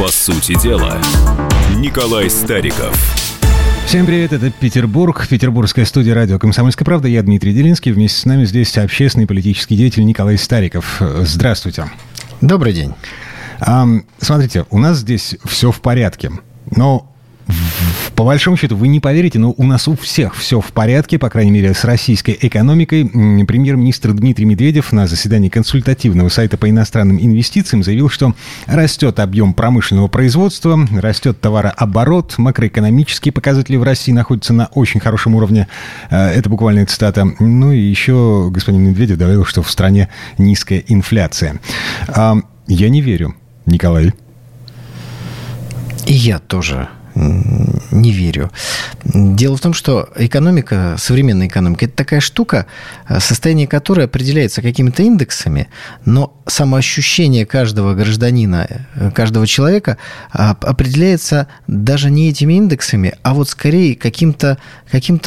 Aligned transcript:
По 0.00 0.08
сути 0.08 0.58
дела, 0.58 0.98
Николай 1.76 2.30
Стариков. 2.30 2.96
Всем 3.84 4.06
привет, 4.06 4.32
это 4.32 4.50
Петербург, 4.50 5.26
петербургская 5.28 5.84
студия 5.84 6.14
радио 6.14 6.38
«Комсомольская 6.38 6.86
правда». 6.86 7.06
Я 7.06 7.22
Дмитрий 7.22 7.52
Делинский, 7.52 7.92
вместе 7.92 8.18
с 8.18 8.24
нами 8.24 8.46
здесь 8.46 8.78
общественный 8.78 9.26
политический 9.26 9.76
деятель 9.76 10.06
Николай 10.06 10.38
Стариков. 10.38 11.02
Здравствуйте. 11.20 11.90
Добрый 12.40 12.72
день. 12.72 12.94
Смотрите, 14.18 14.64
у 14.70 14.78
нас 14.78 14.96
здесь 15.00 15.36
все 15.44 15.70
в 15.70 15.82
порядке, 15.82 16.30
но 16.74 17.09
по 18.20 18.26
большому 18.26 18.58
счету, 18.58 18.76
вы 18.76 18.88
не 18.88 19.00
поверите, 19.00 19.38
но 19.38 19.54
у 19.56 19.64
нас 19.64 19.88
у 19.88 19.96
всех 19.96 20.36
все 20.36 20.60
в 20.60 20.72
порядке, 20.72 21.18
по 21.18 21.30
крайней 21.30 21.52
мере, 21.52 21.72
с 21.72 21.84
российской 21.84 22.36
экономикой. 22.38 23.06
Премьер-министр 23.06 24.12
Дмитрий 24.12 24.44
Медведев 24.44 24.92
на 24.92 25.06
заседании 25.06 25.48
консультативного 25.48 26.28
сайта 26.28 26.58
по 26.58 26.68
иностранным 26.68 27.18
инвестициям 27.18 27.82
заявил, 27.82 28.10
что 28.10 28.34
растет 28.66 29.20
объем 29.20 29.54
промышленного 29.54 30.08
производства, 30.08 30.78
растет 30.92 31.40
товарооборот, 31.40 32.36
макроэкономические 32.36 33.32
показатели 33.32 33.76
в 33.76 33.84
России 33.84 34.12
находятся 34.12 34.52
на 34.52 34.66
очень 34.66 35.00
хорошем 35.00 35.34
уровне. 35.34 35.66
Э, 36.10 36.26
это 36.28 36.50
буквальная 36.50 36.84
цитата. 36.84 37.26
Ну 37.38 37.72
и 37.72 37.78
еще 37.78 38.50
господин 38.52 38.82
Медведев 38.82 39.16
добавил, 39.16 39.46
что 39.46 39.62
в 39.62 39.70
стране 39.70 40.10
низкая 40.36 40.84
инфляция. 40.88 41.58
Я 42.14 42.88
не 42.90 43.00
верю, 43.00 43.34
Николай. 43.64 44.12
И 46.06 46.12
я 46.12 46.38
тоже 46.38 46.90
не 47.90 48.12
верю. 48.12 48.50
Дело 49.04 49.56
в 49.56 49.60
том, 49.60 49.74
что 49.74 50.08
экономика, 50.16 50.96
современная 50.98 51.48
экономика, 51.48 51.84
это 51.84 51.94
такая 51.94 52.20
штука, 52.20 52.66
э, 53.08 53.20
состояние 53.20 53.66
которой 53.66 54.06
определяется 54.06 54.62
какими-то 54.62 55.02
индексами, 55.02 55.68
но 56.04 56.40
самоощущение 56.46 57.46
каждого 57.46 57.94
гражданина, 57.94 58.66
э, 58.94 59.10
каждого 59.10 59.46
человека 59.46 59.98
определяется 60.30 61.48
даже 61.66 62.10
не 62.10 62.30
этими 62.30 62.54
индексами, 62.54 63.14
а 63.22 63.34
вот 63.34 63.48
скорее 63.48 63.94
каким-то 63.94 64.58
каким 64.90 65.20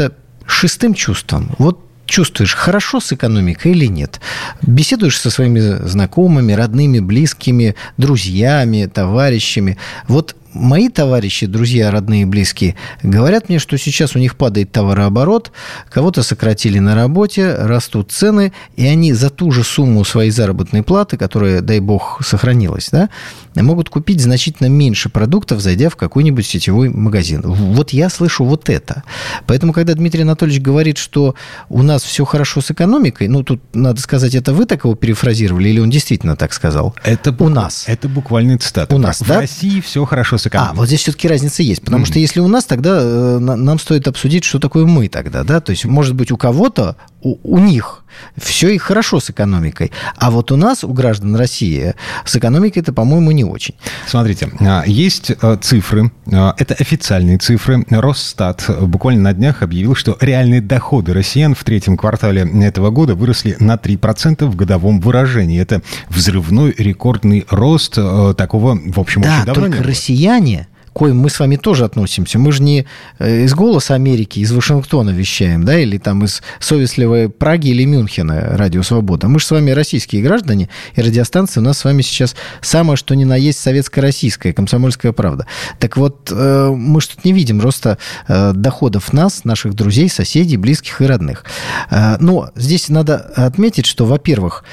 шестым 0.45 0.93
чувством. 0.93 1.55
Вот 1.57 1.79
чувствуешь, 2.05 2.53
хорошо 2.53 2.99
с 2.99 3.11
экономикой 3.13 3.71
или 3.71 3.85
нет. 3.85 4.19
Беседуешь 4.61 5.19
со 5.19 5.29
своими 5.29 5.59
знакомыми, 5.87 6.53
родными, 6.53 6.99
близкими, 6.99 7.75
друзьями, 7.97 8.89
товарищами. 8.93 9.77
Вот 10.07 10.35
мои 10.53 10.89
товарищи, 10.89 11.45
друзья, 11.45 11.91
родные, 11.91 12.25
близкие, 12.25 12.75
говорят 13.01 13.49
мне, 13.49 13.59
что 13.59 13.77
сейчас 13.77 14.15
у 14.15 14.19
них 14.19 14.35
падает 14.35 14.71
товарооборот, 14.71 15.51
кого-то 15.89 16.23
сократили 16.23 16.79
на 16.79 16.95
работе, 16.95 17.55
растут 17.55 18.11
цены, 18.11 18.53
и 18.75 18.85
они 18.85 19.13
за 19.13 19.29
ту 19.29 19.51
же 19.51 19.63
сумму 19.63 20.03
своей 20.05 20.31
заработной 20.31 20.83
платы, 20.83 21.17
которая, 21.17 21.61
дай 21.61 21.79
бог, 21.79 22.21
сохранилась, 22.23 22.89
да, 22.91 23.09
могут 23.55 23.89
купить 23.89 24.21
значительно 24.21 24.67
меньше 24.67 25.09
продуктов, 25.09 25.61
зайдя 25.61 25.89
в 25.89 25.95
какой-нибудь 25.95 26.45
сетевой 26.45 26.89
магазин. 26.89 27.41
Вот 27.43 27.91
я 27.91 28.09
слышу 28.09 28.45
вот 28.45 28.69
это. 28.69 29.03
Поэтому, 29.45 29.73
когда 29.73 29.93
Дмитрий 29.93 30.23
Анатольевич 30.23 30.61
говорит, 30.61 30.97
что 30.97 31.35
у 31.69 31.83
нас 31.83 32.03
все 32.03 32.25
хорошо 32.25 32.61
с 32.61 32.71
экономикой, 32.71 33.27
ну, 33.27 33.43
тут, 33.43 33.61
надо 33.73 34.01
сказать, 34.01 34.35
это 34.35 34.53
вы 34.53 34.65
так 34.65 34.83
его 34.83 34.95
перефразировали, 34.95 35.69
или 35.69 35.79
он 35.79 35.89
действительно 35.89 36.35
так 36.35 36.53
сказал? 36.53 36.95
Это 37.03 37.35
у 37.39 37.49
нас. 37.49 37.85
Это 37.87 38.07
буквально 38.09 38.57
цитата. 38.57 38.93
У 38.93 38.97
нас, 38.97 39.21
в 39.21 39.27
да? 39.27 39.41
России 39.41 39.81
все 39.81 40.05
хорошо 40.05 40.37
с 40.37 40.42
экономикой. 40.47 40.73
А, 40.73 40.75
вот 40.75 40.87
здесь 40.87 41.01
все-таки 41.01 41.27
разница 41.27 41.63
есть. 41.63 41.81
Потому 41.81 42.03
mm-hmm. 42.03 42.07
что 42.07 42.19
если 42.19 42.39
у 42.39 42.47
нас, 42.47 42.65
тогда 42.65 42.99
э, 43.01 43.39
нам 43.39 43.79
стоит 43.79 44.07
обсудить, 44.07 44.43
что 44.43 44.59
такое 44.59 44.85
мы 44.85 45.07
тогда, 45.07 45.43
да? 45.43 45.59
То 45.59 45.71
есть, 45.71 45.85
может 45.85 46.15
быть, 46.15 46.31
у 46.31 46.37
кого-то, 46.37 46.97
у, 47.23 47.37
у 47.43 47.59
них 47.59 48.03
все 48.37 48.69
и 48.69 48.77
хорошо 48.77 49.19
с 49.19 49.29
экономикой. 49.29 49.91
А 50.17 50.31
вот 50.31 50.51
у 50.51 50.55
нас, 50.55 50.83
у 50.83 50.93
граждан 50.93 51.35
России, 51.35 51.95
с 52.25 52.35
экономикой 52.35 52.79
это, 52.79 52.93
по-моему, 52.93 53.31
не 53.31 53.43
очень. 53.43 53.75
Смотрите, 54.07 54.49
а, 54.59 54.83
есть 54.85 55.31
э, 55.31 55.57
цифры, 55.61 56.11
а, 56.31 56.53
это 56.57 56.75
официальные 56.75 57.37
цифры. 57.37 57.85
Росстат 57.89 58.65
буквально 58.81 59.23
на 59.23 59.33
днях 59.33 59.63
объявил, 59.63 59.95
что 59.95 60.17
реальные 60.19 60.61
доходы 60.61 61.13
россиян 61.13 61.55
в 61.55 61.63
третьем 61.63 61.97
квартале 61.97 62.47
этого 62.63 62.91
года 62.91 63.15
выросли 63.15 63.55
на 63.59 63.75
3% 63.75 64.45
в 64.45 64.55
годовом 64.55 64.99
выражении. 64.99 65.59
Это 65.59 65.81
взрывной 66.09 66.73
рекордный 66.77 67.45
рост 67.49 67.95
такого, 68.37 68.79
в 68.85 68.99
общем, 68.99 69.21
да, 69.21 69.37
очень 69.37 69.45
давно 69.45 69.61
только 69.63 69.83
россияне 69.83 70.67
к 70.67 70.72
коим 70.93 71.17
мы 71.17 71.29
с 71.29 71.39
вами 71.39 71.55
тоже 71.55 71.85
относимся. 71.85 72.39
Мы 72.39 72.51
же 72.51 72.63
не 72.63 72.85
э, 73.19 73.43
из 73.43 73.53
«Голоса 73.53 73.95
Америки», 73.95 74.39
из 74.39 74.51
Вашингтона 74.51 75.09
вещаем, 75.09 75.63
да, 75.65 75.77
или 75.77 75.97
там 75.97 76.23
из 76.23 76.41
совестливой 76.59 77.29
Праги 77.29 77.69
или 77.69 77.85
Мюнхена 77.85 78.55
«Радио 78.57 78.83
Свобода». 78.83 79.27
Мы 79.27 79.39
же 79.39 79.45
с 79.45 79.51
вами 79.51 79.71
российские 79.71 80.21
граждане, 80.21 80.69
и 80.95 81.01
радиостанция 81.01 81.61
у 81.61 81.63
нас 81.63 81.79
с 81.79 81.83
вами 81.83 82.01
сейчас 82.01 82.35
самое, 82.61 82.95
что 82.95 83.15
ни 83.15 83.23
на 83.23 83.35
есть 83.35 83.59
советско-российская, 83.59 84.53
комсомольская 84.53 85.11
правда. 85.11 85.47
Так 85.79 85.97
вот, 85.97 86.31
э, 86.31 86.69
мы 86.69 87.01
что-то 87.01 87.21
не 87.23 87.33
видим 87.33 87.59
роста 87.59 87.97
э, 88.27 88.53
доходов 88.53 89.13
нас, 89.13 89.43
наших 89.43 89.73
друзей, 89.73 90.09
соседей, 90.09 90.57
близких 90.57 91.01
и 91.01 91.05
родных. 91.05 91.45
Но 92.19 92.51
здесь 92.55 92.89
надо 92.89 93.17
отметить, 93.17 93.85
что, 93.85 94.05
во-первых, 94.05 94.63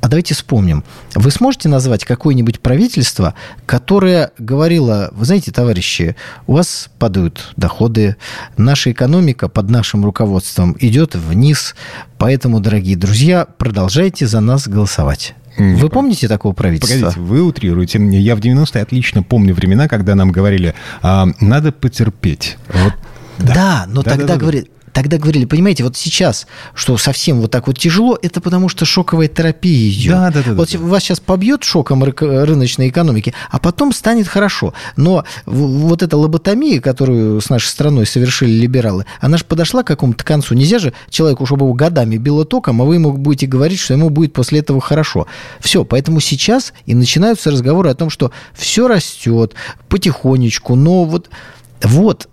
а 0.00 0.08
давайте 0.08 0.34
вспомним. 0.34 0.84
Вы 1.14 1.30
сможете 1.30 1.68
назвать 1.68 2.04
какое-нибудь 2.04 2.60
правительство, 2.60 3.34
которое 3.66 4.30
говорило, 4.38 5.10
вы 5.12 5.24
знаете, 5.24 5.50
товарищи, 5.50 6.16
у 6.46 6.54
вас 6.54 6.88
падают 6.98 7.52
доходы, 7.56 8.16
наша 8.56 8.92
экономика 8.92 9.48
под 9.48 9.70
нашим 9.70 10.04
руководством 10.04 10.76
идет 10.78 11.14
вниз, 11.14 11.74
поэтому, 12.18 12.60
дорогие 12.60 12.96
друзья, 12.96 13.46
продолжайте 13.46 14.26
за 14.26 14.40
нас 14.40 14.68
голосовать. 14.68 15.34
Вы 15.58 15.88
помните 15.88 16.28
такого 16.28 16.52
правительства? 16.52 16.94
Погодите, 16.94 17.20
вы 17.20 17.42
утрируете. 17.42 17.98
Я 17.98 18.36
в 18.36 18.38
90-е 18.38 18.80
отлично 18.80 19.24
помню 19.24 19.54
времена, 19.54 19.88
когда 19.88 20.14
нам 20.14 20.30
говорили, 20.30 20.74
а, 21.02 21.26
надо 21.40 21.72
потерпеть. 21.72 22.58
Вот 22.72 22.92
да, 23.38 23.54
да 23.54 23.86
но 23.88 24.02
да, 24.02 24.10
тогда 24.10 24.26
да, 24.26 24.34
да, 24.34 24.40
говорит, 24.40 24.70
тогда 25.02 25.16
говорили, 25.16 25.44
понимаете, 25.44 25.84
вот 25.84 25.96
сейчас, 25.96 26.48
что 26.74 26.96
совсем 26.96 27.40
вот 27.40 27.52
так 27.52 27.68
вот 27.68 27.78
тяжело, 27.78 28.18
это 28.20 28.40
потому 28.40 28.68
что 28.68 28.84
шоковая 28.84 29.28
терапия 29.28 29.90
идет. 29.90 30.12
Да, 30.12 30.30
да, 30.32 30.42
да. 30.44 30.54
Вот 30.54 30.72
да, 30.72 30.78
вас 30.80 31.04
сейчас 31.04 31.20
побьет 31.20 31.62
шоком 31.62 32.02
рыночной 32.02 32.88
экономики, 32.88 33.32
а 33.48 33.60
потом 33.60 33.92
станет 33.92 34.26
хорошо. 34.26 34.74
Но 34.96 35.24
вот 35.46 36.02
эта 36.02 36.16
лоботомия, 36.16 36.80
которую 36.80 37.40
с 37.40 37.48
нашей 37.48 37.68
страной 37.68 38.06
совершили 38.06 38.50
либералы, 38.50 39.06
она 39.20 39.36
же 39.36 39.44
подошла 39.44 39.84
к 39.84 39.86
какому-то 39.86 40.24
концу. 40.24 40.54
Нельзя 40.54 40.80
же 40.80 40.92
человеку, 41.10 41.46
чтобы 41.46 41.66
его 41.66 41.74
годами 41.74 42.16
било 42.16 42.44
током, 42.44 42.82
а 42.82 42.84
вы 42.84 42.96
ему 42.96 43.12
будете 43.12 43.46
говорить, 43.46 43.78
что 43.78 43.94
ему 43.94 44.10
будет 44.10 44.32
после 44.32 44.58
этого 44.58 44.80
хорошо. 44.80 45.28
Все, 45.60 45.84
поэтому 45.84 46.18
сейчас 46.18 46.72
и 46.86 46.96
начинаются 46.96 47.52
разговоры 47.52 47.90
о 47.90 47.94
том, 47.94 48.10
что 48.10 48.32
все 48.52 48.88
растет 48.88 49.54
потихонечку, 49.88 50.74
но 50.74 51.04
вот 51.04 51.30
вот 51.84 52.28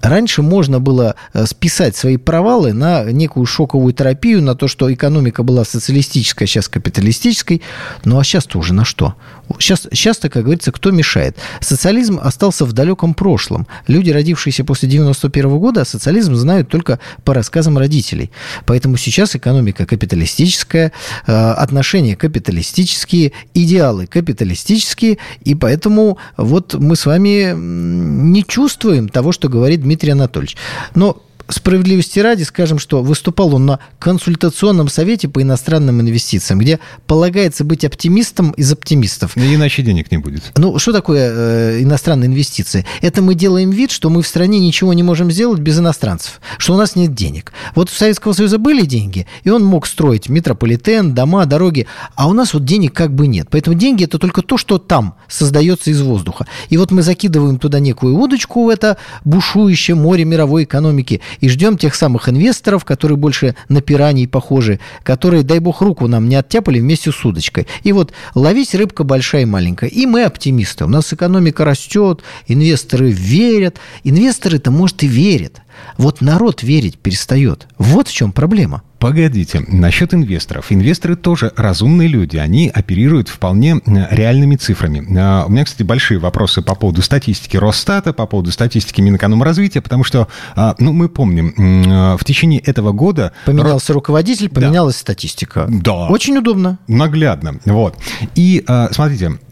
Раньше 0.00 0.42
можно 0.42 0.80
было 0.80 1.16
э, 1.32 1.46
списать 1.46 1.96
свои 1.96 2.16
провалы 2.16 2.72
на 2.72 3.04
некую 3.04 3.46
шоковую 3.46 3.92
терапию, 3.92 4.42
на 4.42 4.54
то, 4.54 4.68
что 4.68 4.92
экономика 4.92 5.42
была 5.42 5.64
социалистическая, 5.64 6.46
сейчас 6.46 6.68
капиталистической. 6.68 7.62
Ну 8.04 8.18
а 8.18 8.24
сейчас-то 8.24 8.58
уже 8.58 8.74
на 8.74 8.84
что? 8.84 9.14
Сейчас, 9.58 9.88
сейчас-то, 9.92 10.28
как 10.28 10.44
говорится, 10.44 10.72
кто 10.72 10.90
мешает? 10.90 11.36
Социализм 11.60 12.20
остался 12.22 12.64
в 12.64 12.72
далеком 12.72 13.14
прошлом. 13.14 13.66
Люди, 13.86 14.10
родившиеся 14.10 14.64
после 14.64 14.88
91 14.88 15.58
года, 15.58 15.84
социализм 15.84 16.34
знают 16.34 16.68
только 16.68 17.00
по 17.24 17.34
рассказам 17.34 17.78
родителей. 17.78 18.30
Поэтому 18.66 18.96
сейчас 18.96 19.34
экономика 19.34 19.86
капиталистическая, 19.86 20.92
э, 21.26 21.32
отношения 21.32 22.14
капиталистические, 22.14 23.32
идеалы 23.54 24.06
капиталистические, 24.06 25.18
и 25.44 25.54
поэтому 25.54 26.18
вот 26.36 26.74
мы 26.74 26.94
с 26.94 27.06
вами 27.06 27.54
не 27.56 28.44
чувствуем 28.44 29.08
того, 29.08 29.32
что 29.32 29.48
говорит 29.48 29.84
Дмитрий 29.88 30.12
Анатольевич. 30.12 30.58
Но 30.94 31.22
справедливости 31.48 32.18
ради 32.20 32.42
скажем, 32.42 32.78
что 32.78 33.02
выступал 33.02 33.54
он 33.54 33.66
на 33.66 33.78
консультационном 33.98 34.88
совете 34.88 35.28
по 35.28 35.42
иностранным 35.42 36.00
инвестициям, 36.00 36.58
где 36.58 36.78
полагается 37.06 37.64
быть 37.64 37.84
оптимистом 37.84 38.52
из 38.52 38.72
оптимистов. 38.72 39.36
Иначе 39.36 39.82
денег 39.82 40.10
не 40.10 40.18
будет. 40.18 40.52
Ну, 40.56 40.78
что 40.78 40.92
такое 40.92 41.30
э, 41.32 41.82
иностранные 41.82 42.28
инвестиции? 42.28 42.84
Это 43.00 43.22
мы 43.22 43.34
делаем 43.34 43.70
вид, 43.70 43.90
что 43.90 44.10
мы 44.10 44.22
в 44.22 44.26
стране 44.26 44.58
ничего 44.58 44.92
не 44.92 45.02
можем 45.02 45.30
сделать 45.30 45.60
без 45.60 45.78
иностранцев, 45.78 46.40
что 46.58 46.74
у 46.74 46.76
нас 46.76 46.96
нет 46.96 47.14
денег. 47.14 47.52
Вот 47.74 47.90
у 47.90 47.92
Советского 47.92 48.32
Союза 48.32 48.58
были 48.58 48.84
деньги, 48.84 49.26
и 49.44 49.50
он 49.50 49.64
мог 49.64 49.86
строить 49.86 50.28
метрополитен, 50.28 51.14
дома, 51.14 51.46
дороги, 51.46 51.86
а 52.14 52.28
у 52.28 52.32
нас 52.32 52.54
вот 52.54 52.64
денег 52.64 52.92
как 52.92 53.14
бы 53.14 53.26
нет. 53.26 53.48
Поэтому 53.50 53.76
деньги– 53.76 54.04
это 54.04 54.18
только 54.18 54.42
то, 54.42 54.56
что 54.56 54.78
там 54.78 55.14
создается 55.28 55.90
из 55.90 56.00
воздуха. 56.00 56.46
И 56.68 56.76
вот 56.76 56.90
мы 56.90 57.02
закидываем 57.02 57.58
туда 57.58 57.80
некую 57.80 58.16
удочку 58.16 58.64
в 58.64 58.68
это 58.68 58.96
бушующее 59.24 59.94
море 59.94 60.24
мировой 60.24 60.64
экономики, 60.64 61.20
и 61.40 61.48
ждем 61.48 61.78
тех 61.78 61.94
самых 61.94 62.28
инвесторов, 62.28 62.84
которые 62.84 63.16
больше 63.16 63.54
на 63.68 63.80
пираний 63.80 64.28
похожи, 64.28 64.80
которые, 65.02 65.42
дай 65.42 65.58
бог, 65.58 65.80
руку 65.80 66.06
нам 66.06 66.28
не 66.28 66.36
оттяпали 66.36 66.80
вместе 66.80 67.12
с 67.12 67.24
удочкой. 67.24 67.66
И 67.82 67.92
вот 67.92 68.12
ловить 68.34 68.74
рыбка 68.74 69.04
большая 69.04 69.42
и 69.42 69.46
маленькая. 69.46 69.90
И 69.90 70.06
мы 70.06 70.24
оптимисты. 70.24 70.84
У 70.84 70.88
нас 70.88 71.12
экономика 71.12 71.64
растет, 71.64 72.22
инвесторы 72.46 73.10
верят. 73.10 73.78
Инвесторы-то, 74.04 74.70
может, 74.70 75.02
и 75.02 75.06
верят. 75.06 75.60
Вот 75.96 76.20
народ 76.20 76.62
верить 76.62 76.98
перестает. 76.98 77.68
Вот 77.78 78.08
в 78.08 78.12
чем 78.12 78.32
проблема. 78.32 78.82
Погодите, 78.98 79.64
насчет 79.68 80.12
инвесторов. 80.12 80.72
Инвесторы 80.72 81.14
тоже 81.14 81.52
разумные 81.56 82.08
люди, 82.08 82.36
они 82.36 82.68
оперируют 82.68 83.28
вполне 83.28 83.80
реальными 83.86 84.56
цифрами. 84.56 85.06
А, 85.16 85.44
у 85.46 85.50
меня, 85.50 85.64
кстати, 85.64 85.84
большие 85.84 86.18
вопросы 86.18 86.62
по 86.62 86.74
поводу 86.74 87.00
статистики 87.02 87.56
Росстата, 87.56 88.12
по 88.12 88.26
поводу 88.26 88.50
статистики 88.50 89.00
Минэкономразвития, 89.00 89.82
потому 89.82 90.02
что, 90.02 90.26
а, 90.56 90.74
ну, 90.80 90.92
мы 90.92 91.08
помним, 91.08 92.16
в 92.18 92.24
течение 92.24 92.58
этого 92.60 92.90
года... 92.90 93.32
Поменялся 93.44 93.92
руководитель, 93.92 94.48
поменялась 94.48 94.96
да. 94.96 95.00
статистика. 95.00 95.66
Да. 95.68 96.08
Очень 96.08 96.38
удобно. 96.38 96.78
Наглядно, 96.88 97.60
вот. 97.66 97.96
И, 98.34 98.64
а, 98.66 98.88
смотрите, 98.92 99.26
а, 99.28 99.47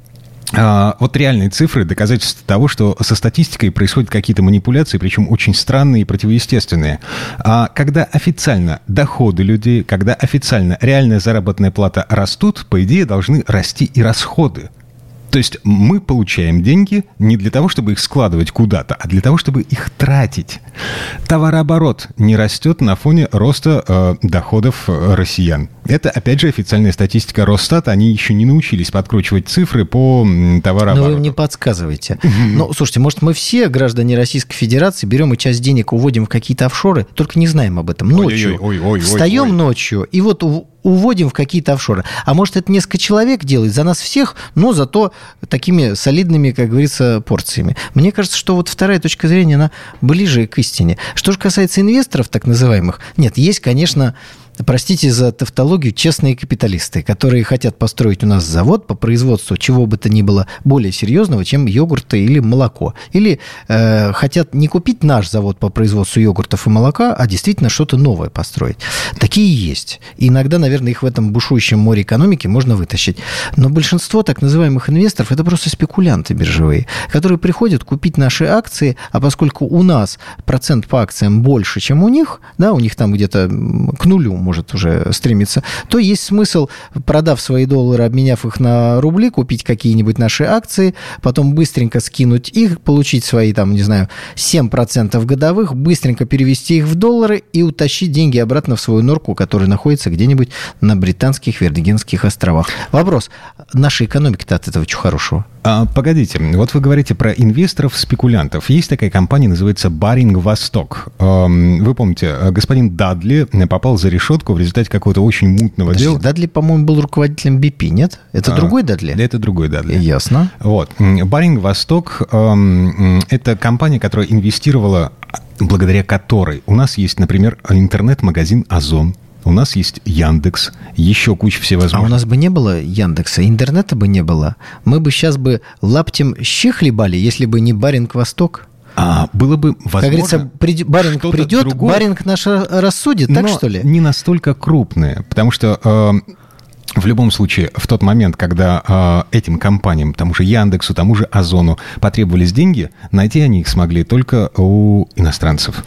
вот 0.52 1.16
реальные 1.16 1.50
цифры, 1.50 1.84
доказательства 1.84 2.46
того, 2.46 2.68
что 2.68 2.96
со 3.00 3.14
статистикой 3.14 3.70
происходят 3.70 4.10
какие-то 4.10 4.42
манипуляции, 4.42 4.98
причем 4.98 5.30
очень 5.30 5.54
странные 5.54 6.02
и 6.02 6.04
противоестественные. 6.04 7.00
А 7.38 7.68
когда 7.68 8.04
официально 8.04 8.80
доходы 8.86 9.42
людей, 9.42 9.82
когда 9.82 10.14
официально 10.14 10.78
реальная 10.80 11.20
заработная 11.20 11.70
плата 11.70 12.06
растут, 12.08 12.66
по 12.70 12.82
идее 12.82 13.04
должны 13.04 13.42
расти 13.46 13.86
и 13.86 14.02
расходы. 14.02 14.70
То 15.30 15.38
есть 15.38 15.58
мы 15.64 16.00
получаем 16.00 16.62
деньги 16.62 17.04
не 17.18 17.36
для 17.36 17.50
того, 17.50 17.68
чтобы 17.68 17.92
их 17.92 17.98
складывать 17.98 18.52
куда-то, 18.52 18.94
а 18.94 19.06
для 19.08 19.20
того, 19.20 19.36
чтобы 19.36 19.62
их 19.62 19.90
тратить. 19.90 20.60
Товарооборот 21.26 22.08
не 22.16 22.36
растет 22.36 22.80
на 22.80 22.96
фоне 22.96 23.28
роста 23.32 23.84
э, 23.86 24.14
доходов 24.22 24.84
э, 24.88 25.14
россиян. 25.14 25.68
Это, 25.88 26.10
опять 26.10 26.40
же, 26.40 26.48
официальная 26.48 26.92
статистика 26.92 27.46
Росстата. 27.46 27.90
Они 27.90 28.10
еще 28.10 28.34
не 28.34 28.44
научились 28.44 28.90
подкручивать 28.90 29.48
цифры 29.48 29.84
по 29.84 30.26
товарообороту. 30.62 31.08
Но 31.08 31.14
вы 31.14 31.18
мне 31.18 31.32
подсказываете. 31.32 32.18
Ну, 32.22 32.72
слушайте, 32.72 33.00
может, 33.00 33.22
мы 33.22 33.32
все, 33.32 33.68
граждане 33.68 34.16
Российской 34.16 34.54
Федерации, 34.54 35.06
берем 35.06 35.32
и 35.32 35.36
часть 35.36 35.62
денег 35.62 35.92
уводим 35.92 36.26
в 36.26 36.28
какие-то 36.28 36.66
офшоры, 36.66 37.06
только 37.14 37.38
не 37.38 37.46
знаем 37.46 37.78
об 37.78 37.90
этом. 37.90 38.08
Ночью. 38.08 38.58
Ой, 38.60 38.78
ой, 38.78 38.80
ой, 38.80 39.00
Встаем 39.00 39.56
ночью, 39.56 40.02
и 40.04 40.20
вот 40.20 40.42
уводим 40.86 41.28
в 41.28 41.32
какие-то 41.32 41.72
офшоры. 41.72 42.04
А 42.24 42.32
может, 42.32 42.56
это 42.56 42.70
несколько 42.70 42.98
человек 42.98 43.44
делает 43.44 43.74
за 43.74 43.82
нас 43.82 44.00
всех, 44.00 44.36
но 44.54 44.72
зато 44.72 45.12
такими 45.48 45.94
солидными, 45.94 46.52
как 46.52 46.70
говорится, 46.70 47.20
порциями. 47.20 47.76
Мне 47.94 48.12
кажется, 48.12 48.38
что 48.38 48.54
вот 48.54 48.68
вторая 48.68 49.00
точка 49.00 49.26
зрения, 49.26 49.56
она 49.56 49.72
ближе 50.00 50.46
к 50.46 50.58
истине. 50.58 50.96
Что 51.16 51.32
же 51.32 51.38
касается 51.38 51.80
инвесторов, 51.80 52.28
так 52.28 52.46
называемых, 52.46 53.00
нет, 53.16 53.36
есть, 53.36 53.60
конечно, 53.60 54.14
простите 54.64 55.10
за 55.10 55.32
тавтологию, 55.32 55.92
честные 55.92 56.36
капиталисты, 56.36 57.02
которые 57.02 57.44
хотят 57.44 57.78
построить 57.78 58.24
у 58.24 58.26
нас 58.26 58.44
завод 58.44 58.86
по 58.86 58.94
производству 58.94 59.56
чего 59.56 59.86
бы 59.86 59.96
то 59.96 60.08
ни 60.08 60.22
было 60.22 60.46
более 60.64 60.92
серьезного, 60.92 61.44
чем 61.44 61.66
йогурты 61.66 62.24
или 62.24 62.38
молоко. 62.38 62.94
Или 63.12 63.40
э, 63.68 64.12
хотят 64.12 64.54
не 64.54 64.68
купить 64.68 65.02
наш 65.02 65.30
завод 65.30 65.58
по 65.58 65.68
производству 65.68 66.20
йогуртов 66.20 66.66
и 66.66 66.70
молока, 66.70 67.14
а 67.14 67.26
действительно 67.26 67.68
что-то 67.68 67.96
новое 67.96 68.30
построить. 68.30 68.78
Такие 69.18 69.54
есть. 69.54 70.00
Иногда, 70.18 70.58
наверное, 70.58 70.92
их 70.92 71.02
в 71.02 71.06
этом 71.06 71.32
бушующем 71.32 71.78
море 71.78 72.02
экономики 72.02 72.46
можно 72.46 72.76
вытащить. 72.76 73.18
Но 73.56 73.68
большинство 73.68 74.22
так 74.22 74.42
называемых 74.42 74.88
инвесторов– 74.90 75.32
это 75.32 75.44
просто 75.44 75.70
спекулянты 75.70 76.34
биржевые, 76.34 76.86
которые 77.10 77.38
приходят 77.38 77.84
купить 77.84 78.16
наши 78.16 78.44
акции, 78.44 78.96
а 79.12 79.20
поскольку 79.20 79.66
у 79.66 79.82
нас 79.82 80.18
процент 80.44 80.86
по 80.86 81.02
акциям 81.02 81.42
больше, 81.42 81.80
чем 81.80 82.02
у 82.02 82.08
них, 82.08 82.40
да, 82.58 82.72
у 82.72 82.80
них 82.80 82.94
там 82.96 83.12
где-то 83.12 83.48
к 83.98 84.04
нулю 84.06 84.36
может 84.46 84.72
уже 84.72 85.12
стремиться, 85.12 85.62
то 85.88 85.98
есть 85.98 86.22
смысл, 86.22 86.68
продав 87.04 87.40
свои 87.40 87.66
доллары, 87.66 88.04
обменяв 88.04 88.46
их 88.46 88.60
на 88.60 89.00
рубли, 89.00 89.30
купить 89.30 89.64
какие-нибудь 89.64 90.18
наши 90.18 90.44
акции, 90.44 90.94
потом 91.20 91.54
быстренько 91.54 92.00
скинуть 92.00 92.48
их, 92.48 92.80
получить 92.80 93.24
свои, 93.24 93.52
там, 93.52 93.72
не 93.72 93.82
знаю, 93.82 94.08
7% 94.36 95.24
годовых, 95.24 95.74
быстренько 95.74 96.24
перевести 96.24 96.78
их 96.78 96.84
в 96.84 96.94
доллары 96.94 97.42
и 97.52 97.62
утащить 97.62 98.12
деньги 98.12 98.38
обратно 98.38 98.76
в 98.76 98.80
свою 98.80 99.02
норку, 99.02 99.34
которая 99.34 99.68
находится 99.68 100.10
где-нибудь 100.10 100.50
на 100.80 100.96
британских 100.96 101.60
Вердегенских 101.60 102.24
островах. 102.24 102.68
Вопрос. 102.92 103.30
Нашей 103.72 104.06
экономики-то 104.06 104.54
от 104.54 104.68
этого 104.68 104.86
чего 104.86 105.02
хорошего? 105.02 105.44
А, 105.68 105.84
погодите, 105.84 106.38
вот 106.54 106.74
вы 106.74 106.80
говорите 106.80 107.16
про 107.16 107.32
инвесторов-спекулянтов. 107.32 108.70
Есть 108.70 108.88
такая 108.88 109.10
компания, 109.10 109.48
называется 109.48 109.90
Баринг 109.90 110.38
Восток. 110.38 111.08
Вы 111.18 111.94
помните, 111.96 112.36
господин 112.52 112.96
Дадли 112.96 113.48
попал 113.68 113.98
за 113.98 114.08
решетку 114.08 114.52
в 114.52 114.60
результате 114.60 114.88
какого-то 114.88 115.22
очень 115.22 115.48
мутного 115.48 115.88
Подожди, 115.88 116.04
дела. 116.04 116.20
Дадли, 116.20 116.46
по-моему, 116.46 116.84
был 116.84 117.00
руководителем 117.00 117.58
BP, 117.58 117.88
нет? 117.88 118.20
Это 118.32 118.54
а, 118.54 118.56
другой 118.56 118.84
Дадли? 118.84 119.20
Это 119.20 119.38
другой 119.38 119.68
Дадли. 119.68 119.98
Ясно. 119.98 120.52
Вот. 120.60 120.90
Баринг 120.98 121.60
Восток– 121.60 122.22
это 122.30 123.56
компания, 123.56 123.98
которая 123.98 124.28
инвестировала, 124.28 125.12
благодаря 125.58 126.04
которой 126.04 126.62
у 126.66 126.76
нас 126.76 126.96
есть, 126.96 127.18
например, 127.18 127.58
интернет-магазин 127.68 128.66
«Озон», 128.68 129.16
у 129.46 129.52
нас 129.52 129.76
есть 129.76 130.00
Яндекс, 130.04 130.72
еще 130.96 131.36
куча 131.36 131.60
всевозможных. 131.60 132.02
А 132.02 132.06
у 132.06 132.10
нас 132.10 132.24
бы 132.24 132.36
не 132.36 132.50
было 132.50 132.80
Яндекса, 132.80 133.46
интернета 133.46 133.94
бы 133.94 134.08
не 134.08 134.22
было. 134.22 134.56
Мы 134.84 134.98
бы 134.98 135.10
сейчас 135.10 135.36
бы 135.36 135.60
лаптем 135.80 136.36
щи 136.42 136.72
хлебали, 136.72 137.16
если 137.16 137.46
бы 137.46 137.60
не 137.60 137.72
Баринг 137.72 138.14
Восток. 138.16 138.66
А, 138.96 139.28
было 139.32 139.56
бы 139.56 139.76
возможно... 139.84 140.00
Как 140.00 140.10
говорится, 140.10 140.50
при, 140.58 140.82
Баринг 140.82 141.22
придет, 141.30 141.68
другое, 141.68 141.94
Баринг 141.94 142.24
наш 142.24 142.46
рассудит, 142.46 143.32
так 143.32 143.48
что 143.48 143.68
ли? 143.68 143.80
не 143.84 144.00
настолько 144.00 144.54
крупные, 144.54 145.24
потому 145.28 145.50
что... 145.50 145.80
Э, 145.82 146.32
в 146.94 147.04
любом 147.04 147.30
случае, 147.30 147.70
в 147.74 147.86
тот 147.86 148.02
момент, 148.02 148.38
когда 148.38 149.26
э, 149.30 149.36
этим 149.36 149.58
компаниям, 149.58 150.14
тому 150.14 150.32
же 150.32 150.44
Яндексу, 150.44 150.94
тому 150.94 151.14
же 151.14 151.24
Озону 151.24 151.78
потребовались 152.00 152.52
деньги, 152.52 152.90
найти 153.10 153.40
они 153.42 153.60
их 153.60 153.68
смогли 153.68 154.02
только 154.02 154.50
у 154.56 155.06
иностранцев. 155.14 155.84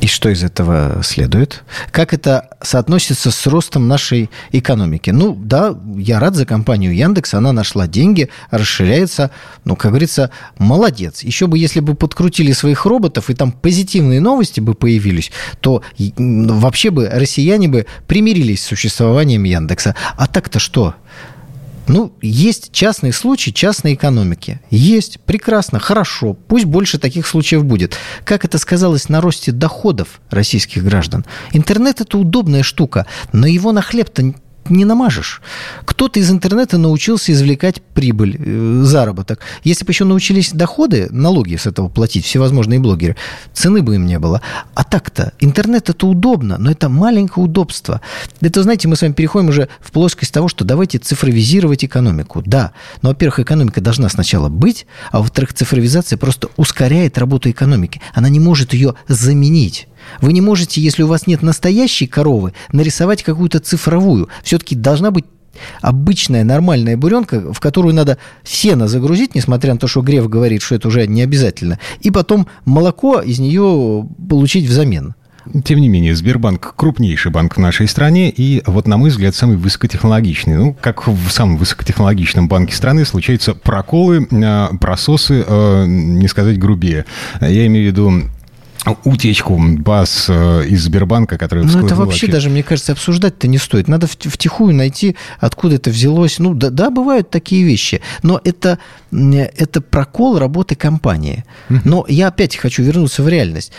И 0.00 0.06
что 0.06 0.28
из 0.28 0.42
этого 0.42 1.02
следует? 1.02 1.64
Как 1.90 2.14
это 2.14 2.50
соотносится 2.62 3.30
с 3.30 3.46
ростом 3.46 3.88
нашей 3.88 4.30
экономики? 4.52 5.10
Ну, 5.10 5.34
да, 5.34 5.74
я 5.96 6.20
рад 6.20 6.34
за 6.34 6.46
компанию 6.46 6.94
Яндекс, 6.94 7.34
она 7.34 7.52
нашла 7.52 7.86
деньги, 7.86 8.30
расширяется. 8.50 9.30
Ну, 9.64 9.76
как 9.76 9.92
говорится, 9.92 10.30
молодец. 10.58 11.22
Еще 11.22 11.46
бы, 11.46 11.58
если 11.58 11.80
бы 11.80 11.94
подкрутили 11.94 12.52
своих 12.52 12.86
роботов, 12.86 13.30
и 13.30 13.34
там 13.34 13.52
позитивные 13.52 14.20
новости 14.20 14.60
бы 14.60 14.74
появились, 14.74 15.30
то 15.60 15.82
вообще 15.96 16.90
бы 16.90 17.08
россияне 17.08 17.68
бы 17.68 17.86
примирились 18.06 18.62
с 18.62 18.66
существованием 18.66 19.44
Яндекса. 19.44 19.94
А 20.16 20.26
так-то 20.26 20.58
что? 20.58 20.94
Ну, 21.86 22.14
есть 22.22 22.72
частные 22.72 23.12
случаи 23.12 23.50
частной 23.50 23.94
экономики. 23.94 24.60
Есть, 24.70 25.20
прекрасно, 25.20 25.78
хорошо. 25.78 26.34
Пусть 26.34 26.64
больше 26.64 26.98
таких 26.98 27.26
случаев 27.26 27.64
будет. 27.64 27.96
Как 28.24 28.44
это 28.44 28.58
сказалось 28.58 29.08
на 29.08 29.20
росте 29.20 29.52
доходов 29.52 30.20
российских 30.30 30.84
граждан? 30.84 31.24
Интернет– 31.52 32.00
это 32.02 32.16
удобная 32.18 32.62
штука, 32.62 33.06
но 33.32 33.46
его 33.46 33.72
на 33.72 33.82
хлеб-то 33.82 34.34
не 34.70 34.84
намажешь. 34.84 35.42
Кто-то 35.84 36.20
из 36.20 36.30
интернета 36.30 36.78
научился 36.78 37.32
извлекать 37.32 37.82
прибыль, 37.82 38.36
э, 38.38 38.82
заработок. 38.84 39.40
Если 39.62 39.84
бы 39.84 39.92
еще 39.92 40.04
научились 40.04 40.52
доходы, 40.52 41.08
налоги 41.10 41.56
с 41.56 41.66
этого 41.66 41.88
платить, 41.88 42.24
всевозможные 42.24 42.80
блогеры, 42.80 43.16
цены 43.52 43.82
бы 43.82 43.96
им 43.96 44.06
не 44.06 44.18
было. 44.18 44.40
А 44.74 44.84
так-то, 44.84 45.32
интернет 45.40 45.90
это 45.90 46.06
удобно, 46.06 46.56
но 46.58 46.70
это 46.70 46.88
маленькое 46.88 47.44
удобство. 47.44 48.00
Это, 48.40 48.62
знаете, 48.62 48.88
мы 48.88 48.96
с 48.96 49.02
вами 49.02 49.12
переходим 49.12 49.48
уже 49.48 49.68
в 49.80 49.92
плоскость 49.92 50.32
того, 50.32 50.48
что 50.48 50.64
давайте 50.64 50.98
цифровизировать 50.98 51.84
экономику. 51.84 52.42
Да, 52.44 52.72
но, 53.02 53.10
во-первых, 53.10 53.40
экономика 53.40 53.80
должна 53.80 54.08
сначала 54.08 54.48
быть, 54.48 54.86
а 55.10 55.18
во-вторых, 55.18 55.52
цифровизация 55.54 56.16
просто 56.16 56.48
ускоряет 56.56 57.18
работу 57.18 57.50
экономики. 57.50 58.00
Она 58.14 58.28
не 58.28 58.40
может 58.40 58.72
ее 58.72 58.94
заменить. 59.08 59.88
Вы 60.20 60.32
не 60.32 60.40
можете, 60.40 60.80
если 60.80 61.02
у 61.02 61.06
вас 61.06 61.26
нет 61.26 61.42
настоящей 61.42 62.06
коровы, 62.06 62.52
нарисовать 62.72 63.22
какую-то 63.22 63.60
цифровую. 63.60 64.28
Все-таки 64.42 64.74
должна 64.74 65.10
быть 65.10 65.24
обычная 65.80 66.44
нормальная 66.44 66.96
буренка, 66.96 67.52
в 67.52 67.60
которую 67.60 67.94
надо 67.94 68.18
сено 68.42 68.88
загрузить, 68.88 69.34
несмотря 69.34 69.72
на 69.72 69.78
то, 69.78 69.86
что 69.86 70.02
Греф 70.02 70.28
говорит, 70.28 70.62
что 70.62 70.74
это 70.74 70.88
уже 70.88 71.06
не 71.06 71.22
обязательно, 71.22 71.78
и 72.00 72.10
потом 72.10 72.48
молоко 72.64 73.20
из 73.20 73.38
нее 73.38 74.08
получить 74.28 74.68
взамен. 74.68 75.14
Тем 75.64 75.78
не 75.78 75.88
менее, 75.88 76.14
Сбербанк 76.14 76.74
крупнейший 76.74 77.30
банк 77.30 77.56
в 77.56 77.60
нашей 77.60 77.86
стране 77.86 78.30
и, 78.30 78.62
вот 78.64 78.88
на 78.88 78.96
мой 78.96 79.10
взгляд, 79.10 79.34
самый 79.34 79.58
высокотехнологичный. 79.58 80.56
Ну, 80.56 80.76
как 80.80 81.06
в 81.06 81.28
самом 81.30 81.58
высокотехнологичном 81.58 82.48
банке 82.48 82.74
страны 82.74 83.04
случаются 83.04 83.54
проколы, 83.54 84.26
а, 84.32 84.70
прососы, 84.80 85.44
а, 85.46 85.84
не 85.84 86.28
сказать 86.28 86.58
грубее. 86.58 87.04
Я 87.42 87.66
имею 87.66 87.90
в 87.90 87.92
виду 87.92 88.30
утечку 89.04 89.58
баз 89.58 90.26
э, 90.28 90.66
из 90.66 90.84
Сбербанка, 90.84 91.38
которая 91.38 91.64
Ну, 91.64 91.84
это 91.84 91.94
вообще 91.94 92.26
даже, 92.26 92.50
мне 92.50 92.62
кажется, 92.62 92.92
обсуждать-то 92.92 93.48
не 93.48 93.58
стоит. 93.58 93.88
Надо 93.88 94.06
втихую 94.06 94.74
найти, 94.74 95.16
откуда 95.38 95.76
это 95.76 95.90
взялось. 95.90 96.38
Ну, 96.38 96.54
да, 96.54 96.70
да 96.70 96.90
бывают 96.90 97.30
такие 97.30 97.64
вещи, 97.64 98.00
но 98.22 98.40
это, 98.44 98.78
это 99.12 99.80
прокол 99.80 100.38
работы 100.38 100.74
компании. 100.74 101.44
Но 101.68 102.04
я 102.08 102.28
опять 102.28 102.56
хочу 102.56 102.82
вернуться 102.82 103.22
в 103.22 103.28
реальность 103.28 103.72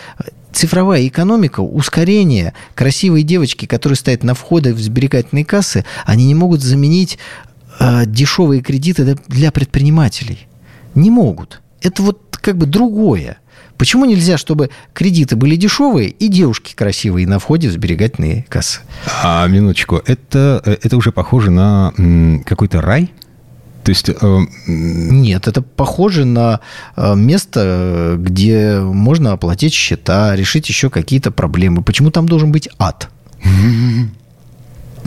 цифровая 0.52 1.06
экономика, 1.06 1.60
ускорение, 1.60 2.54
красивые 2.74 3.22
девочки, 3.24 3.66
которые 3.66 3.96
стоят 3.96 4.24
на 4.24 4.34
входе 4.34 4.72
в 4.72 4.80
сберегательные 4.80 5.44
кассы, 5.44 5.84
они 6.06 6.24
не 6.24 6.34
могут 6.34 6.62
заменить 6.62 7.18
э, 7.78 8.06
дешевые 8.06 8.62
кредиты 8.62 9.18
для 9.28 9.52
предпринимателей. 9.52 10.48
Не 10.94 11.10
могут. 11.10 11.60
Это 11.82 12.02
вот 12.02 12.25
как 12.46 12.56
бы 12.56 12.66
другое. 12.66 13.38
Почему 13.76 14.04
нельзя, 14.04 14.38
чтобы 14.38 14.70
кредиты 14.94 15.34
были 15.34 15.56
дешевые 15.56 16.10
и 16.10 16.28
девушки 16.28 16.74
красивые 16.76 17.26
на 17.26 17.40
входе 17.40 17.68
в 17.68 17.72
сберегательные 17.72 18.46
кассы? 18.48 18.80
А, 19.22 19.46
минуточку, 19.48 20.00
это, 20.06 20.62
это 20.64 20.96
уже 20.96 21.10
похоже 21.10 21.50
на 21.50 21.92
какой-то 22.46 22.80
рай? 22.80 23.10
То 23.82 23.90
есть... 23.90 24.08
Э... 24.08 24.38
Нет, 24.68 25.48
это 25.48 25.60
похоже 25.60 26.24
на 26.24 26.60
э, 26.96 27.16
место, 27.16 28.16
где 28.16 28.78
можно 28.78 29.32
оплатить 29.32 29.74
счета, 29.74 30.36
решить 30.36 30.68
еще 30.68 30.88
какие-то 30.88 31.32
проблемы. 31.32 31.82
Почему 31.82 32.12
там 32.12 32.28
должен 32.28 32.52
быть 32.52 32.68
ад? 32.78 33.10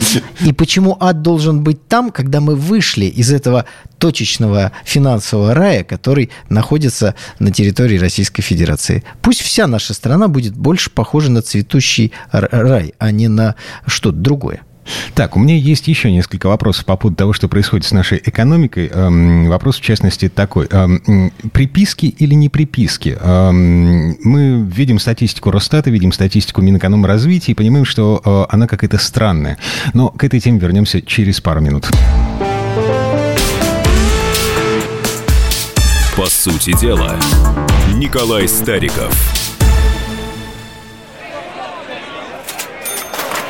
И 0.44 0.52
почему 0.52 0.96
ад 1.00 1.22
должен 1.22 1.62
быть 1.62 1.86
там, 1.88 2.10
когда 2.10 2.40
мы 2.40 2.54
вышли 2.54 3.06
из 3.06 3.32
этого 3.32 3.64
точечного 3.98 4.72
финансового 4.84 5.54
рая, 5.54 5.84
который 5.84 6.30
находится 6.48 7.14
на 7.38 7.50
территории 7.52 7.98
Российской 7.98 8.42
Федерации? 8.42 9.04
Пусть 9.22 9.42
вся 9.42 9.66
наша 9.66 9.94
страна 9.94 10.28
будет 10.28 10.54
больше 10.54 10.90
похожа 10.90 11.30
на 11.30 11.42
цветущий 11.42 12.12
рай, 12.30 12.94
а 12.98 13.10
не 13.10 13.28
на 13.28 13.54
что-то 13.86 14.16
другое. 14.16 14.62
Так, 15.14 15.36
у 15.36 15.38
меня 15.38 15.56
есть 15.56 15.88
еще 15.88 16.10
несколько 16.10 16.46
вопросов 16.48 16.84
по 16.84 16.96
поводу 16.96 17.16
того, 17.16 17.32
что 17.32 17.48
происходит 17.48 17.86
с 17.86 17.92
нашей 17.92 18.20
экономикой. 18.24 18.90
Эм, 18.92 19.48
вопрос, 19.48 19.78
в 19.78 19.82
частности, 19.82 20.28
такой. 20.28 20.66
Эм, 20.70 21.32
приписки 21.52 22.06
или 22.06 22.34
не 22.34 22.48
приписки? 22.48 23.16
Эм, 23.20 24.16
мы 24.22 24.62
видим 24.62 24.98
статистику 24.98 25.50
Росстата, 25.50 25.90
видим 25.90 26.12
статистику 26.12 26.62
Минэкономразвития 26.62 27.52
и 27.52 27.54
понимаем, 27.54 27.84
что 27.84 28.20
э, 28.24 28.54
она 28.54 28.66
какая-то 28.66 28.98
странная. 28.98 29.58
Но 29.94 30.08
к 30.08 30.24
этой 30.24 30.40
теме 30.40 30.58
вернемся 30.58 31.02
через 31.02 31.40
пару 31.40 31.60
минут. 31.60 31.88
По 36.16 36.26
сути 36.26 36.78
дела, 36.78 37.16
Николай 37.94 38.46
Стариков– 38.48 39.36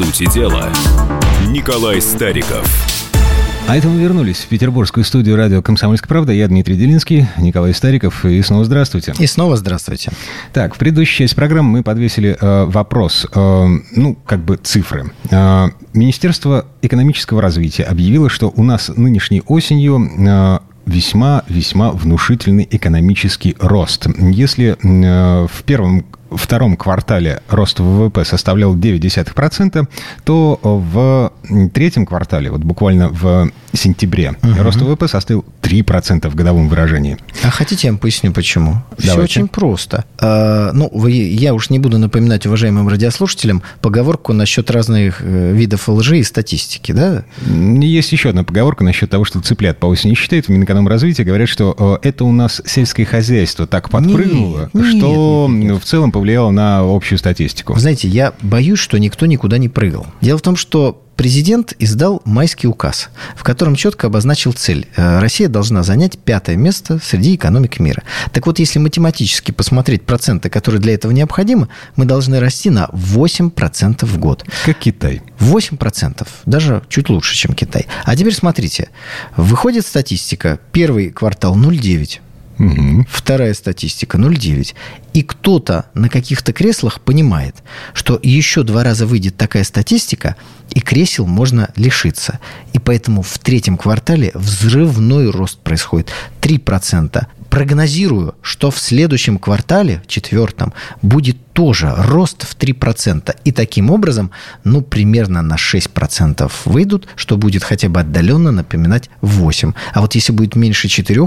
Сути 0.00 0.32
дела, 0.32 0.70
Николай 1.48 2.00
Стариков. 2.00 2.66
А 3.68 3.76
это 3.76 3.86
мы 3.88 4.00
вернулись 4.00 4.38
в 4.38 4.46
петербургскую 4.46 5.04
студию 5.04 5.36
радио 5.36 5.60
«Комсомольская 5.60 6.08
правда». 6.08 6.32
Я 6.32 6.48
Дмитрий 6.48 6.76
Делинский, 6.76 7.28
Николай 7.36 7.74
Стариков. 7.74 8.24
И 8.24 8.40
снова 8.40 8.64
здравствуйте. 8.64 9.12
И 9.18 9.26
снова 9.26 9.56
здравствуйте. 9.56 10.10
Так, 10.54 10.74
в 10.74 10.78
предыдущей 10.78 11.18
части 11.18 11.34
программы 11.34 11.70
мы 11.70 11.82
подвесили 11.82 12.34
э, 12.40 12.64
вопрос, 12.64 13.26
э, 13.30 13.66
ну, 13.94 14.16
как 14.24 14.42
бы 14.42 14.56
цифры. 14.56 15.12
Э, 15.30 15.66
Министерство 15.92 16.64
экономического 16.80 17.42
развития 17.42 17.82
объявило, 17.82 18.30
что 18.30 18.50
у 18.56 18.62
нас 18.62 18.88
нынешней 18.88 19.42
осенью 19.46 20.00
э, 20.00 20.60
весьма-весьма 20.86 21.90
внушительный 21.90 22.66
экономический 22.70 23.54
рост. 23.60 24.06
Если 24.18 24.78
э, 24.82 25.46
в 25.46 25.62
первом 25.64 26.06
втором 26.30 26.76
квартале 26.76 27.42
рост 27.48 27.80
ВВП 27.80 28.24
составлял 28.24 28.76
0,9%, 28.76 29.86
то 30.24 30.58
в 30.62 31.32
третьем 31.72 32.06
квартале, 32.06 32.50
вот 32.50 32.62
буквально 32.62 33.08
в 33.08 33.50
сентябре, 33.76 34.34
угу. 34.42 34.62
рост 34.62 34.80
ВВП 34.80 35.08
составил 35.08 35.44
3% 35.62 36.28
в 36.28 36.34
годовом 36.34 36.68
выражении. 36.68 37.16
А 37.42 37.50
хотите, 37.50 37.86
я 37.86 37.92
вам 37.92 37.98
поясню, 37.98 38.32
почему? 38.32 38.82
Давайте. 38.98 39.10
Все 39.10 39.20
очень 39.20 39.48
просто. 39.48 40.04
А, 40.18 40.72
ну, 40.72 40.90
вы, 40.92 41.12
я 41.12 41.54
уж 41.54 41.70
не 41.70 41.78
буду 41.78 41.98
напоминать 41.98 42.46
уважаемым 42.46 42.88
радиослушателям 42.88 43.62
поговорку 43.80 44.32
насчет 44.32 44.70
разных 44.70 45.20
э, 45.22 45.52
видов 45.52 45.88
лжи 45.88 46.18
и 46.18 46.22
статистики, 46.24 46.92
да? 46.92 47.24
Есть 47.46 48.12
еще 48.12 48.30
одна 48.30 48.44
поговорка 48.44 48.84
насчет 48.84 49.10
того, 49.10 49.24
что 49.24 49.40
цыплят 49.40 49.78
по 49.78 49.86
осени 49.86 50.14
считают. 50.14 50.46
В 50.46 50.48
Минэкономразвитии 50.48 51.22
говорят, 51.22 51.48
что 51.48 51.98
э, 52.02 52.08
это 52.08 52.24
у 52.24 52.32
нас 52.32 52.62
сельское 52.64 53.04
хозяйство 53.04 53.66
так 53.66 53.90
подпрыгнуло, 53.90 54.70
нет, 54.72 54.86
что 54.86 55.46
нет, 55.48 55.62
нет, 55.62 55.72
нет. 55.72 55.82
в 55.82 55.86
целом 55.86 56.12
повлияло 56.12 56.50
на 56.50 56.80
общую 56.80 57.18
статистику. 57.18 57.78
Знаете, 57.78 58.08
я 58.08 58.32
боюсь, 58.42 58.78
что 58.78 58.98
никто 58.98 59.26
никуда 59.26 59.58
не 59.58 59.68
прыгал. 59.68 60.06
Дело 60.20 60.38
в 60.38 60.42
том, 60.42 60.56
что 60.56 61.02
президент 61.20 61.74
издал 61.78 62.22
майский 62.24 62.66
указ, 62.66 63.10
в 63.36 63.44
котором 63.44 63.74
четко 63.76 64.06
обозначил 64.06 64.54
цель. 64.54 64.88
Э, 64.96 65.18
Россия 65.18 65.50
должна 65.50 65.82
занять 65.82 66.18
пятое 66.18 66.56
место 66.56 66.98
среди 66.98 67.34
экономик 67.34 67.78
мира. 67.78 68.04
Так 68.32 68.46
вот, 68.46 68.58
если 68.58 68.78
математически 68.78 69.50
посмотреть 69.50 70.06
проценты, 70.06 70.48
которые 70.48 70.80
для 70.80 70.94
этого 70.94 71.12
необходимы, 71.12 71.68
мы 71.94 72.06
должны 72.06 72.40
расти 72.40 72.70
на 72.70 72.88
8% 72.94 74.06
в 74.06 74.18
год. 74.18 74.46
Как 74.64 74.78
Китай. 74.78 75.20
8%. 75.40 76.26
Даже 76.46 76.82
чуть 76.88 77.10
лучше, 77.10 77.36
чем 77.36 77.52
Китай. 77.52 77.86
А 78.04 78.16
теперь 78.16 78.32
смотрите. 78.32 78.88
Выходит 79.36 79.86
статистика. 79.86 80.58
Первый 80.72 81.10
квартал 81.10 81.54
0,9. 81.54 82.20
Угу. 82.60 83.06
Вторая 83.08 83.54
статистика 83.54 84.18
0,9. 84.18 84.74
И 85.14 85.22
кто-то 85.22 85.86
на 85.94 86.10
каких-то 86.10 86.52
креслах 86.52 87.00
понимает, 87.00 87.56
что 87.94 88.20
еще 88.22 88.62
два 88.62 88.84
раза 88.84 89.06
выйдет 89.06 89.36
такая 89.38 89.64
статистика, 89.64 90.36
и 90.68 90.80
кресел 90.80 91.26
можно 91.26 91.70
лишиться. 91.74 92.38
И 92.74 92.78
поэтому 92.78 93.22
в 93.22 93.38
третьем 93.38 93.78
квартале 93.78 94.30
взрывной 94.34 95.30
рост 95.30 95.58
происходит. 95.58 96.10
3%. 96.42 97.26
Прогнозирую, 97.50 98.34
что 98.42 98.70
в 98.70 98.78
следующем 98.78 99.38
квартале, 99.38 100.02
четвертом, 100.06 100.72
будет 101.02 101.36
тоже 101.52 101.92
рост 101.94 102.46
в 102.48 102.56
3%. 102.56 103.36
И 103.44 103.52
таким 103.52 103.90
образом, 103.90 104.30
ну, 104.64 104.82
примерно 104.82 105.42
на 105.42 105.56
6% 105.56 106.50
выйдут, 106.64 107.08
что 107.16 107.36
будет 107.36 107.64
хотя 107.64 107.88
бы 107.88 108.00
отдаленно 108.00 108.52
напоминать 108.52 109.10
8. 109.20 109.72
А 109.92 110.00
вот 110.00 110.14
если 110.14 110.32
будет 110.32 110.56
меньше 110.56 110.88
4, 110.88 111.20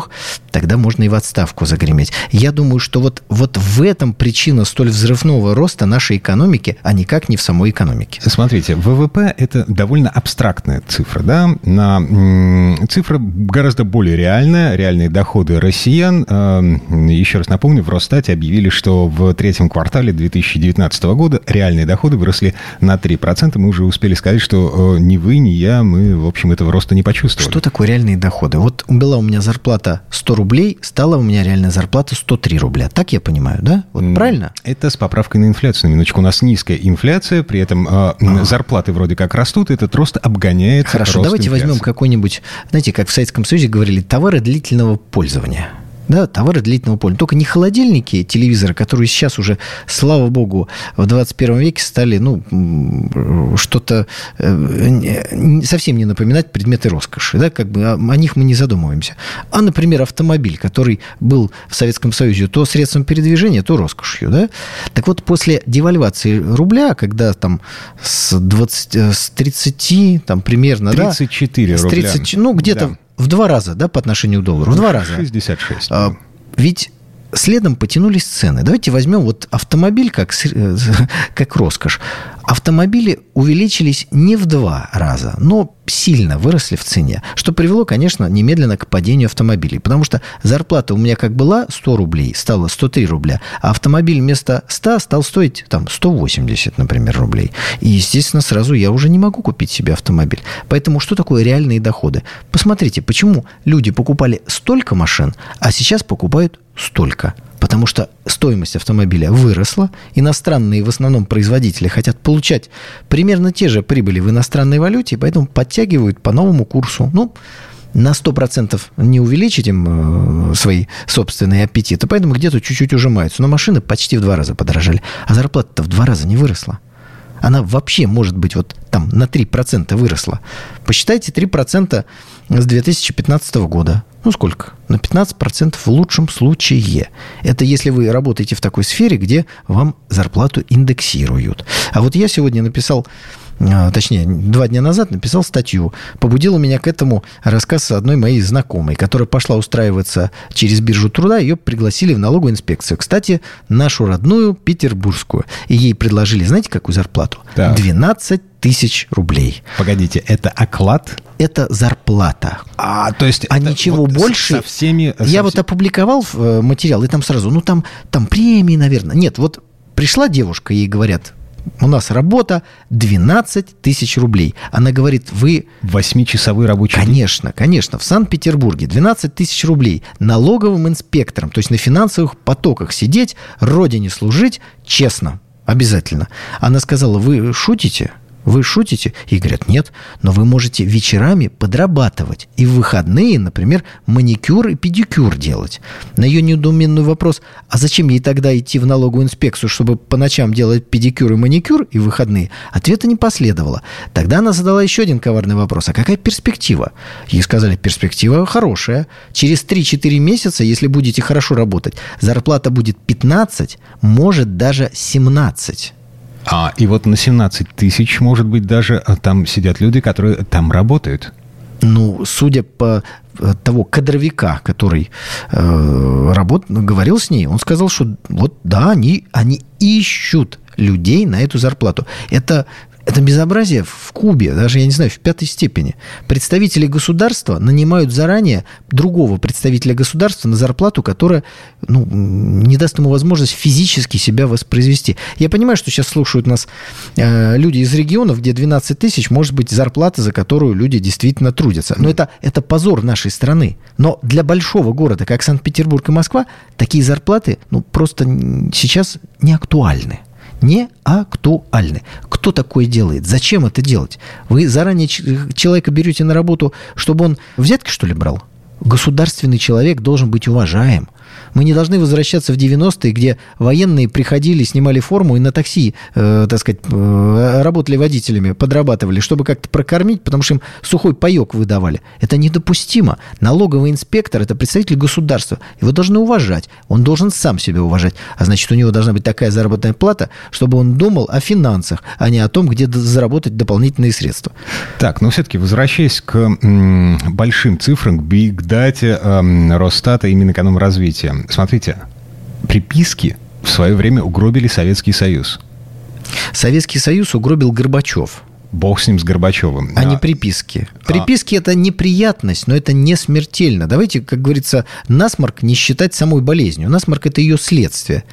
тогда 0.49 0.77
можно 0.77 1.03
и 1.03 1.09
в 1.09 1.13
отставку 1.13 1.65
загреметь. 1.65 2.13
Я 2.31 2.51
думаю, 2.51 2.79
что 2.79 3.01
вот, 3.01 3.21
вот 3.29 3.57
в 3.57 3.81
этом 3.81 4.13
причина 4.13 4.65
столь 4.65 4.89
взрывного 4.89 5.55
роста 5.55 5.85
нашей 5.85 6.17
экономики, 6.17 6.77
а 6.83 6.93
никак 6.93 7.29
не 7.29 7.37
в 7.37 7.41
самой 7.41 7.71
экономике. 7.71 8.21
Смотрите, 8.25 8.75
ВВП– 8.75 9.33
это 9.37 9.65
довольно 9.67 10.09
абстрактная 10.09 10.81
цифра, 10.87 11.21
да? 11.21 11.49
На, 11.63 12.01
цифра 12.89 13.19
гораздо 13.19 13.83
более 13.83 14.15
реальная, 14.15 14.75
реальные 14.75 15.09
доходы 15.09 15.59
россиян. 15.59 16.12
Эм, 16.21 17.07
еще 17.07 17.39
раз 17.39 17.47
напомню, 17.47 17.83
в 17.83 17.89
Росстате 17.89 18.33
объявили, 18.33 18.69
что 18.69 19.07
в 19.07 19.33
третьем 19.33 19.69
квартале 19.69 20.13
2019 20.13 21.03
года 21.03 21.41
реальные 21.47 21.85
доходы 21.85 22.17
выросли 22.17 22.53
на 22.79 22.95
3%. 22.95 23.57
Мы 23.57 23.69
уже 23.69 23.83
успели 23.83 24.13
сказать, 24.13 24.41
что 24.41 24.95
э, 24.97 24.99
ни 24.99 25.17
вы, 25.17 25.37
ни 25.39 25.49
я, 25.49 25.83
мы, 25.83 26.17
в 26.17 26.27
общем, 26.27 26.51
этого 26.51 26.71
роста 26.71 26.95
не 26.95 27.03
почувствовали. 27.03 27.49
Что 27.49 27.59
такое 27.59 27.87
реальные 27.87 28.17
доходы? 28.17 28.59
Вот 28.59 28.83
была 28.87 29.17
у 29.17 29.21
меня 29.21 29.41
зарплата 29.41 30.01
100 30.11 30.35
рублей, 30.35 30.77
стала 30.81 31.17
у 31.17 31.21
меня 31.21 31.43
реальная 31.43 31.71
зарплата 31.71 32.15
103 32.15 32.57
рубля. 32.59 32.89
Так 32.89 33.13
я 33.13 33.19
понимаю, 33.19 33.59
да? 33.61 33.85
Вот 33.93 34.03
правильно? 34.13 34.53
Это 34.63 34.89
с 34.89 34.97
поправкой 34.97 35.41
на 35.41 35.45
инфляцию. 35.45 35.89
На 35.89 35.93
минуточку, 35.95 36.19
у 36.19 36.23
нас 36.23 36.41
низкая 36.41 36.77
инфляция, 36.77 37.43
при 37.43 37.59
этом 37.59 37.87
э, 37.89 38.43
зарплаты 38.43 38.91
вроде 38.91 39.15
как 39.15 39.33
растут, 39.35 39.71
этот 39.71 39.95
рост 39.95 40.17
обгоняет 40.21 40.87
Хорошо, 40.87 41.19
рост 41.19 41.25
давайте 41.25 41.47
инфляции. 41.47 41.67
возьмем 41.67 41.83
какой-нибудь, 41.83 42.41
знаете, 42.69 42.93
как 42.93 43.07
в 43.07 43.11
Советском 43.11 43.45
Союзе 43.45 43.67
говорили, 43.67 44.01
товары 44.01 44.39
длительного 44.39 44.95
пользования– 44.97 45.69
да, 46.07 46.27
товары 46.27 46.61
длительного 46.61 46.97
пользования. 46.97 47.19
Только 47.19 47.35
не 47.35 47.45
холодильники, 47.45 48.23
телевизоры, 48.23 48.73
которые 48.73 49.07
сейчас 49.07 49.39
уже, 49.39 49.57
слава 49.87 50.27
богу, 50.27 50.67
в 50.97 51.05
21 51.05 51.57
веке 51.57 51.81
стали, 51.81 52.17
ну, 52.17 52.43
что-то 53.57 54.07
э, 54.37 55.61
совсем 55.63 55.97
не 55.97 56.05
напоминать 56.05 56.51
предметы 56.51 56.89
роскоши, 56.89 57.37
да, 57.37 57.49
как 57.49 57.69
бы 57.69 57.91
о, 57.91 58.15
них 58.17 58.35
мы 58.35 58.43
не 58.43 58.53
задумываемся. 58.53 59.15
А, 59.51 59.61
например, 59.61 60.01
автомобиль, 60.01 60.57
который 60.57 60.99
был 61.19 61.51
в 61.67 61.75
Советском 61.75 62.11
Союзе 62.11 62.47
то 62.47 62.65
средством 62.65 63.05
передвижения, 63.05 63.63
то 63.63 63.77
роскошью, 63.77 64.29
да. 64.29 64.49
Так 64.93 65.07
вот, 65.07 65.23
после 65.23 65.61
девальвации 65.65 66.37
рубля, 66.37 66.93
когда 66.93 67.33
там 67.33 67.61
с 68.01 68.37
20, 68.37 68.95
э, 68.95 69.13
с 69.13 69.29
30, 69.29 70.25
там 70.25 70.41
примерно, 70.41 70.91
34 70.91 71.75
да, 71.75 71.83
рубля. 71.83 72.01
30, 72.01 72.37
ну, 72.37 72.53
где-то 72.53 72.87
да 72.89 72.97
в 73.23 73.27
два 73.27 73.47
раза, 73.47 73.73
да, 73.73 73.87
по 73.87 73.99
отношению 73.99 74.41
к 74.41 74.43
доллару? 74.43 74.71
В 74.71 74.75
два 74.75 74.91
раза. 74.91 75.15
66. 75.15 75.91
А, 75.91 76.15
ведь 76.55 76.91
следом 77.33 77.75
потянулись 77.75 78.25
цены. 78.25 78.63
Давайте 78.63 78.91
возьмем 78.91 79.21
вот 79.21 79.47
автомобиль 79.51 80.11
как, 80.11 80.33
как 81.35 81.55
роскошь. 81.55 81.99
Автомобили 82.43 83.21
увеличились 83.33 84.07
не 84.11 84.35
в 84.35 84.45
два 84.45 84.89
раза, 84.91 85.35
но 85.37 85.75
сильно 85.85 86.37
выросли 86.37 86.75
в 86.75 86.83
цене, 86.83 87.21
что 87.35 87.53
привело, 87.53 87.85
конечно, 87.85 88.27
немедленно 88.27 88.77
к 88.77 88.87
падению 88.87 89.27
автомобилей. 89.27 89.79
Потому 89.79 90.03
что 90.03 90.21
зарплата 90.43 90.93
у 90.93 90.97
меня 90.97 91.15
как 91.15 91.35
была 91.35 91.65
100 91.69 91.95
рублей, 91.95 92.33
стала 92.35 92.67
103 92.67 93.05
рубля, 93.05 93.41
а 93.61 93.71
автомобиль 93.71 94.19
вместо 94.19 94.63
100 94.67 94.99
стал 94.99 95.23
стоить 95.23 95.65
там 95.69 95.87
180, 95.87 96.77
например, 96.77 97.17
рублей. 97.17 97.51
И, 97.79 97.89
естественно, 97.89 98.41
сразу 98.41 98.73
я 98.73 98.91
уже 98.91 99.09
не 99.09 99.19
могу 99.19 99.41
купить 99.41 99.71
себе 99.71 99.93
автомобиль. 99.93 100.41
Поэтому 100.67 100.99
что 100.99 101.15
такое 101.15 101.43
реальные 101.43 101.79
доходы? 101.79 102.23
Посмотрите, 102.51 103.01
почему 103.01 103.45
люди 103.65 103.91
покупали 103.91 104.41
столько 104.47 104.95
машин, 104.95 105.33
а 105.59 105.71
сейчас 105.71 106.03
покупают 106.03 106.59
столько 106.75 107.35
потому 107.63 107.87
что 107.87 108.09
стоимость 108.25 108.75
автомобиля 108.75 109.31
выросла, 109.31 109.89
иностранные 110.15 110.83
в 110.83 110.89
основном 110.89 111.23
производители 111.23 111.87
хотят 111.87 112.19
получать 112.19 112.69
примерно 113.07 113.53
те 113.53 113.69
же 113.69 113.81
прибыли 113.81 114.19
в 114.19 114.29
иностранной 114.29 114.79
валюте, 114.79 115.17
поэтому 115.17 115.47
подтягивают 115.47 116.19
по 116.19 116.33
новому 116.33 116.65
курсу. 116.65 117.09
Ну, 117.13 117.33
на 117.93 118.11
100% 118.11 118.81
не 118.97 119.21
увеличить 119.21 119.67
им 119.67 120.51
э, 120.51 120.55
свои 120.55 120.87
собственные 121.07 121.63
аппетиты, 121.63 122.05
поэтому 122.05 122.33
где-то 122.33 122.59
чуть-чуть 122.59 122.91
ужимаются. 122.91 123.41
Но 123.41 123.47
машины 123.47 123.79
почти 123.79 124.17
в 124.17 124.21
два 124.21 124.35
раза 124.35 124.55
подорожали, 124.55 125.01
а 125.25 125.33
зарплата-то 125.33 125.83
в 125.83 125.87
два 125.87 126.05
раза 126.05 126.27
не 126.27 126.35
выросла. 126.35 126.79
Она 127.43 127.61
вообще, 127.61 128.07
может 128.07 128.37
быть, 128.37 128.55
вот 128.55 128.73
там 128.89 129.09
на 129.09 129.25
3% 129.25 129.97
выросла. 129.97 130.39
Посчитайте 130.85 131.33
3% 131.33 132.05
с 132.47 132.65
2015 132.65 133.55
года. 133.55 134.03
Ну, 134.23 134.31
сколько? 134.31 134.71
На 134.87 134.95
15% 134.95 135.75
в 135.75 135.87
лучшем 135.87 136.29
случае. 136.29 137.09
Это 137.43 137.65
если 137.65 137.89
вы 137.89 138.09
работаете 138.13 138.55
в 138.55 138.61
такой 138.61 138.85
сфере, 138.85 139.17
где 139.17 139.45
вам 139.67 139.97
зарплату 140.07 140.63
индексируют. 140.69 141.65
А 141.91 142.01
вот 142.01 142.15
я 142.15 142.29
сегодня 142.29 142.63
написал 142.63 143.05
точнее, 143.91 144.25
два 144.25 144.67
дня 144.67 144.81
назад 144.81 145.11
написал 145.11 145.43
статью. 145.43 145.93
Побудила 146.19 146.57
меня 146.57 146.79
к 146.79 146.87
этому 146.87 147.23
рассказ 147.43 147.91
одной 147.91 148.15
моей 148.15 148.41
знакомой, 148.41 148.95
которая 148.95 149.27
пошла 149.27 149.55
устраиваться 149.55 150.31
через 150.53 150.81
биржу 150.81 151.09
труда. 151.09 151.37
Ее 151.37 151.55
пригласили 151.55 152.13
в 152.13 152.19
налоговую 152.19 152.53
инспекцию. 152.53 152.97
Кстати, 152.97 153.41
нашу 153.69 154.05
родную 154.05 154.53
петербургскую. 154.53 155.45
И 155.67 155.75
ей 155.75 155.93
предложили, 155.95 156.43
знаете, 156.43 156.69
какую 156.69 156.95
зарплату? 156.95 157.39
Так. 157.55 157.75
12 157.75 158.41
тысяч 158.59 159.07
рублей. 159.11 159.61
Погодите, 159.77 160.23
это 160.25 160.49
оклад? 160.49 161.21
Это 161.37 161.67
зарплата. 161.69 162.59
А, 162.77 163.11
то 163.11 163.25
есть... 163.25 163.45
А 163.49 163.59
ничего 163.59 163.97
вот 163.97 164.13
больше... 164.13 164.55
Со 164.55 164.61
всеми... 164.61 165.13
Я 165.19 165.39
со 165.39 165.43
вот 165.43 165.59
опубликовал 165.59 166.25
э, 166.33 166.61
материал, 166.61 167.03
и 167.03 167.07
там 167.07 167.21
сразу, 167.21 167.51
ну, 167.51 167.59
там, 167.59 167.83
там 168.09 168.25
премии, 168.25 168.77
наверное. 168.77 169.17
Нет, 169.17 169.37
вот 169.37 169.61
пришла 169.95 170.29
девушка, 170.29 170.73
ей 170.73 170.87
говорят, 170.87 171.33
у 171.81 171.87
нас 171.87 172.11
работа 172.11 172.63
12 172.89 173.81
тысяч 173.81 174.17
рублей. 174.17 174.55
Она 174.71 174.91
говорит, 174.91 175.27
вы... 175.31 175.67
Восьмичасовой 175.81 176.65
рабочий 176.65 176.95
Конечно, 176.95 177.49
день? 177.49 177.55
конечно. 177.55 177.97
В 177.97 178.03
Санкт-Петербурге 178.03 178.87
12 178.87 179.33
тысяч 179.33 179.63
рублей 179.65 180.03
налоговым 180.19 180.87
инспектором, 180.87 181.49
то 181.49 181.59
есть 181.59 181.69
на 181.69 181.77
финансовых 181.77 182.37
потоках 182.37 182.91
сидеть, 182.93 183.35
родине 183.59 184.09
служить 184.09 184.61
честно, 184.85 185.39
обязательно. 185.65 186.27
Она 186.59 186.79
сказала, 186.79 187.17
вы 187.17 187.53
шутите? 187.53 188.11
Вы 188.45 188.63
шутите? 188.63 189.13
И 189.27 189.37
говорят, 189.37 189.67
нет, 189.67 189.91
но 190.21 190.31
вы 190.31 190.45
можете 190.45 190.83
вечерами 190.83 191.47
подрабатывать. 191.47 192.49
И 192.57 192.65
в 192.65 192.73
выходные, 192.73 193.39
например, 193.39 193.83
маникюр 194.05 194.67
и 194.67 194.75
педикюр 194.75 195.35
делать. 195.37 195.81
На 196.17 196.25
ее 196.25 196.41
недоуменный 196.41 197.03
вопрос, 197.03 197.41
а 197.69 197.77
зачем 197.77 198.09
ей 198.09 198.19
тогда 198.19 198.55
идти 198.57 198.79
в 198.79 198.85
налоговую 198.85 199.25
инспекцию, 199.25 199.69
чтобы 199.69 199.95
по 199.95 200.17
ночам 200.17 200.53
делать 200.53 200.85
педикюр 200.89 201.33
и 201.33 201.35
маникюр 201.35 201.87
и 201.91 201.99
выходные? 201.99 202.51
Ответа 202.71 203.07
не 203.07 203.15
последовало. 203.15 203.81
Тогда 204.13 204.39
она 204.39 204.51
задала 204.51 204.83
еще 204.83 205.03
один 205.03 205.19
коварный 205.19 205.55
вопрос. 205.55 205.89
А 205.89 205.93
какая 205.93 206.17
перспектива? 206.17 206.91
Ей 207.29 207.41
сказали, 207.41 207.75
перспектива 207.75 208.45
хорошая. 208.45 209.07
Через 209.31 209.63
3-4 209.63 210.19
месяца, 210.19 210.63
если 210.63 210.87
будете 210.87 211.21
хорошо 211.21 211.55
работать, 211.55 211.95
зарплата 212.19 212.69
будет 212.69 212.97
15, 212.97 213.77
может 214.01 214.57
даже 214.57 214.91
17. 214.93 215.93
А, 216.45 216.73
и 216.77 216.87
вот 216.87 217.05
на 217.05 217.15
17 217.15 217.67
тысяч, 217.69 218.19
может 218.19 218.45
быть, 218.45 218.65
даже 218.65 218.97
а, 218.97 219.15
там 219.15 219.45
сидят 219.45 219.79
люди, 219.79 220.01
которые 220.01 220.35
там 220.35 220.71
работают. 220.71 221.33
Ну, 221.81 222.23
судя 222.25 222.63
по 222.63 223.03
э, 223.39 223.53
того 223.63 223.83
кадровика, 223.83 224.61
который 224.63 225.09
э, 225.51 226.31
работ, 226.33 226.65
говорил 226.69 227.19
с 227.19 227.29
ней, 227.29 227.45
он 227.45 227.59
сказал, 227.59 227.89
что 227.89 228.15
вот 228.29 228.57
да, 228.63 228.91
они, 228.91 229.25
они 229.33 229.61
ищут 229.79 230.59
людей 230.77 231.25
на 231.25 231.41
эту 231.41 231.57
зарплату. 231.57 232.05
Это 232.29 232.65
это 233.05 233.21
безобразие 233.21 233.83
в 233.83 234.11
Кубе, 234.13 234.53
даже, 234.53 234.79
я 234.79 234.85
не 234.85 234.91
знаю, 234.91 235.11
в 235.11 235.19
пятой 235.19 235.45
степени. 235.45 235.95
Представители 236.27 236.87
государства 236.87 237.59
нанимают 237.59 238.11
заранее 238.11 238.63
другого 238.89 239.37
представителя 239.37 239.93
государства 239.93 240.47
на 240.47 240.55
зарплату, 240.55 241.03
которая 241.03 241.43
ну, 241.85 242.05
не 242.05 242.77
даст 242.77 242.97
ему 242.99 243.09
возможность 243.09 243.51
физически 243.51 244.17
себя 244.17 244.47
воспроизвести. 244.47 245.17
Я 245.37 245.49
понимаю, 245.49 245.75
что 245.75 245.91
сейчас 245.91 246.07
слушают 246.07 246.47
нас 246.47 246.67
э, 247.17 247.57
люди 247.57 247.79
из 247.79 247.93
регионов, 247.93 248.39
где 248.39 248.53
12 248.53 248.97
тысяч 248.97 249.29
может 249.29 249.53
быть 249.53 249.69
зарплата, 249.69 250.21
за 250.21 250.31
которую 250.31 250.73
люди 250.73 250.99
действительно 250.99 251.51
трудятся. 251.51 251.95
Но 251.97 252.09
это, 252.09 252.29
это 252.41 252.61
позор 252.61 253.03
нашей 253.03 253.31
страны. 253.31 253.77
Но 253.97 254.19
для 254.23 254.43
большого 254.43 254.93
города, 254.93 255.25
как 255.25 255.43
Санкт-Петербург 255.43 256.07
и 256.07 256.11
Москва, 256.13 256.45
такие 256.77 257.03
зарплаты 257.03 257.57
ну, 257.69 257.81
просто 257.81 258.25
сейчас 258.71 259.17
не 259.41 259.53
актуальны 259.53 260.21
не 260.63 260.89
актуальны. 261.03 262.01
Кто 262.29 262.51
такое 262.51 262.85
делает? 262.85 263.27
Зачем 263.27 263.65
это 263.65 263.81
делать? 263.81 264.17
Вы 264.49 264.67
заранее 264.67 265.07
человека 265.07 265.91
берете 265.91 266.23
на 266.23 266.33
работу, 266.33 266.73
чтобы 266.95 267.25
он 267.25 267.37
взятки, 267.57 267.89
что 267.89 268.07
ли, 268.07 268.13
брал? 268.13 268.41
Государственный 268.79 269.59
человек 269.59 270.01
должен 270.01 270.31
быть 270.31 270.47
уважаем. 270.47 271.07
Мы 271.53 271.63
не 271.63 271.73
должны 271.73 271.99
возвращаться 271.99 272.53
в 272.53 272.57
90-е, 272.57 273.11
где 273.11 273.37
военные 273.59 274.09
приходили, 274.09 274.63
снимали 274.63 274.99
форму 274.99 275.37
и 275.37 275.39
на 275.39 275.51
такси, 275.51 275.93
э, 276.15 276.47
так 276.49 276.59
сказать, 276.59 276.81
э, 276.91 277.61
работали 277.61 277.95
водителями, 277.95 278.51
подрабатывали, 278.51 279.19
чтобы 279.19 279.43
как-то 279.43 279.69
прокормить, 279.69 280.23
потому 280.23 280.43
что 280.43 280.55
им 280.55 280.61
сухой 280.81 281.13
паек 281.13 281.53
выдавали. 281.53 282.01
Это 282.21 282.37
недопустимо. 282.37 283.17
Налоговый 283.39 283.91
инспектор– 283.91 284.41
это 284.43 284.55
представитель 284.55 284.95
государства. 284.95 285.59
Его 285.81 285.91
должны 285.91 286.19
уважать. 286.19 286.69
Он 286.87 287.03
должен 287.03 287.31
сам 287.31 287.59
себя 287.59 287.81
уважать. 287.81 288.15
А 288.37 288.45
значит, 288.45 288.71
у 288.71 288.75
него 288.75 288.91
должна 288.91 289.13
быть 289.13 289.23
такая 289.23 289.51
заработная 289.51 289.93
плата, 289.93 290.29
чтобы 290.51 290.77
он 290.77 290.97
думал 290.97 291.29
о 291.31 291.39
финансах, 291.39 292.03
а 292.17 292.29
не 292.29 292.39
о 292.39 292.47
том, 292.47 292.67
где 292.67 292.87
заработать 292.87 293.55
дополнительные 293.57 294.11
средства. 294.11 294.51
Так, 294.99 295.21
но 295.21 295.29
все-таки 295.29 295.57
возвращаясь 295.57 296.21
к 296.21 296.35
м, 296.35 297.17
большим 297.29 297.79
цифрам, 297.79 298.19
к 298.19 298.23
Data, 298.23 299.19
э, 299.21 299.77
Росстата 299.77 300.27
и 300.27 300.35
Минэкономразвития. 300.35 301.42
Смотрите, 301.49 301.97
приписки 302.67 303.37
в 303.61 303.69
свое 303.69 303.95
время 303.95 304.23
угробили 304.23 304.67
Советский 304.67 305.11
Союз. 305.11 305.59
Советский 306.53 306.99
Союз 306.99 307.35
угробил 307.35 307.71
Горбачев. 307.71 308.43
Бог 308.71 308.99
с 308.99 309.07
ним, 309.07 309.19
с 309.19 309.23
Горбачевым. 309.23 309.91
А 309.95 310.01
да. 310.01 310.09
не 310.09 310.17
приписки. 310.17 310.87
Приписки 311.05 311.53
а... 311.53 311.59
это 311.59 311.75
неприятность, 311.75 312.65
но 312.67 312.75
это 312.75 312.91
не 312.91 313.15
смертельно. 313.15 313.87
Давайте, 313.87 314.19
как 314.19 314.41
говорится, 314.41 314.85
насморк 315.07 315.61
не 315.61 315.75
считать 315.75 316.15
самой 316.15 316.41
болезнью. 316.41 316.89
Насморк 316.89 317.27
это 317.27 317.39
ее 317.39 317.57
следствие. 317.59 318.23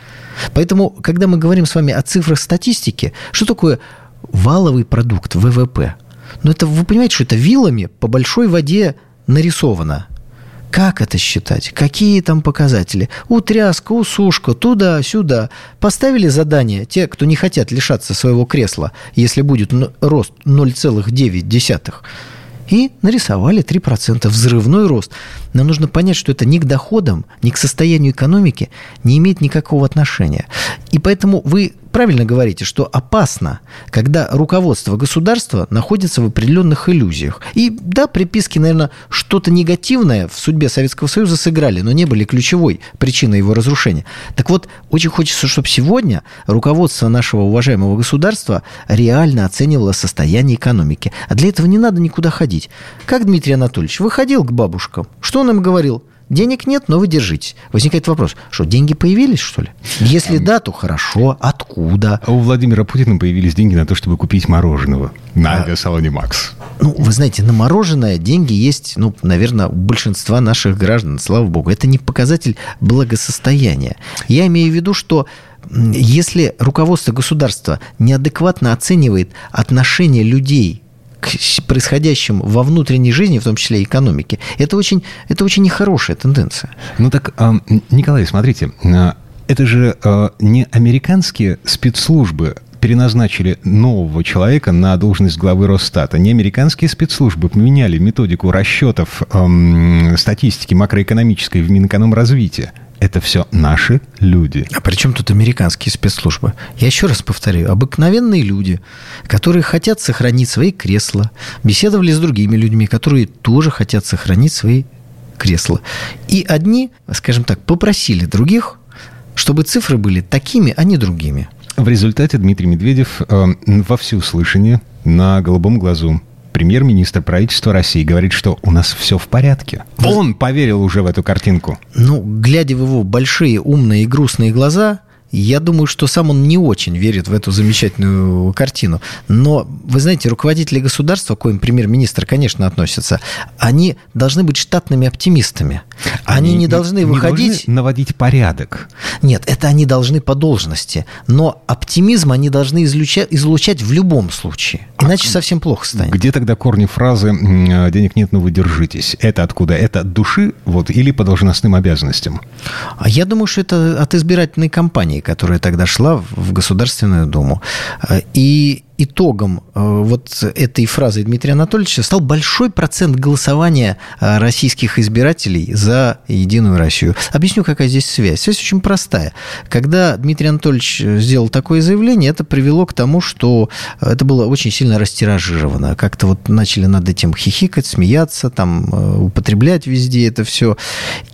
Поэтому, 0.55 0.89
когда 0.89 1.27
мы 1.27 1.37
говорим 1.37 1.67
с 1.67 1.75
вами 1.75 1.93
о 1.93 2.01
цифрах 2.01 2.41
статистики, 2.41 3.13
что 3.33 3.45
такое 3.45 3.81
валовый 4.23 4.87
продукт 4.87 5.35
ВВП? 5.35 5.97
Ну, 6.43 6.51
это 6.51 6.67
вы 6.67 6.85
понимаете, 6.87 7.17
что 7.17 7.25
это 7.25 7.37
вилами 7.37 7.87
по 7.87 8.09
большой 8.09 8.49
воде 8.49 8.95
нарисовано. 9.27 10.07
Как 10.71 11.01
это 11.01 11.19
считать? 11.19 11.71
Какие 11.71 12.21
там 12.21 12.43
показатели? 12.43 13.09
Утряска, 13.29 13.93
усушка, 13.93 14.55
туда-сюда. 14.55 15.51
Поставили 15.81 16.29
задание 16.29 16.85
те, 16.85 17.09
кто 17.09 17.27
не 17.27 17.35
хотят 17.35 17.73
лишаться 17.73 18.15
своего 18.15 18.45
кресла, 18.45 18.93
если 19.15 19.43
будет 19.43 19.73
рост 20.01 20.33
0,9 20.45 21.95
и 22.71 22.93
нарисовали 23.03 23.63
3%. 23.63 24.29
Взрывной 24.29 24.87
рост. 24.87 25.11
Нам 25.53 25.67
нужно 25.67 25.89
понять, 25.89 26.17
что 26.17 26.33
это 26.33 26.47
ни 26.47 26.59
к 26.59 26.65
доходам, 26.65 27.25
ни 27.43 27.51
к 27.51 27.57
состоянию 27.57 28.13
экономики 28.13 28.71
не 29.03 29.19
имеет 29.19 29.41
никакого 29.41 29.85
отношения. 29.85 30.47
И 30.93 30.99
поэтому 30.99 31.43
вы 31.45 31.75
правильно 31.93 32.25
говорите, 32.25 32.65
что 32.65 32.89
опасно, 32.91 33.61
когда 33.91 34.29
руководство 34.31 34.97
государства 34.97 35.67
находится 35.71 36.23
в 36.23 36.27
определенных 36.27 36.89
иллюзиях. 36.89 37.41
И 37.55 37.71
да, 37.71 38.07
приписки, 38.07 38.59
наверное, 38.59 38.91
что-то 39.09 39.51
негативное 39.51 40.29
в 40.29 40.39
судьбе 40.39 40.69
Советского 40.69 41.09
Союза 41.09 41.37
сыграли, 41.37 41.81
но 41.81 41.93
не 41.93 42.05
были 42.05 42.25
ключевой 42.25 42.81
причиной 42.99 43.39
его 43.39 43.55
разрушения. 43.55 44.05
Так 44.37 44.51
вот, 44.51 44.69
очень 44.91 45.11
хочется, 45.11 45.47
чтобы 45.47 45.69
сегодня 45.69 46.23
руководство 46.47 47.09
нашего 47.09 47.43
уважаемого 47.43 47.97
государства 47.97 48.63
реально 48.89 49.45
оценивало 49.45 49.93
состояние 49.93 50.57
экономики. 50.57 51.13
А 51.29 51.35
для 51.35 51.49
этого 51.49 51.67
не 51.67 51.79
надо 51.79 52.01
никуда 52.01 52.31
ходить. 52.31 52.71
Как 53.07 53.25
Дмитрий 53.25 53.53
Анатольевич 53.53 54.01
выходил 54.01 54.45
к 54.45 54.53
бабушкам, 54.53 55.07
что 55.21 55.41
он 55.41 55.51
им 55.51 55.63
говорил? 55.63 56.05
Денег 56.31 56.67
нет, 56.67 56.85
но 56.89 56.99
вы 56.99 57.07
держитесь. 57.07 57.57
Возникает 57.73 58.09
вопрос, 58.09 58.37
что 58.51 58.65
деньги 58.65 58.95
появились, 58.95 59.41
что 59.41 59.63
ли? 59.63 59.69
Если 59.99 60.39
да, 60.39 60.61
то 60.61 60.73
хорошо. 60.73 61.37
Откуда? 61.41 62.21
А 62.25 62.33
у 62.33 62.39
Владимира 62.39 62.85
Путина 62.85 63.19
появились 63.19 63.55
деньги 63.55 63.75
на 63.75 63.85
то, 63.85 63.95
чтобы 63.95 64.17
купить 64.17 64.49
мороженого 64.49 65.13
на 65.35 65.53
а, 65.53 65.63
авиасалоне 65.63 66.11
«Макс». 66.11 66.53
Ну, 66.81 66.95
вы 66.97 67.13
знаете, 67.13 67.43
на 67.43 67.53
мороженое 67.53 68.17
деньги 68.17 68.55
есть, 68.55 68.95
ну, 68.97 69.15
наверное, 69.23 69.69
у 69.69 69.73
большинства 69.73 70.41
наших 70.41 70.79
граждан, 70.79 71.19
слава 71.19 71.47
богу. 71.47 71.71
Это 71.71 71.87
не 71.87 71.99
показатель 71.99 72.57
благосостояния. 72.81 73.97
Я 74.29 74.47
имею 74.47 74.73
в 74.73 74.75
виду, 74.75 74.95
что 74.95 75.27
если 75.71 76.55
руководство 76.59 77.13
государства 77.13 77.81
неадекватно 77.99 78.73
оценивает 78.73 79.31
отношение 79.53 80.23
людей 80.23 80.83
к 81.21 81.29
происходящему 81.67 82.45
во 82.45 82.63
внутренней 82.63 83.13
жизни, 83.13 83.39
в 83.39 83.45
том 83.45 83.57
числе 83.57 83.81
и 83.81 83.85
экономике, 83.85 84.39
это 84.59 84.77
очень, 84.77 85.03
это 85.29 85.45
очень 85.45 85.63
нехорошая 85.63 86.17
тенденция. 86.17 86.71
Ну 86.99 87.11
так, 87.11 87.35
Николай, 87.91 88.27
смотрите, 88.27 88.73
а, 88.85 89.17
это 89.47 89.67
же 89.67 89.97
а, 90.03 90.33
не 90.39 90.67
американские 90.73 91.59
спецслужбы 91.65 92.57
переназначили 92.81 93.59
нового 93.63 94.25
человека 94.25 94.73
на 94.73 94.97
должность 94.97 95.37
главы 95.37 95.67
Росстата. 95.67 96.19
Не 96.19 96.31
американские 96.31 96.89
спецслужбы 96.89 97.49
поменяли 97.49 97.99
методику 97.99 98.51
расчетов 98.51 99.23
эм, 99.33 100.17
статистики 100.17 100.75
макроэкономической 100.75 101.63
в 101.63 101.71
Минэкономразвития 101.71 102.73
это 103.01 103.21
все 103.21 103.49
наши 103.51 104.01
люди. 104.19 104.67
А 104.73 104.81
при 104.81 104.95
чем 104.95 105.13
тут 105.15 105.31
американские 105.31 105.93
спецслужбы? 105.93 106.53
Я 106.77 106.87
еще 106.87 107.07
раз 107.07 107.23
повторю, 107.23 107.71
обыкновенные 107.71 108.43
люди, 108.43 108.81
которые 109.27 109.63
хотят 109.63 110.01
сохранить 110.01 110.49
свои 110.49 110.71
кресла, 110.71 111.31
беседовали 111.65 112.13
с 112.13 112.19
другими 112.19 112.57
людьми, 112.57 112.87
которые 112.87 113.27
тоже 113.27 113.71
хотят 113.71 114.05
сохранить 114.05 114.53
свои 114.53 114.85
кресла. 115.39 115.81
И 116.29 116.45
одни, 116.47 116.91
скажем 117.13 117.45
так, 117.45 117.59
попросили 117.61 118.27
других, 118.27 118.79
чтобы 119.35 119.63
цифры 119.63 119.97
были 119.97 120.21
такими, 120.21 120.75
а 120.77 120.85
не 120.85 120.99
другими. 120.99 121.49
В 121.77 121.89
результате 121.89 122.37
Дмитрий 122.37 122.67
Медведев 122.67 123.23
э, 123.27 123.47
во 123.67 123.97
всеуслышание 123.97 124.83
на 125.05 125.41
голубом 125.41 125.79
глазу 125.79 126.21
премьер-министр 126.53 127.23
правительства 127.23 127.73
России 127.73 128.03
говорит, 128.05 128.33
что 128.33 128.59
у 128.63 128.71
нас 128.71 128.93
все 128.93 129.19
в 129.19 129.29
порядке. 129.29 129.85
Он 130.05 130.35
поверил 130.35 130.83
уже 130.83 131.03
в 131.03 131.07
эту 131.07 131.23
картинку. 131.23 131.79
Ну, 131.95 132.23
глядя 132.23 132.77
в 132.77 132.83
его 132.83 133.03
большие, 133.03 133.61
умные 133.61 134.05
и 134.05 134.07
грустные 134.07 134.53
глаза, 134.53 135.01
я 135.33 135.61
думаю, 135.61 135.87
что 135.87 136.07
сам 136.07 136.31
он 136.31 136.49
не 136.49 136.59
очень 136.59 136.97
верит 136.97 137.29
в 137.29 137.33
эту 137.33 137.51
замечательную 137.51 138.53
картину. 138.53 139.01
Но, 139.29 139.67
вы 139.85 140.01
знаете, 140.01 140.29
руководители 140.29 140.81
государства, 140.81 141.37
к 141.37 141.41
коим 141.41 141.59
премьер-министр, 141.59 142.27
конечно, 142.27 142.67
относятся, 142.67 143.21
они 143.59 143.97
должны 144.15 144.43
быть 144.43 144.57
штатными 144.57 145.07
оптимистами. 145.07 145.83
Они, 146.25 146.51
они 146.51 146.59
не 146.59 146.67
должны 146.67 147.07
выходить... 147.07 147.53
Должны 147.53 147.75
наводить 147.75 148.17
порядок. 148.17 148.89
Нет, 149.23 149.45
это 149.47 149.69
они 149.69 149.87
должны 149.87 150.21
по 150.21 150.35
должности. 150.35 151.07
Но 151.27 151.63
оптимизм 151.67 152.33
они 152.33 152.51
должны 152.51 152.85
излучать, 152.85 153.29
излучать 153.31 153.83
в 153.83 153.93
любом 153.93 154.31
случае. 154.31 154.89
Иначе 155.01 155.29
а 155.29 155.33
совсем 155.33 155.61
плохо 155.61 155.87
станет. 155.87 156.13
Где 156.13 156.33
тогда 156.33 156.57
корни 156.57 156.87
фразы 156.87 157.31
«денег 157.91 158.17
нет, 158.17 158.33
но 158.33 158.41
вы 158.41 158.51
держитесь»? 158.51 159.17
Это 159.21 159.43
откуда? 159.43 159.75
Это 159.75 160.01
от 160.01 160.13
души 160.13 160.55
вот, 160.65 160.91
или 160.91 161.11
по 161.11 161.25
должностным 161.25 161.75
обязанностям? 161.75 162.41
А 162.99 163.09
я 163.09 163.25
думаю, 163.25 163.47
что 163.47 163.61
это 163.61 164.03
от 164.03 164.15
избирательной 164.15 164.69
кампании 164.69 165.20
которая 165.21 165.59
тогда 165.59 165.87
шла 165.87 166.17
в 166.17 166.53
Государственную 166.53 167.27
Думу. 167.27 167.63
И 168.35 168.85
итогом 169.03 169.63
э, 169.75 169.81
вот 169.81 170.45
этой 170.55 170.87
фразы 170.87 171.23
Дмитрия 171.23 171.53
Анатольевича 171.53 172.03
стал 172.03 172.21
большой 172.21 172.71
процент 172.71 173.17
голосования 173.17 173.97
э, 174.21 174.39
российских 174.39 174.99
избирателей 174.99 175.73
за 175.75 176.19
Единую 176.29 176.79
Россию. 176.79 177.15
Объясню, 177.33 177.65
какая 177.65 177.89
здесь 177.89 178.07
связь. 178.07 178.41
Связь 178.41 178.59
очень 178.59 178.81
простая. 178.81 179.33
Когда 179.69 180.17
Дмитрий 180.17 180.49
Анатольевич 180.49 181.01
сделал 181.01 181.49
такое 181.49 181.81
заявление, 181.81 182.31
это 182.31 182.45
привело 182.45 182.87
к 182.87 182.93
тому, 182.93 183.21
что 183.21 183.71
это 184.01 184.25
было 184.25 184.47
очень 184.47 184.71
сильно 184.71 184.99
растиражировано. 184.99 185.97
Как-то 185.97 186.27
вот 186.27 186.49
начали 186.49 186.87
над 186.87 187.09
этим 187.09 187.35
хихикать, 187.35 187.87
смеяться, 187.87 188.51
там, 188.51 188.89
э, 188.93 189.19
употреблять 189.19 189.87
везде 189.87 190.29
это 190.29 190.45
все. 190.45 190.77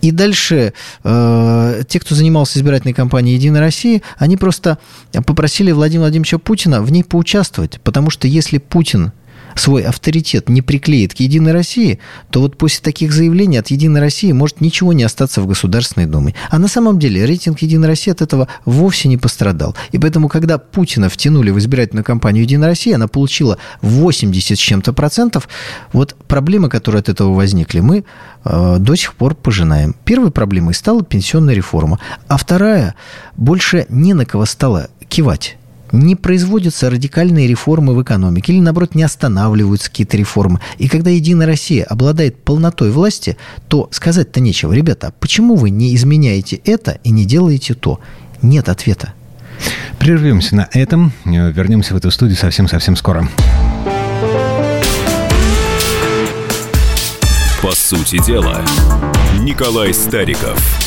И 0.01 0.11
дальше 0.11 0.73
э, 1.03 1.83
те, 1.87 1.99
кто 1.99 2.15
занимался 2.15 2.59
избирательной 2.59 2.93
кампанией 2.93 3.35
«Единой 3.35 3.59
России», 3.59 4.01
они 4.17 4.37
просто 4.37 4.77
попросили 5.25 5.71
Владимира 5.71 6.05
Владимировича 6.05 6.37
Путина 6.37 6.81
в 6.81 6.91
ней 6.91 7.03
поучаствовать 7.03 7.56
участвовать, 7.57 7.81
потому 7.83 8.09
что 8.09 8.27
если 8.27 8.57
Путин 8.57 9.11
свой 9.55 9.81
авторитет 9.81 10.49
не 10.49 10.61
приклеит 10.61 11.15
к 11.15 11.19
Единой 11.19 11.51
России, 11.51 11.99
то 12.29 12.41
вот 12.41 12.57
после 12.57 12.83
таких 12.83 13.11
заявлений 13.11 13.57
от 13.57 13.71
Единой 13.71 14.01
России 14.01 14.31
может 14.31 14.61
ничего 14.61 14.93
не 14.93 15.03
остаться 15.03 15.41
в 15.41 15.47
Государственной 15.47 16.05
Думе. 16.05 16.35
А 16.51 16.59
на 16.59 16.67
самом 16.67 16.99
деле 16.99 17.25
рейтинг 17.25 17.63
Единой 17.63 17.87
России 17.87 18.11
от 18.11 18.21
этого 18.21 18.49
вовсе 18.65 19.09
не 19.09 19.17
пострадал. 19.17 19.75
И 19.91 19.97
поэтому, 19.97 20.29
когда 20.29 20.59
Путина 20.59 21.09
втянули 21.09 21.49
в 21.49 21.57
избирательную 21.57 22.03
кампанию 22.03 22.43
Единой 22.43 22.67
России, 22.67 22.93
она 22.93 23.07
получила 23.07 23.57
80 23.81 24.55
с 24.55 24.61
чем-то 24.61 24.93
процентов. 24.93 25.49
Вот 25.91 26.15
проблемы, 26.27 26.69
которые 26.69 26.99
от 26.99 27.09
этого 27.09 27.33
возникли, 27.33 27.79
мы 27.79 28.03
э, 28.45 28.75
до 28.79 28.95
сих 28.95 29.15
пор 29.15 29.33
пожинаем. 29.33 29.95
Первой 30.05 30.29
проблемой 30.29 30.75
стала 30.75 31.03
пенсионная 31.03 31.55
реформа, 31.55 31.97
а 32.27 32.37
вторая 32.37 32.93
больше 33.35 33.87
не 33.89 34.13
на 34.13 34.25
кого 34.25 34.45
стало 34.45 34.89
кивать 35.09 35.57
не 35.91 36.15
производятся 36.15 36.89
радикальные 36.89 37.47
реформы 37.47 37.95
в 37.95 38.01
экономике 38.01 38.53
или, 38.53 38.59
наоборот, 38.59 38.95
не 38.95 39.03
останавливаются 39.03 39.89
какие-то 39.89 40.17
реформы. 40.17 40.59
И 40.77 40.87
когда 40.87 41.09
Единая 41.09 41.47
Россия 41.47 41.83
обладает 41.83 42.43
полнотой 42.43 42.91
власти, 42.91 43.37
то 43.67 43.89
сказать-то 43.91 44.39
нечего. 44.39 44.73
Ребята, 44.73 45.07
а 45.07 45.11
почему 45.11 45.55
вы 45.55 45.69
не 45.69 45.95
изменяете 45.95 46.61
это 46.65 46.99
и 47.03 47.11
не 47.11 47.25
делаете 47.25 47.73
то? 47.73 47.99
Нет 48.41 48.69
ответа. 48.69 49.13
Прервемся 49.99 50.55
на 50.55 50.69
этом. 50.71 51.11
Вернемся 51.25 51.93
в 51.93 51.97
эту 51.97 52.11
студию 52.11 52.37
совсем-совсем 52.37 52.95
скоро. 52.95 53.27
По 57.61 57.71
сути 57.71 58.23
дела, 58.23 58.61
Николай 59.39 59.93
Стариков– 59.93 60.83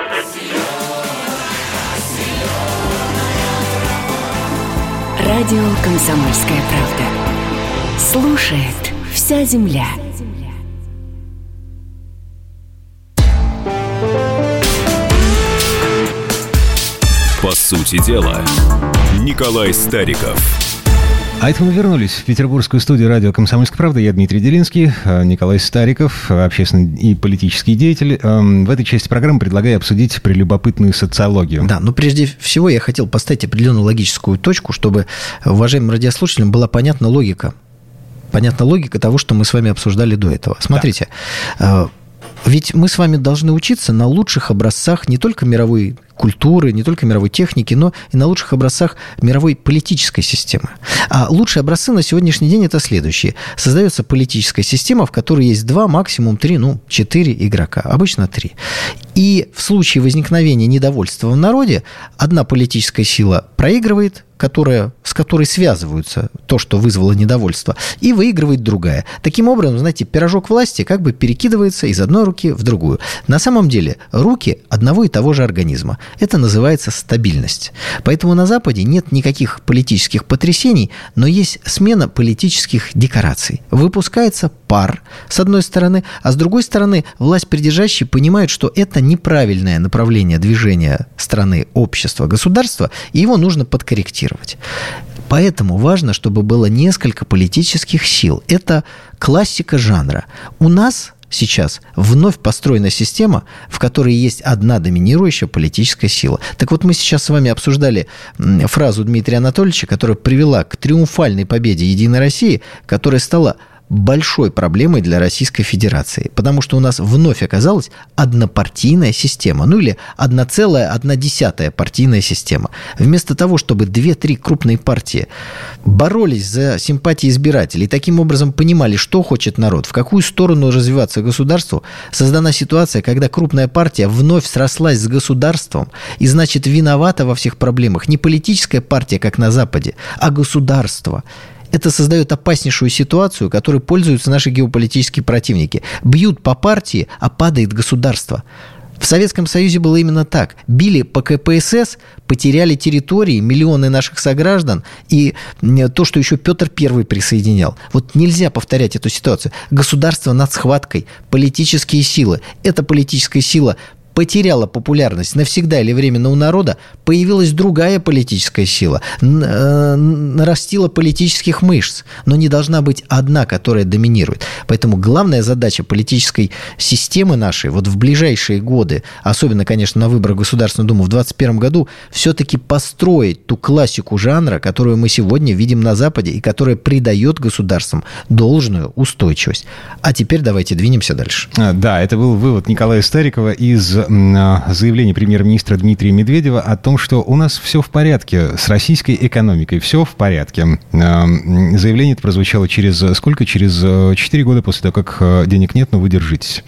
Радио 5.31 5.63
«Комсомольская 5.81 6.61
правда». 6.67 7.97
Слушает 7.97 8.91
вся 9.13 9.45
земля. 9.45 9.87
По 17.41 17.51
сути 17.55 18.03
дела, 18.05 18.41
Николай 19.21 19.73
Стариков– 19.73 20.37
а 21.41 21.49
это 21.49 21.63
мы 21.63 21.73
вернулись 21.73 22.11
в 22.11 22.23
петербургскую 22.25 22.79
студию 22.79 23.09
радио 23.09 23.33
«Комсомольская 23.33 23.75
правда». 23.75 23.99
Я 23.99 24.13
Дмитрий 24.13 24.39
Делинский, 24.39 24.93
э, 25.05 25.23
Николай 25.23 25.57
Стариков, 25.57 26.29
общественный 26.29 26.95
и 26.95 27.15
политический 27.15 27.73
деятель. 27.73 28.19
Эм, 28.21 28.63
в 28.65 28.69
этой 28.69 28.85
части 28.85 29.07
программы 29.07 29.39
предлагаю 29.39 29.77
обсудить 29.77 30.21
прелюбопытную 30.21 30.93
социологию. 30.93 31.65
Да, 31.65 31.79
но 31.79 31.93
прежде 31.93 32.29
всего 32.37 32.69
я 32.69 32.79
хотел 32.79 33.07
поставить 33.07 33.43
определенную 33.43 33.83
логическую 33.83 34.37
точку, 34.37 34.71
чтобы 34.71 35.07
уважаемым 35.43 35.89
радиослушателям 35.89 36.51
была 36.51 36.67
понятна 36.67 37.07
логика. 37.07 37.55
Понятна 38.31 38.63
логика 38.63 38.99
того, 38.99 39.17
что 39.17 39.33
мы 39.33 39.43
с 39.43 39.51
вами 39.51 39.71
обсуждали 39.71 40.13
до 40.13 40.29
этого. 40.29 40.57
Смотрите, 40.59 41.07
да. 41.57 41.85
Э, 41.85 41.87
ведь 42.45 42.75
мы 42.75 42.87
с 42.87 42.99
вами 42.99 43.17
должны 43.17 43.51
учиться 43.51 43.93
на 43.93 44.05
лучших 44.05 44.51
образцах 44.51 45.09
не 45.09 45.17
только 45.17 45.47
мировой 45.47 45.95
культуры, 46.21 46.71
не 46.71 46.83
только 46.83 47.07
мировой 47.07 47.29
техники, 47.29 47.73
но 47.73 47.93
и 48.11 48.17
на 48.17 48.27
лучших 48.27 48.53
образцах 48.53 48.95
мировой 49.23 49.55
политической 49.55 50.21
системы. 50.21 50.69
А 51.09 51.27
лучшие 51.29 51.61
образцы 51.61 51.91
на 51.91 52.03
сегодняшний 52.03 52.47
день 52.47 52.63
это 52.63 52.79
следующие. 52.79 53.33
Создается 53.57 54.03
политическая 54.03 54.61
система, 54.61 55.07
в 55.07 55.11
которой 55.11 55.47
есть 55.47 55.65
два, 55.65 55.87
максимум 55.87 56.37
три, 56.37 56.59
ну, 56.59 56.79
четыре 56.87 57.33
игрока. 57.33 57.81
Обычно 57.81 58.27
три. 58.27 58.51
И 59.15 59.49
в 59.55 59.61
случае 59.61 60.03
возникновения 60.03 60.67
недовольства 60.67 61.29
в 61.29 61.35
народе 61.35 61.83
одна 62.17 62.43
политическая 62.43 63.03
сила 63.03 63.47
проигрывает, 63.57 64.23
которая, 64.41 64.91
с 65.03 65.13
которой 65.13 65.45
связываются 65.45 66.31
то, 66.47 66.57
что 66.57 66.79
вызвало 66.79 67.11
недовольство, 67.11 67.75
и 67.99 68.11
выигрывает 68.11 68.63
другая. 68.63 69.05
Таким 69.21 69.47
образом, 69.47 69.77
знаете, 69.77 70.03
пирожок 70.03 70.49
власти 70.49 70.83
как 70.83 71.03
бы 71.03 71.13
перекидывается 71.13 71.85
из 71.85 72.01
одной 72.01 72.23
руки 72.23 72.51
в 72.51 72.63
другую. 72.63 72.99
На 73.27 73.37
самом 73.37 73.69
деле 73.69 73.97
руки 74.11 74.57
одного 74.67 75.03
и 75.03 75.09
того 75.09 75.33
же 75.33 75.43
организма. 75.43 75.99
Это 76.19 76.37
называется 76.37 76.91
стабильность. 76.91 77.71
Поэтому 78.03 78.33
на 78.33 78.45
Западе 78.45 78.83
нет 78.83 79.11
никаких 79.11 79.61
политических 79.61 80.25
потрясений, 80.25 80.91
но 81.15 81.27
есть 81.27 81.59
смена 81.65 82.07
политических 82.07 82.89
декораций. 82.93 83.61
Выпускается 83.71 84.49
пар, 84.49 85.01
с 85.29 85.39
одной 85.39 85.61
стороны, 85.61 86.03
а 86.21 86.31
с 86.31 86.35
другой 86.35 86.63
стороны, 86.63 87.05
власть 87.19 87.47
придержащие 87.47 88.07
понимают, 88.07 88.51
что 88.51 88.71
это 88.75 89.01
неправильное 89.01 89.79
направление 89.79 90.37
движения 90.37 91.07
страны, 91.17 91.67
общества, 91.73 92.27
государства, 92.27 92.91
и 93.13 93.19
его 93.19 93.37
нужно 93.37 93.65
подкорректировать. 93.65 94.57
Поэтому 95.29 95.77
важно, 95.77 96.13
чтобы 96.13 96.43
было 96.43 96.65
несколько 96.65 97.23
политических 97.23 98.05
сил. 98.05 98.43
Это 98.47 98.83
классика 99.17 99.77
жанра. 99.77 100.25
У 100.59 100.67
нас 100.67 101.13
сейчас 101.31 101.81
вновь 101.95 102.37
построена 102.37 102.91
система, 102.91 103.45
в 103.69 103.79
которой 103.79 104.13
есть 104.13 104.41
одна 104.41 104.77
доминирующая 104.77 105.47
политическая 105.47 106.09
сила. 106.09 106.39
Так 106.57 106.69
вот, 106.69 106.83
мы 106.83 106.93
сейчас 106.93 107.23
с 107.23 107.29
вами 107.29 107.49
обсуждали 107.49 108.07
фразу 108.37 109.03
Дмитрия 109.03 109.37
Анатольевича, 109.37 109.87
которая 109.87 110.15
привела 110.15 110.63
к 110.63 110.77
триумфальной 110.77 111.47
победе 111.47 111.85
Единой 111.85 112.19
России, 112.19 112.61
которая 112.85 113.19
стала 113.19 113.55
большой 113.91 114.51
проблемой 114.51 115.01
для 115.01 115.19
Российской 115.19 115.63
Федерации, 115.63 116.31
потому 116.33 116.61
что 116.61 116.77
у 116.77 116.79
нас 116.79 116.99
вновь 116.99 117.43
оказалась 117.43 117.91
однопартийная 118.15 119.11
система, 119.11 119.65
ну 119.65 119.79
или 119.79 119.97
одна 120.15 120.45
целая, 120.45 120.89
одна 120.91 121.17
десятая 121.17 121.71
партийная 121.71 122.21
система. 122.21 122.69
Вместо 122.97 123.35
того, 123.35 123.57
чтобы 123.57 123.85
две-три 123.85 124.37
крупные 124.37 124.77
партии 124.77 125.27
боролись 125.83 126.47
за 126.47 126.79
симпатии 126.79 127.27
избирателей 127.27 127.85
таким 127.85 128.21
образом 128.21 128.53
понимали, 128.53 128.95
что 128.95 129.23
хочет 129.23 129.57
народ, 129.57 129.85
в 129.85 129.91
какую 129.91 130.23
сторону 130.23 130.71
развиваться 130.71 131.21
государству, 131.21 131.83
создана 132.13 132.53
ситуация, 132.53 133.01
когда 133.01 133.27
крупная 133.27 133.67
партия 133.67 134.07
вновь 134.07 134.45
срослась 134.45 134.99
с 134.99 135.07
государством 135.09 135.91
и, 136.17 136.27
значит, 136.27 136.65
виновата 136.65 137.25
во 137.25 137.35
всех 137.35 137.57
проблемах 137.57 138.07
не 138.07 138.15
политическая 138.15 138.79
партия, 138.79 139.19
как 139.19 139.37
на 139.37 139.51
Западе, 139.51 139.95
а 140.17 140.31
государство 140.31 141.25
это 141.71 141.91
создает 141.91 142.31
опаснейшую 142.31 142.89
ситуацию, 142.89 143.49
которой 143.49 143.79
пользуются 143.79 144.29
наши 144.29 144.49
геополитические 144.49 145.23
противники. 145.23 145.83
Бьют 146.03 146.41
по 146.41 146.55
партии, 146.55 147.07
а 147.19 147.29
падает 147.29 147.73
государство. 147.73 148.43
В 148.99 149.05
Советском 149.07 149.47
Союзе 149.47 149.79
было 149.79 149.95
именно 149.95 150.25
так. 150.25 150.55
Били 150.67 151.01
по 151.01 151.23
КПСС, 151.23 151.97
потеряли 152.27 152.75
территории, 152.75 153.39
миллионы 153.39 153.89
наших 153.89 154.19
сограждан 154.19 154.83
и 155.09 155.33
то, 155.95 156.05
что 156.05 156.19
еще 156.19 156.37
Петр 156.37 156.69
Первый 156.69 157.03
присоединял. 157.03 157.75
Вот 157.93 158.13
нельзя 158.13 158.51
повторять 158.51 158.95
эту 158.95 159.09
ситуацию. 159.09 159.51
Государство 159.71 160.33
над 160.33 160.53
схваткой, 160.53 161.07
политические 161.31 162.03
силы. 162.03 162.41
Эта 162.61 162.83
политическая 162.83 163.41
сила 163.41 163.75
потеряла 164.13 164.65
популярность 164.65 165.35
навсегда 165.35 165.81
или 165.81 165.93
временно 165.93 166.29
у 166.29 166.35
народа, 166.35 166.77
появилась 167.05 167.51
другая 167.51 167.99
политическая 167.99 168.65
сила, 168.65 169.01
э, 169.21 169.95
нарастила 169.95 170.87
политических 170.87 171.61
мышц, 171.61 172.03
но 172.25 172.35
не 172.35 172.49
должна 172.49 172.81
быть 172.81 173.03
одна, 173.07 173.45
которая 173.45 173.83
доминирует. 173.83 174.41
Поэтому 174.67 174.97
главная 174.97 175.41
задача 175.41 175.83
политической 175.83 176.51
системы 176.77 177.35
нашей 177.35 177.69
вот 177.69 177.87
в 177.87 177.97
ближайшие 177.97 178.61
годы, 178.61 179.03
особенно, 179.23 179.65
конечно, 179.65 180.01
на 180.01 180.09
выборах 180.09 180.37
Государственную 180.37 180.87
Думу 180.87 181.03
в 181.03 181.09
2021 181.09 181.59
году, 181.59 181.87
все-таки 182.11 182.57
построить 182.57 183.45
ту 183.45 183.57
классику 183.57 184.17
жанра, 184.17 184.59
которую 184.59 184.97
мы 184.97 185.09
сегодня 185.09 185.53
видим 185.53 185.81
на 185.81 185.95
Западе 185.95 186.31
и 186.31 186.41
которая 186.41 186.75
придает 186.75 187.39
государствам 187.39 188.03
должную 188.29 188.91
устойчивость. 188.95 189.65
А 190.01 190.13
теперь 190.13 190.41
давайте 190.41 190.75
двинемся 190.75 191.13
дальше. 191.13 191.49
А, 191.57 191.73
да, 191.73 192.01
это 192.01 192.17
был 192.17 192.35
вывод 192.35 192.67
Николая 192.67 193.01
Старикова 193.01 193.51
из 193.51 193.97
заявление 194.07 195.13
премьер-министра 195.13 195.77
Дмитрия 195.77 196.11
Медведева 196.11 196.61
о 196.61 196.77
том, 196.77 196.97
что 196.97 197.21
у 197.21 197.35
нас 197.35 197.57
все 197.57 197.81
в 197.81 197.89
порядке 197.89 198.57
с 198.57 198.69
российской 198.69 199.17
экономикой, 199.19 199.79
все 199.79 200.05
в 200.05 200.15
порядке. 200.15 200.79
А, 200.93 201.25
заявление 201.75 202.13
это 202.13 202.21
прозвучало 202.21 202.67
через 202.67 203.03
сколько? 203.15 203.45
Через 203.45 203.79
4 204.15 204.43
года 204.43 204.61
после 204.61 204.91
того, 204.91 205.03
как 205.03 205.47
денег 205.47 205.75
нет, 205.75 205.89
но 205.91 205.99
вы 205.99 206.09
держитесь. 206.09 206.63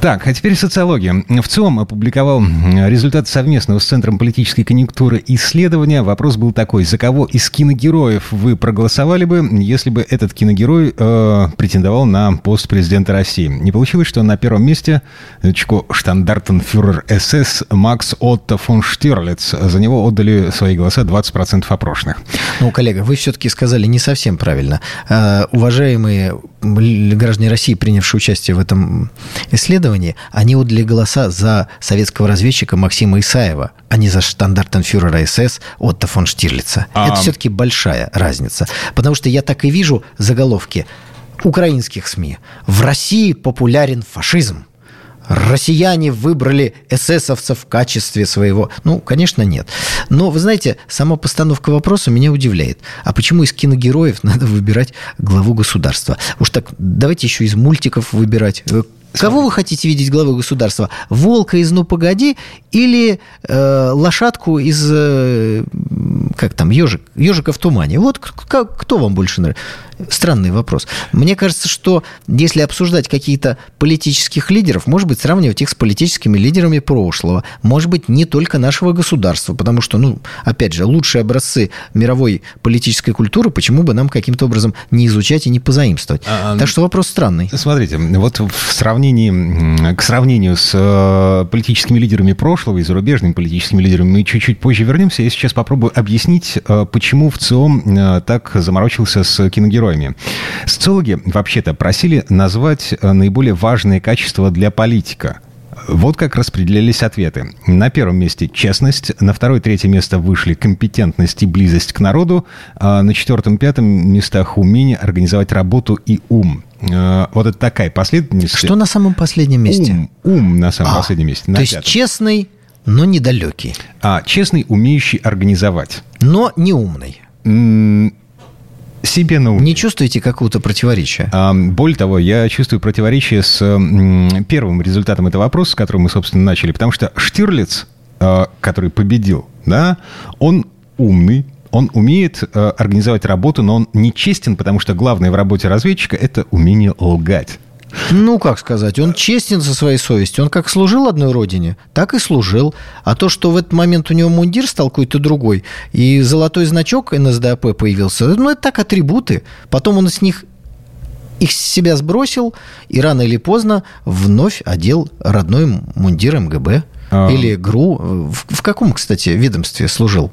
Так, 0.00 0.26
а 0.26 0.34
теперь 0.34 0.54
социология. 0.54 1.24
В 1.28 1.48
ЦИОМ 1.48 1.80
опубликовал 1.80 2.42
результат 2.86 3.26
совместного 3.26 3.78
с 3.78 3.84
Центром 3.84 4.18
политической 4.18 4.62
конъюнктуры 4.62 5.22
исследования. 5.26 6.02
Вопрос 6.02 6.36
был 6.36 6.52
такой. 6.52 6.84
За 6.84 6.98
кого 6.98 7.24
из 7.24 7.50
киногероев 7.50 8.30
вы 8.30 8.56
проголосовали 8.56 9.24
бы, 9.24 9.48
если 9.60 9.90
бы 9.90 10.06
этот 10.08 10.34
киногерой 10.34 10.94
э, 10.96 11.48
претендовал 11.56 12.04
на 12.04 12.32
пост 12.32 12.68
президента 12.68 13.12
России? 13.12 13.48
Не 13.48 13.72
получилось, 13.72 14.06
что 14.06 14.22
на 14.22 14.36
первом 14.36 14.62
месте 14.62 15.02
Чко 15.54 15.84
Штандарт 15.90 16.37
Гартенфюрер 16.38 17.04
СС 17.08 17.64
Макс 17.68 18.14
Отто 18.20 18.58
фон 18.58 18.80
Штирлиц. 18.80 19.56
За 19.60 19.80
него 19.80 20.06
отдали 20.06 20.50
свои 20.50 20.76
голоса 20.76 21.00
20% 21.02 21.64
опрошенных. 21.68 22.18
Ну, 22.60 22.70
коллега, 22.70 23.02
вы 23.02 23.16
все-таки 23.16 23.48
сказали 23.48 23.86
не 23.86 23.98
совсем 23.98 24.36
правильно. 24.38 24.80
Э, 25.08 25.46
уважаемые 25.50 26.40
граждане 26.62 27.50
России, 27.50 27.74
принявшие 27.74 28.18
участие 28.18 28.54
в 28.54 28.60
этом 28.60 29.10
исследовании, 29.50 30.14
они 30.30 30.54
отдали 30.54 30.84
голоса 30.84 31.28
за 31.28 31.66
советского 31.80 32.28
разведчика 32.28 32.76
Максима 32.76 33.18
Исаева, 33.18 33.72
а 33.88 33.96
не 33.96 34.08
за 34.08 34.20
штандартенфюрера 34.20 35.26
СС 35.26 35.60
Отто 35.78 36.06
фон 36.06 36.26
Штирлица. 36.26 36.86
А... 36.94 37.08
Это 37.08 37.16
все-таки 37.16 37.48
большая 37.48 38.10
разница. 38.12 38.68
Потому 38.94 39.16
что 39.16 39.28
я 39.28 39.42
так 39.42 39.64
и 39.64 39.70
вижу 39.70 40.04
заголовки 40.18 40.86
украинских 41.42 42.06
СМИ. 42.06 42.38
В 42.68 42.82
России 42.82 43.32
популярен 43.32 44.04
фашизм 44.08 44.67
россияне 45.28 46.10
выбрали 46.10 46.74
эсэсовцев 46.88 47.60
в 47.60 47.66
качестве 47.66 48.26
своего... 48.26 48.70
Ну, 48.84 48.98
конечно, 48.98 49.42
нет. 49.42 49.68
Но, 50.08 50.30
вы 50.30 50.38
знаете, 50.40 50.78
сама 50.88 51.16
постановка 51.16 51.70
вопроса 51.70 52.10
меня 52.10 52.32
удивляет. 52.32 52.78
А 53.04 53.12
почему 53.12 53.42
из 53.42 53.52
киногероев 53.52 54.22
надо 54.24 54.46
выбирать 54.46 54.94
главу 55.18 55.54
государства? 55.54 56.18
Уж 56.40 56.50
так 56.50 56.66
давайте 56.78 57.26
еще 57.26 57.44
из 57.44 57.54
мультиков 57.54 58.12
выбирать. 58.12 58.64
Кого 59.12 59.42
вы 59.42 59.50
хотите 59.50 59.88
видеть 59.88 60.10
главой 60.10 60.36
государства? 60.36 60.90
Волка 61.08 61.56
из 61.56 61.70
«Ну, 61.72 61.84
погоди» 61.84 62.36
или 62.72 63.20
э, 63.42 63.90
лошадку 63.92 64.58
из... 64.58 64.86
Э, 64.90 65.64
как 66.36 66.54
там? 66.54 66.70
Ежик, 66.70 67.02
ежика 67.16 67.52
в 67.52 67.58
тумане. 67.58 67.98
Вот 67.98 68.18
кто 68.18 68.98
вам 68.98 69.14
больше 69.14 69.40
нравится? 69.40 69.62
странный 70.10 70.50
вопрос. 70.50 70.86
Мне 71.12 71.36
кажется, 71.36 71.68
что 71.68 72.02
если 72.26 72.60
обсуждать 72.60 73.08
какие-то 73.08 73.58
политических 73.78 74.50
лидеров, 74.50 74.86
может 74.86 75.08
быть, 75.08 75.20
сравнивать 75.20 75.62
их 75.62 75.68
с 75.68 75.74
политическими 75.74 76.38
лидерами 76.38 76.78
прошлого, 76.78 77.44
может 77.62 77.90
быть, 77.90 78.08
не 78.08 78.24
только 78.24 78.58
нашего 78.58 78.92
государства, 78.92 79.54
потому 79.54 79.80
что, 79.80 79.98
ну, 79.98 80.18
опять 80.44 80.72
же, 80.72 80.84
лучшие 80.84 81.22
образцы 81.22 81.70
мировой 81.94 82.42
политической 82.62 83.12
культуры, 83.12 83.50
почему 83.50 83.82
бы 83.82 83.94
нам 83.94 84.08
каким-то 84.08 84.46
образом 84.46 84.74
не 84.90 85.06
изучать 85.06 85.46
и 85.46 85.50
не 85.50 85.60
позаимствовать? 85.60 86.22
А, 86.26 86.56
так 86.56 86.68
что 86.68 86.82
вопрос 86.82 87.08
странный. 87.08 87.50
Смотрите, 87.52 87.96
вот 87.96 88.38
в 88.38 88.72
сравнении, 88.72 88.97
к 89.96 90.02
сравнению 90.02 90.56
с 90.56 90.72
э, 90.74 91.46
политическими 91.50 91.98
лидерами 91.98 92.32
прошлого 92.34 92.78
и 92.78 92.82
зарубежными 92.82 93.32
политическими 93.32 93.82
лидерами 93.82 94.10
мы 94.10 94.24
чуть-чуть 94.24 94.58
позже 94.60 94.84
вернемся. 94.84 95.22
Я 95.22 95.30
сейчас 95.30 95.52
попробую 95.52 95.98
объяснить, 95.98 96.58
э, 96.66 96.86
почему 96.90 97.30
в 97.30 97.38
ЦИОМ 97.38 97.82
э, 97.86 98.20
так 98.26 98.50
заморочился 98.54 99.24
с 99.24 99.48
киногероем 99.50 99.78
героями. 99.78 100.14
Социологи 100.66 101.18
вообще-то 101.24 101.72
просили 101.74 102.24
назвать 102.28 102.94
наиболее 103.00 103.54
важные 103.54 104.00
качества 104.00 104.50
для 104.50 104.70
политика. 104.70 105.40
Вот 105.88 106.18
как 106.18 106.36
распределялись 106.36 107.02
ответы. 107.02 107.54
На 107.66 107.88
первом 107.88 108.16
месте 108.16 108.46
честность, 108.46 109.18
на 109.20 109.32
второе, 109.32 109.60
третье 109.60 109.88
место 109.88 110.18
вышли 110.18 110.52
компетентность 110.52 111.42
и 111.42 111.46
близость 111.46 111.94
к 111.94 112.00
народу, 112.00 112.46
а 112.76 113.02
на 113.02 113.14
четвертом, 113.14 113.56
пятом 113.56 113.86
местах 113.86 114.58
умение 114.58 114.96
организовать 114.96 115.50
работу 115.50 115.98
и 116.04 116.20
ум. 116.28 116.62
Э, 116.82 117.26
вот 117.32 117.46
это 117.46 117.56
такая 117.56 117.90
последовательность. 117.90 118.56
Что 118.58 118.76
на 118.76 118.84
самом 118.84 119.14
последнем 119.14 119.62
месте? 119.62 119.92
Ум, 119.92 120.10
ум 120.24 120.60
на 120.60 120.70
самом 120.72 120.92
а, 120.92 120.96
последнем 120.96 121.28
месте. 121.28 121.50
то 121.50 121.60
есть 121.60 121.72
пятом. 121.72 121.90
честный, 121.90 122.48
но 122.84 123.06
недалекий. 123.06 123.74
А, 124.02 124.20
честный, 124.22 124.66
умеющий 124.68 125.18
организовать. 125.18 126.02
Но 126.20 126.52
не 126.56 126.74
умный 126.74 127.22
себе 129.02 129.38
на 129.38 129.56
Не 129.58 129.74
чувствуете 129.74 130.20
какого-то 130.20 130.60
противоречия? 130.60 131.28
А, 131.32 131.54
более 131.54 131.96
того, 131.96 132.18
я 132.18 132.48
чувствую 132.48 132.80
противоречие 132.80 133.42
с 133.42 133.58
первым 134.48 134.82
результатом 134.82 135.26
этого 135.26 135.42
вопроса, 135.42 135.72
с 135.72 135.74
которым 135.74 136.02
мы, 136.02 136.10
собственно, 136.10 136.44
начали, 136.44 136.72
потому 136.72 136.92
что 136.92 137.12
Штирлиц 137.16 137.86
э, 138.20 138.46
который 138.60 138.90
победил, 138.90 139.46
да, 139.66 139.98
он 140.38 140.66
умный, 140.96 141.46
он 141.70 141.90
умеет 141.92 142.42
э, 142.42 142.72
организовать 142.76 143.24
работу, 143.24 143.62
но 143.62 143.76
он 143.76 143.88
не 143.92 144.12
честен, 144.12 144.56
потому 144.56 144.80
что 144.80 144.94
главное 144.94 145.30
в 145.30 145.34
работе 145.34 145.68
разведчика– 145.68 146.16
это 146.20 146.46
умение 146.50 146.94
лгать. 146.98 147.58
Ну, 148.10 148.38
как 148.38 148.58
сказать, 148.58 148.98
он 148.98 149.14
честен 149.14 149.60
со 149.60 149.74
своей 149.74 149.98
совестью. 149.98 150.44
Он 150.44 150.50
как 150.50 150.68
служил 150.68 151.08
одной 151.08 151.32
родине, 151.32 151.76
так 151.94 152.14
и 152.14 152.18
служил. 152.18 152.74
А 153.04 153.14
то, 153.14 153.28
что 153.28 153.50
в 153.50 153.56
этот 153.56 153.72
момент 153.72 154.10
у 154.10 154.14
него 154.14 154.28
мундир 154.28 154.66
стал 154.66 154.90
какой-то 154.90 155.18
другой, 155.18 155.64
и 155.92 156.20
золотой 156.20 156.66
значок 156.66 157.12
НСДАП 157.12 157.76
появился, 157.76 158.26
ну, 158.26 158.50
это 158.50 158.62
так 158.62 158.78
атрибуты. 158.78 159.42
Потом 159.70 159.98
он 159.98 160.08
с 160.08 160.22
них 160.22 160.44
их 161.40 161.52
с 161.52 161.56
себя 161.56 161.96
сбросил 161.96 162.54
и 162.88 163.00
рано 163.00 163.22
или 163.22 163.36
поздно 163.36 163.84
вновь 164.04 164.60
одел 164.64 165.08
родной 165.20 165.82
мундир 165.94 166.38
МГБ. 166.40 166.82
А... 167.10 167.30
Или 167.30 167.54
ГРУ. 167.54 167.94
В, 168.30 168.54
в 168.54 168.62
каком, 168.62 168.92
кстати, 168.92 169.30
ведомстве 169.30 169.88
служил? 169.88 170.32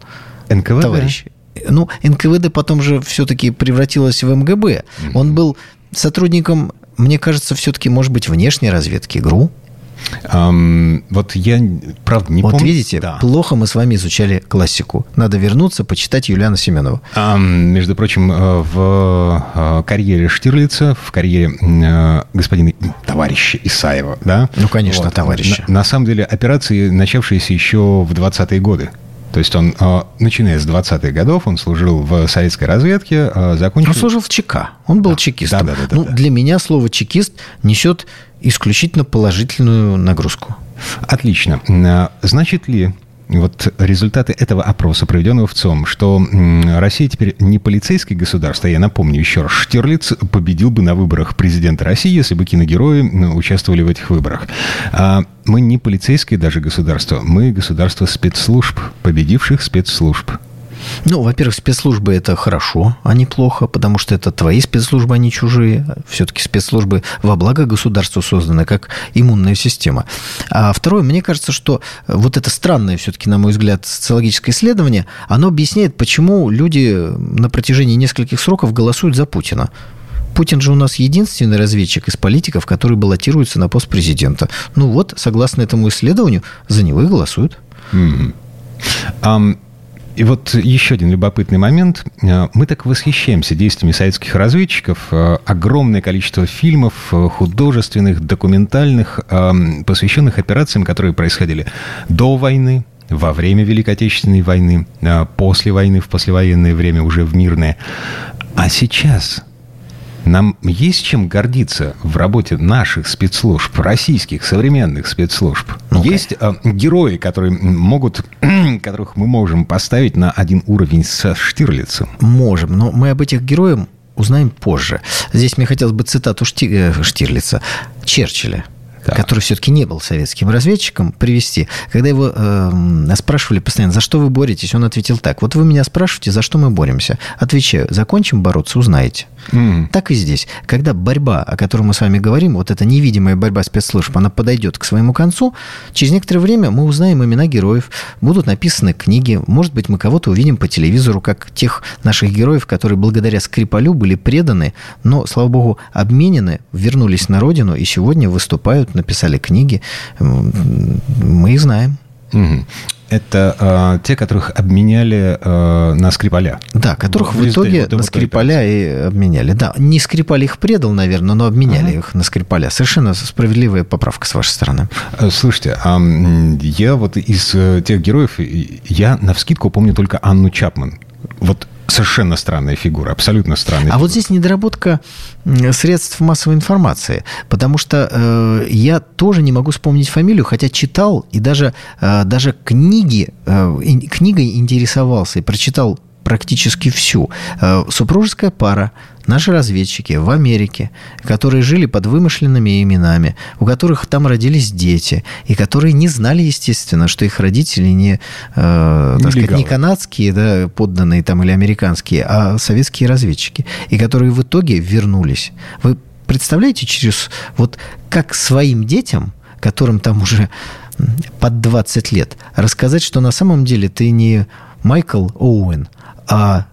НКВД? 0.50 0.82
Товарищ. 0.82 1.26
Ну, 1.70 1.90
НКВД 2.04 2.52
потом 2.52 2.82
же 2.82 3.00
все-таки 3.02 3.52
превратилось 3.52 4.24
в 4.24 4.36
МГБ. 4.36 4.84
Он 5.14 5.36
был 5.36 5.56
сотрудником 5.92 6.74
мне 6.98 7.20
кажется, 7.20 7.56
все-таки, 7.56 7.90
может 7.90 8.12
быть, 8.12 8.30
внешней 8.30 8.70
разведки 8.70 9.20
ГРУ. 9.20 9.52
Um, 10.24 11.04
вот 11.10 11.36
я, 11.36 11.60
правда, 12.04 12.32
не 12.32 12.42
вот 12.42 12.52
помню. 12.52 12.66
Вот 12.66 12.72
видите, 12.72 13.00
да. 13.00 13.18
плохо 13.20 13.56
мы 13.56 13.68
с 13.68 13.76
вами 13.76 13.96
изучали 13.96 14.44
классику. 14.48 15.06
Надо 15.16 15.38
вернуться, 15.38 15.84
почитать 15.84 16.30
Юлиана 16.30 16.58
Семенова. 16.58 17.02
Um, 17.16 17.40
между 17.40 17.96
прочим, 17.96 18.32
э, 18.32 18.62
в 18.62 19.46
э, 19.56 19.84
карьере 19.86 20.28
Штирлица, 20.28 20.96
в 21.02 21.12
карьере 21.12 21.52
э, 21.60 22.24
господина 22.34 22.74
товарища 23.06 23.60
Исаева, 23.64 24.18
да? 24.24 24.50
Ну, 24.56 24.68
конечно, 24.68 25.06
вот, 25.06 25.14
товарища. 25.14 25.64
На, 25.68 25.76
на 25.76 25.84
самом 25.84 26.06
деле, 26.06 26.24
операции, 26.24 26.90
начавшиеся 26.90 27.54
еще 27.54 27.78
в 27.78 28.12
20-е 28.12 28.60
годы. 28.60 28.90
То 29.32 29.40
есть 29.40 29.56
он, 29.56 29.76
а, 29.80 30.08
начиная 30.20 30.60
с 30.60 30.66
20-х 30.66 31.12
годов, 31.12 31.48
он 31.48 31.58
служил 31.58 32.00
в 32.00 32.28
советской 32.28 32.66
разведке, 32.66 33.32
а, 33.34 33.56
закончил... 33.58 33.92
Он 33.92 33.96
служил 33.96 34.22
в 34.22 34.30
ЧК, 34.30 34.72
он 34.88 35.02
был 35.02 35.12
да. 35.12 35.18
чекистом. 35.18 35.66
Да, 35.66 35.76
да, 35.76 35.88
да, 35.90 35.96
ну, 35.96 36.06
да. 36.06 36.12
Для 36.12 36.30
меня 36.30 36.58
слово 36.60 36.90
«чекист» 36.90 37.34
несет 37.64 38.08
исключительно 38.42 39.04
положительную 39.04 39.98
нагрузку. 39.98 40.56
Отлично. 41.02 41.62
А, 41.68 42.12
значит 42.22 42.68
ли 42.68 42.94
вот 43.28 43.74
результаты 43.80 44.36
этого 44.38 44.64
опроса, 44.64 45.06
проведенного 45.06 45.48
в 45.48 45.54
ЦОМ, 45.54 45.86
что 45.86 46.22
Россия 46.78 47.08
теперь 47.10 47.36
не 47.40 47.60
полицейское 47.60 48.18
государство, 48.18 48.68
я 48.68 48.80
напомню 48.80 49.20
еще 49.20 49.42
раз, 49.44 49.52
Штирлиц 49.52 50.14
победил 50.32 50.70
бы 50.70 50.82
на 50.82 50.96
выборах 50.96 51.36
президента 51.36 51.86
России, 51.86 52.12
если 52.12 52.36
бы 52.36 52.46
киногерои 52.46 53.02
участвовали 53.34 53.82
в 53.82 53.90
этих 53.90 54.10
выборах. 54.10 54.48
А 54.92 55.24
мы 55.46 55.62
не 55.62 55.78
полицейское 55.78 56.38
даже 56.38 56.60
государство, 56.60 57.22
мы 57.22 57.52
государство 57.52 58.06
спецслужб, 58.06 58.80
победивших 59.04 59.62
спецслужб. 59.62 60.32
Ну, 61.06 61.22
во-первых, 61.22 61.56
спецслужбы 61.56 62.14
это 62.14 62.36
хорошо, 62.36 62.98
а 63.04 63.14
не 63.14 63.26
плохо, 63.26 63.68
потому 63.68 63.98
что 63.98 64.16
это 64.16 64.32
твои 64.32 64.60
спецслужбы, 64.62 65.16
а 65.16 65.18
не 65.18 65.32
чужие. 65.32 65.86
Все-таки 66.08 66.42
спецслужбы 66.42 67.04
во 67.22 67.36
благо 67.36 67.66
государству 67.66 68.22
созданы, 68.22 68.66
как 68.66 68.90
иммунная 69.14 69.56
система. 69.56 70.06
А 70.50 70.74
второе, 70.74 71.04
мне 71.04 71.22
кажется, 71.22 71.52
что 71.52 71.82
вот 72.08 72.38
это 72.38 72.50
странное 72.50 72.98
все-таки, 72.98 73.30
на 73.30 73.38
мой 73.38 73.52
взгляд, 73.52 73.86
социологическое 73.86 74.54
исследование, 74.54 75.06
оно 75.28 75.48
объясняет, 75.48 75.98
почему 75.98 76.50
люди 76.50 76.96
на 77.18 77.50
протяжении 77.50 77.96
нескольких 77.96 78.40
сроков 78.40 78.74
голосуют 78.74 79.16
за 79.16 79.26
Путина. 79.26 79.70
Путин 80.36 80.60
же 80.60 80.74
у 80.74 80.76
нас 80.76 80.96
единственный 80.96 81.58
разведчик 81.58 82.10
из 82.10 82.18
политиков, 82.18 82.66
который 82.66 82.98
баллотируется 82.98 83.58
на 83.58 83.70
пост 83.70 83.88
президента. 83.88 84.50
Ну 84.76 84.90
вот, 84.90 85.14
согласно 85.16 85.62
этому 85.62 85.88
исследованию, 85.88 86.44
за 86.68 86.84
него 86.84 87.02
и 87.02 87.08
голосуют. 87.08 87.58
Mm-hmm. 87.94 88.34
Um, 89.22 89.58
и 90.16 90.24
вот 90.24 90.54
еще 90.54 90.96
один 90.96 91.12
любопытный 91.12 91.58
момент. 91.58 92.06
Э, 92.22 92.48
мы 92.54 92.66
так 92.66 92.86
восхищаемся 92.86 93.56
действиями 93.56 93.92
советских 93.92 94.36
разведчиков. 94.36 95.08
Э, 95.12 95.38
огромное 95.46 96.02
количество 96.02 96.46
фильмов 96.46 96.94
э, 97.12 97.28
художественных, 97.30 98.22
документальных, 98.22 99.20
посвященных 99.86 100.40
операциям, 100.40 100.84
которые 100.84 101.14
происходили 101.14 101.66
до 102.10 102.38
войны, 102.38 102.86
во 103.10 103.34
время 103.34 103.64
Великой 103.64 103.92
Отечественной 103.92 104.42
войны, 104.42 104.88
после 105.38 105.72
войны, 105.72 106.00
в 106.00 106.08
послевоенное 106.10 106.74
время, 106.74 107.04
уже 107.04 107.24
в 107.24 107.36
мирное. 107.36 107.78
А 108.56 108.68
сейчас 108.68 109.44
нам 110.26 110.58
есть 110.62 111.04
чем 111.04 111.28
гордиться 111.28 111.96
в 112.04 112.18
работе 112.18 112.58
наших 112.58 113.08
спецслужб, 113.08 113.78
российских 113.80 114.44
современных 114.44 115.08
спецслужб. 115.08 115.68
ну 115.92 116.04
-ка. 116.04 116.12
Есть 116.12 116.34
э, 116.40 116.54
герои, 116.64 117.18
которые 117.18 117.52
могут, 117.52 118.24
которых 118.82 119.16
мы 119.16 119.28
можем 119.28 119.66
поставить 119.66 120.16
на 120.16 120.32
один 120.32 120.64
уровень 120.68 121.04
со 121.04 121.36
Штирлицем. 121.36 122.10
Можем, 122.20 122.78
но 122.78 122.92
мы 122.92 123.10
об 123.12 123.22
этих 123.22 123.42
героях 123.42 123.80
узнаем 124.16 124.50
позже. 124.50 125.02
Здесь 125.34 125.58
мне 125.58 125.66
хотелось 125.66 125.94
бы 125.94 126.04
цитату 126.04 126.46
Шти... 126.46 126.70
Э, 126.72 127.04
Штирлица, 127.04 127.62
Черчилля 128.04 128.66
так. 129.06 129.16
который 129.16 129.40
все-таки 129.40 129.72
не 129.72 129.86
был 129.86 130.02
советским 130.02 130.50
разведчиком, 130.50 131.12
привести. 131.12 131.68
Когда 131.92 132.10
его 132.10 132.32
э, 132.34 133.16
спрашивали 133.16 133.60
постоянно, 133.60 133.94
за 133.94 134.02
что 134.02 134.20
вы 134.20 134.30
боретесь, 134.30 134.74
он 134.74 134.84
ответил 134.84 135.18
так. 135.18 135.42
Вот 135.42 135.56
вы 135.56 135.64
меня 135.64 135.84
спрашиваете, 135.84 136.32
за 136.32 136.42
что 136.42 136.58
мы 136.58 136.72
боремся. 136.72 137.20
Отвечаю, 137.38 137.88
закончим 137.90 138.42
бороться, 138.42 138.80
узнаете. 138.80 139.28
Mm. 139.52 139.88
Так 139.92 140.10
и 140.12 140.16
здесь. 140.16 140.48
Когда 140.66 140.94
борьба, 140.94 141.44
о 141.44 141.56
которой 141.56 141.84
мы 141.84 141.94
с 141.94 142.02
вами 142.02 142.18
говорим, 142.18 142.56
вот 142.56 142.72
эта 142.72 142.84
невидимая 142.84 143.36
борьба 143.36 143.62
спецслужб, 143.64 144.18
она 144.18 144.30
подойдет 144.30 144.78
к 144.78 144.84
своему 144.84 145.14
концу, 145.14 145.54
через 145.94 146.12
некоторое 146.12 146.40
время 146.40 146.72
мы 146.72 146.84
узнаем 146.84 147.24
имена 147.24 147.46
героев, 147.46 147.92
будут 148.22 148.48
написаны 148.48 148.94
книги, 148.94 149.40
может 149.46 149.74
быть, 149.74 149.88
мы 149.88 150.00
кого-то 150.00 150.32
увидим 150.32 150.58
по 150.58 150.68
телевизору, 150.68 151.22
как 151.22 151.52
тех 151.52 151.84
наших 152.04 152.32
героев, 152.32 152.66
которые 152.66 152.98
благодаря 152.98 153.40
Скрипалю 153.40 153.94
были 153.94 154.16
преданы, 154.16 154.74
но, 155.04 155.28
слава 155.28 155.48
богу, 155.48 155.78
обменены, 155.94 156.60
вернулись 156.72 157.30
на 157.30 157.40
родину 157.40 157.76
и 157.76 157.86
сегодня 157.86 158.30
выступают, 158.30 158.95
написали 158.96 159.38
книги. 159.38 159.82
Мы 160.20 161.54
их 161.54 161.62
знаем. 161.62 161.98
Угу. 162.34 162.66
Это 163.10 163.56
э, 163.60 164.00
те, 164.04 164.16
которых 164.16 164.52
обменяли 164.56 165.38
э, 165.40 165.94
на 165.94 166.10
Скрипаля. 166.10 166.60
Да, 166.74 166.96
которых 166.96 167.36
в, 167.36 167.38
в 167.38 167.48
итоге 167.48 167.82
вот 167.82 167.92
на 167.92 168.04
Скрипаля 168.04 168.64
и 168.66 169.08
обменяли. 169.08 169.54
Да, 169.54 169.74
не 169.78 170.00
Скрипаль 170.00 170.44
их 170.44 170.58
предал, 170.58 170.92
наверное, 170.92 171.36
но 171.36 171.46
обменяли 171.46 171.94
uh-huh. 171.94 172.00
их 172.00 172.16
на 172.16 172.24
Скрипаля. 172.24 172.72
Совершенно 172.72 173.14
справедливая 173.14 173.84
поправка 173.84 174.26
с 174.26 174.34
вашей 174.34 174.50
стороны. 174.50 174.90
Э, 175.20 175.30
слушайте, 175.30 175.78
а 175.84 176.00
я 176.62 176.96
вот 176.96 177.16
из 177.16 177.54
э, 177.54 177.84
тех 177.86 178.02
героев, 178.02 178.40
я 178.40 179.18
на 179.22 179.36
вскидку 179.36 179.70
помню 179.70 179.94
только 179.94 180.20
Анну 180.24 180.50
Чапман. 180.50 181.00
Вот 181.40 181.68
совершенно 181.88 182.36
странная 182.36 182.76
фигура, 182.76 183.12
абсолютно 183.12 183.56
странная. 183.56 183.84
А 183.84 183.86
фигура. 183.86 184.00
вот 184.00 184.12
здесь 184.12 184.30
недоработка 184.30 185.00
средств 185.72 186.20
массовой 186.20 186.56
информации, 186.56 187.24
потому 187.50 187.78
что 187.78 188.10
э, 188.12 188.68
я 188.70 189.00
тоже 189.00 189.42
не 189.42 189.52
могу 189.52 189.72
вспомнить 189.72 190.10
фамилию, 190.10 190.46
хотя 190.46 190.70
читал 190.70 191.26
и 191.32 191.40
даже, 191.40 191.74
э, 192.02 192.24
даже 192.26 192.56
книги, 192.64 193.34
э, 193.46 193.78
книгой 194.10 194.56
интересовался 194.56 195.40
и 195.40 195.42
прочитал 195.42 196.00
практически 196.24 196.90
всю. 196.90 197.30
Э, 197.62 197.84
супружеская 197.90 198.50
пара, 198.50 198.92
наши 199.28 199.52
разведчики 199.52 200.14
в 200.14 200.30
Америке, 200.30 200.92
которые 201.24 201.62
жили 201.62 201.86
под 201.86 202.06
вымышленными 202.06 202.82
именами, 202.84 203.36
у 203.60 203.66
которых 203.66 204.06
там 204.06 204.28
родились 204.28 204.72
дети, 204.72 205.24
и 205.46 205.56
которые 205.56 205.94
не 205.94 206.08
знали, 206.08 206.42
естественно, 206.42 207.08
что 207.08 207.26
их 207.26 207.40
родители 207.40 207.88
не, 207.88 208.20
э, 208.56 209.18
так 209.22 209.32
сказать, 209.32 209.52
не 209.52 209.64
канадские 209.64 210.34
да, 210.34 210.68
подданные 210.68 211.24
там 211.24 211.44
или 211.44 211.52
американские, 211.52 212.24
а 212.24 212.58
советские 212.58 213.10
разведчики, 213.10 213.66
и 213.90 213.98
которые 213.98 214.32
в 214.32 214.42
итоге 214.42 214.80
вернулись. 214.80 215.52
Вы 215.84 215.98
представляете, 216.26 216.86
через 216.86 217.30
вот 217.58 217.78
как 218.10 218.34
своим 218.34 218.86
детям, 218.86 219.34
которым 219.60 220.00
там 220.00 220.22
уже 220.22 220.50
под 221.40 221.62
20 221.62 222.12
лет, 222.12 222.38
рассказать, 222.56 223.04
что 223.04 223.20
на 223.20 223.32
самом 223.32 223.66
деле 223.66 223.90
ты 223.90 224.12
не 224.12 224.48
Майкл 224.84 225.28
Оуэн, 225.36 225.88
а 226.28 226.68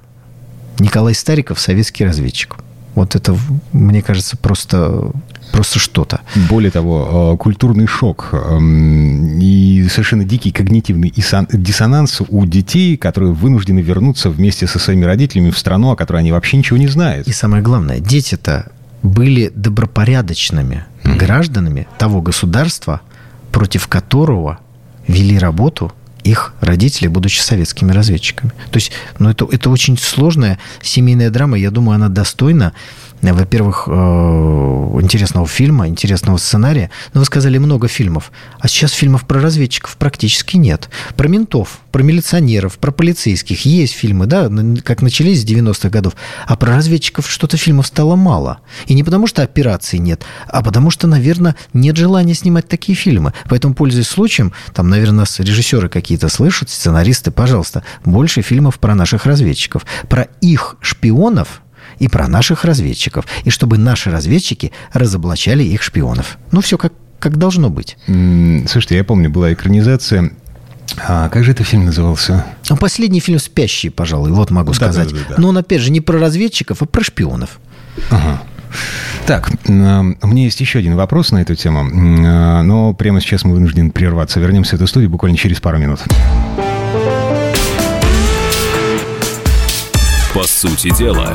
Николай 0.82 1.14
Стариков 1.14 1.60
советский 1.60 2.04
разведчик. 2.04 2.56
Вот 2.94 3.14
это, 3.14 3.36
мне 3.72 4.02
кажется, 4.02 4.36
просто, 4.36 5.12
просто 5.50 5.78
что-то. 5.78 6.20
Более 6.50 6.70
того, 6.70 7.32
э, 7.34 7.36
культурный 7.38 7.86
шок 7.86 8.30
эм, 8.32 9.38
и 9.38 9.86
совершенно 9.88 10.24
дикий 10.24 10.50
когнитивный 10.50 11.12
диссонанс 11.52 12.20
у 12.28 12.44
детей, 12.44 12.96
которые 12.98 13.32
вынуждены 13.32 13.78
вернуться 13.78 14.28
вместе 14.28 14.66
со 14.66 14.78
своими 14.78 15.04
родителями 15.04 15.50
в 15.50 15.58
страну, 15.58 15.92
о 15.92 15.96
которой 15.96 16.18
они 16.18 16.32
вообще 16.32 16.58
ничего 16.58 16.76
не 16.76 16.88
знают. 16.88 17.26
И 17.28 17.32
самое 17.32 17.62
главное, 17.62 17.98
дети-то 17.98 18.70
были 19.02 19.50
добропорядочными 19.54 20.84
mm-hmm. 21.02 21.16
гражданами 21.16 21.86
того 21.96 22.20
государства, 22.20 23.00
против 23.52 23.88
которого 23.88 24.58
вели 25.08 25.38
работу 25.38 25.92
их 26.24 26.54
родители, 26.60 27.08
будучи 27.08 27.40
советскими 27.40 27.92
разведчиками. 27.92 28.52
То 28.70 28.76
есть, 28.76 28.92
ну, 29.18 29.28
это, 29.28 29.46
это 29.50 29.70
очень 29.70 29.98
сложная 29.98 30.58
семейная 30.80 31.30
драма. 31.30 31.58
Я 31.58 31.70
думаю, 31.70 31.96
она 31.96 32.08
достойна 32.08 32.72
во-первых, 33.30 33.84
э, 33.86 33.92
интересного 35.00 35.46
фильма, 35.46 35.86
интересного 35.86 36.38
сценария. 36.38 36.90
Но 37.14 37.20
вы 37.20 37.26
сказали 37.26 37.56
много 37.58 37.86
фильмов. 37.86 38.32
А 38.58 38.66
сейчас 38.66 38.90
фильмов 38.90 39.26
про 39.26 39.40
разведчиков 39.40 39.96
практически 39.96 40.56
нет. 40.56 40.90
Про 41.16 41.28
ментов, 41.28 41.80
про 41.92 42.02
милиционеров, 42.02 42.78
про 42.78 42.90
полицейских 42.90 43.64
есть 43.64 43.94
фильмы, 43.94 44.26
да, 44.26 44.50
как 44.84 45.02
начались 45.02 45.42
с 45.42 45.44
90-х 45.44 45.88
годов. 45.88 46.14
А 46.46 46.56
про 46.56 46.74
разведчиков 46.74 47.30
что-то 47.30 47.56
фильмов 47.56 47.86
стало 47.86 48.16
мало. 48.16 48.58
И 48.86 48.94
не 48.94 49.04
потому, 49.04 49.28
что 49.28 49.42
операций 49.42 50.00
нет, 50.00 50.24
а 50.48 50.62
потому 50.62 50.90
что, 50.90 51.06
наверное, 51.06 51.54
нет 51.72 51.96
желания 51.96 52.34
снимать 52.34 52.66
такие 52.66 52.96
фильмы. 52.96 53.34
Поэтому, 53.48 53.74
пользуясь 53.74 54.08
случаем, 54.08 54.52
там, 54.74 54.88
наверное, 54.88 55.20
нас 55.20 55.38
режиссеры 55.38 55.88
какие-то 55.88 56.28
слышат, 56.28 56.70
сценаристы, 56.70 57.30
пожалуйста, 57.30 57.84
больше 58.04 58.42
фильмов 58.42 58.80
про 58.80 58.96
наших 58.96 59.26
разведчиков. 59.26 59.86
Про 60.08 60.22
их 60.40 60.76
шпионов, 60.80 61.62
и 61.98 62.08
про 62.08 62.28
наших 62.28 62.64
разведчиков, 62.64 63.26
и 63.44 63.50
чтобы 63.50 63.78
наши 63.78 64.10
разведчики 64.10 64.72
разоблачали 64.92 65.62
их 65.62 65.82
шпионов. 65.82 66.38
Ну, 66.50 66.60
все 66.60 66.78
как, 66.78 66.92
как 67.18 67.36
должно 67.36 67.70
быть. 67.70 67.96
Слушайте, 68.06 68.96
я 68.96 69.04
помню, 69.04 69.30
была 69.30 69.52
экранизация 69.52 70.32
а 70.98 71.28
как 71.28 71.44
же 71.44 71.52
этот 71.52 71.66
фильм 71.66 71.86
назывался? 71.86 72.44
Ну, 72.68 72.76
последний 72.76 73.20
фильм 73.20 73.38
«Спящий», 73.38 73.88
пожалуй, 73.88 74.30
вот 74.30 74.50
могу 74.50 74.72
да, 74.72 74.76
сказать. 74.76 75.10
Да, 75.10 75.16
да, 75.16 75.24
да. 75.30 75.34
Но 75.38 75.48
он, 75.48 75.58
опять 75.58 75.80
же, 75.80 75.90
не 75.90 76.00
про 76.00 76.18
разведчиков, 76.18 76.82
а 76.82 76.86
про 76.86 77.02
шпионов. 77.02 77.60
Ага. 78.10 78.42
Так, 79.26 79.50
у 79.66 79.72
меня 79.72 80.44
есть 80.44 80.60
еще 80.60 80.78
один 80.78 80.96
вопрос 80.96 81.30
на 81.30 81.42
эту 81.42 81.54
тему, 81.54 81.88
а, 82.24 82.62
но 82.62 82.94
прямо 82.94 83.20
сейчас 83.20 83.44
мы 83.44 83.52
вынуждены 83.54 83.90
прерваться. 83.90 84.40
Вернемся 84.40 84.72
в 84.72 84.74
эту 84.74 84.86
студию 84.86 85.10
буквально 85.10 85.36
через 85.36 85.60
пару 85.60 85.78
минут. 85.78 86.00
По 90.34 90.42
сути 90.44 90.96
дела, 90.96 91.34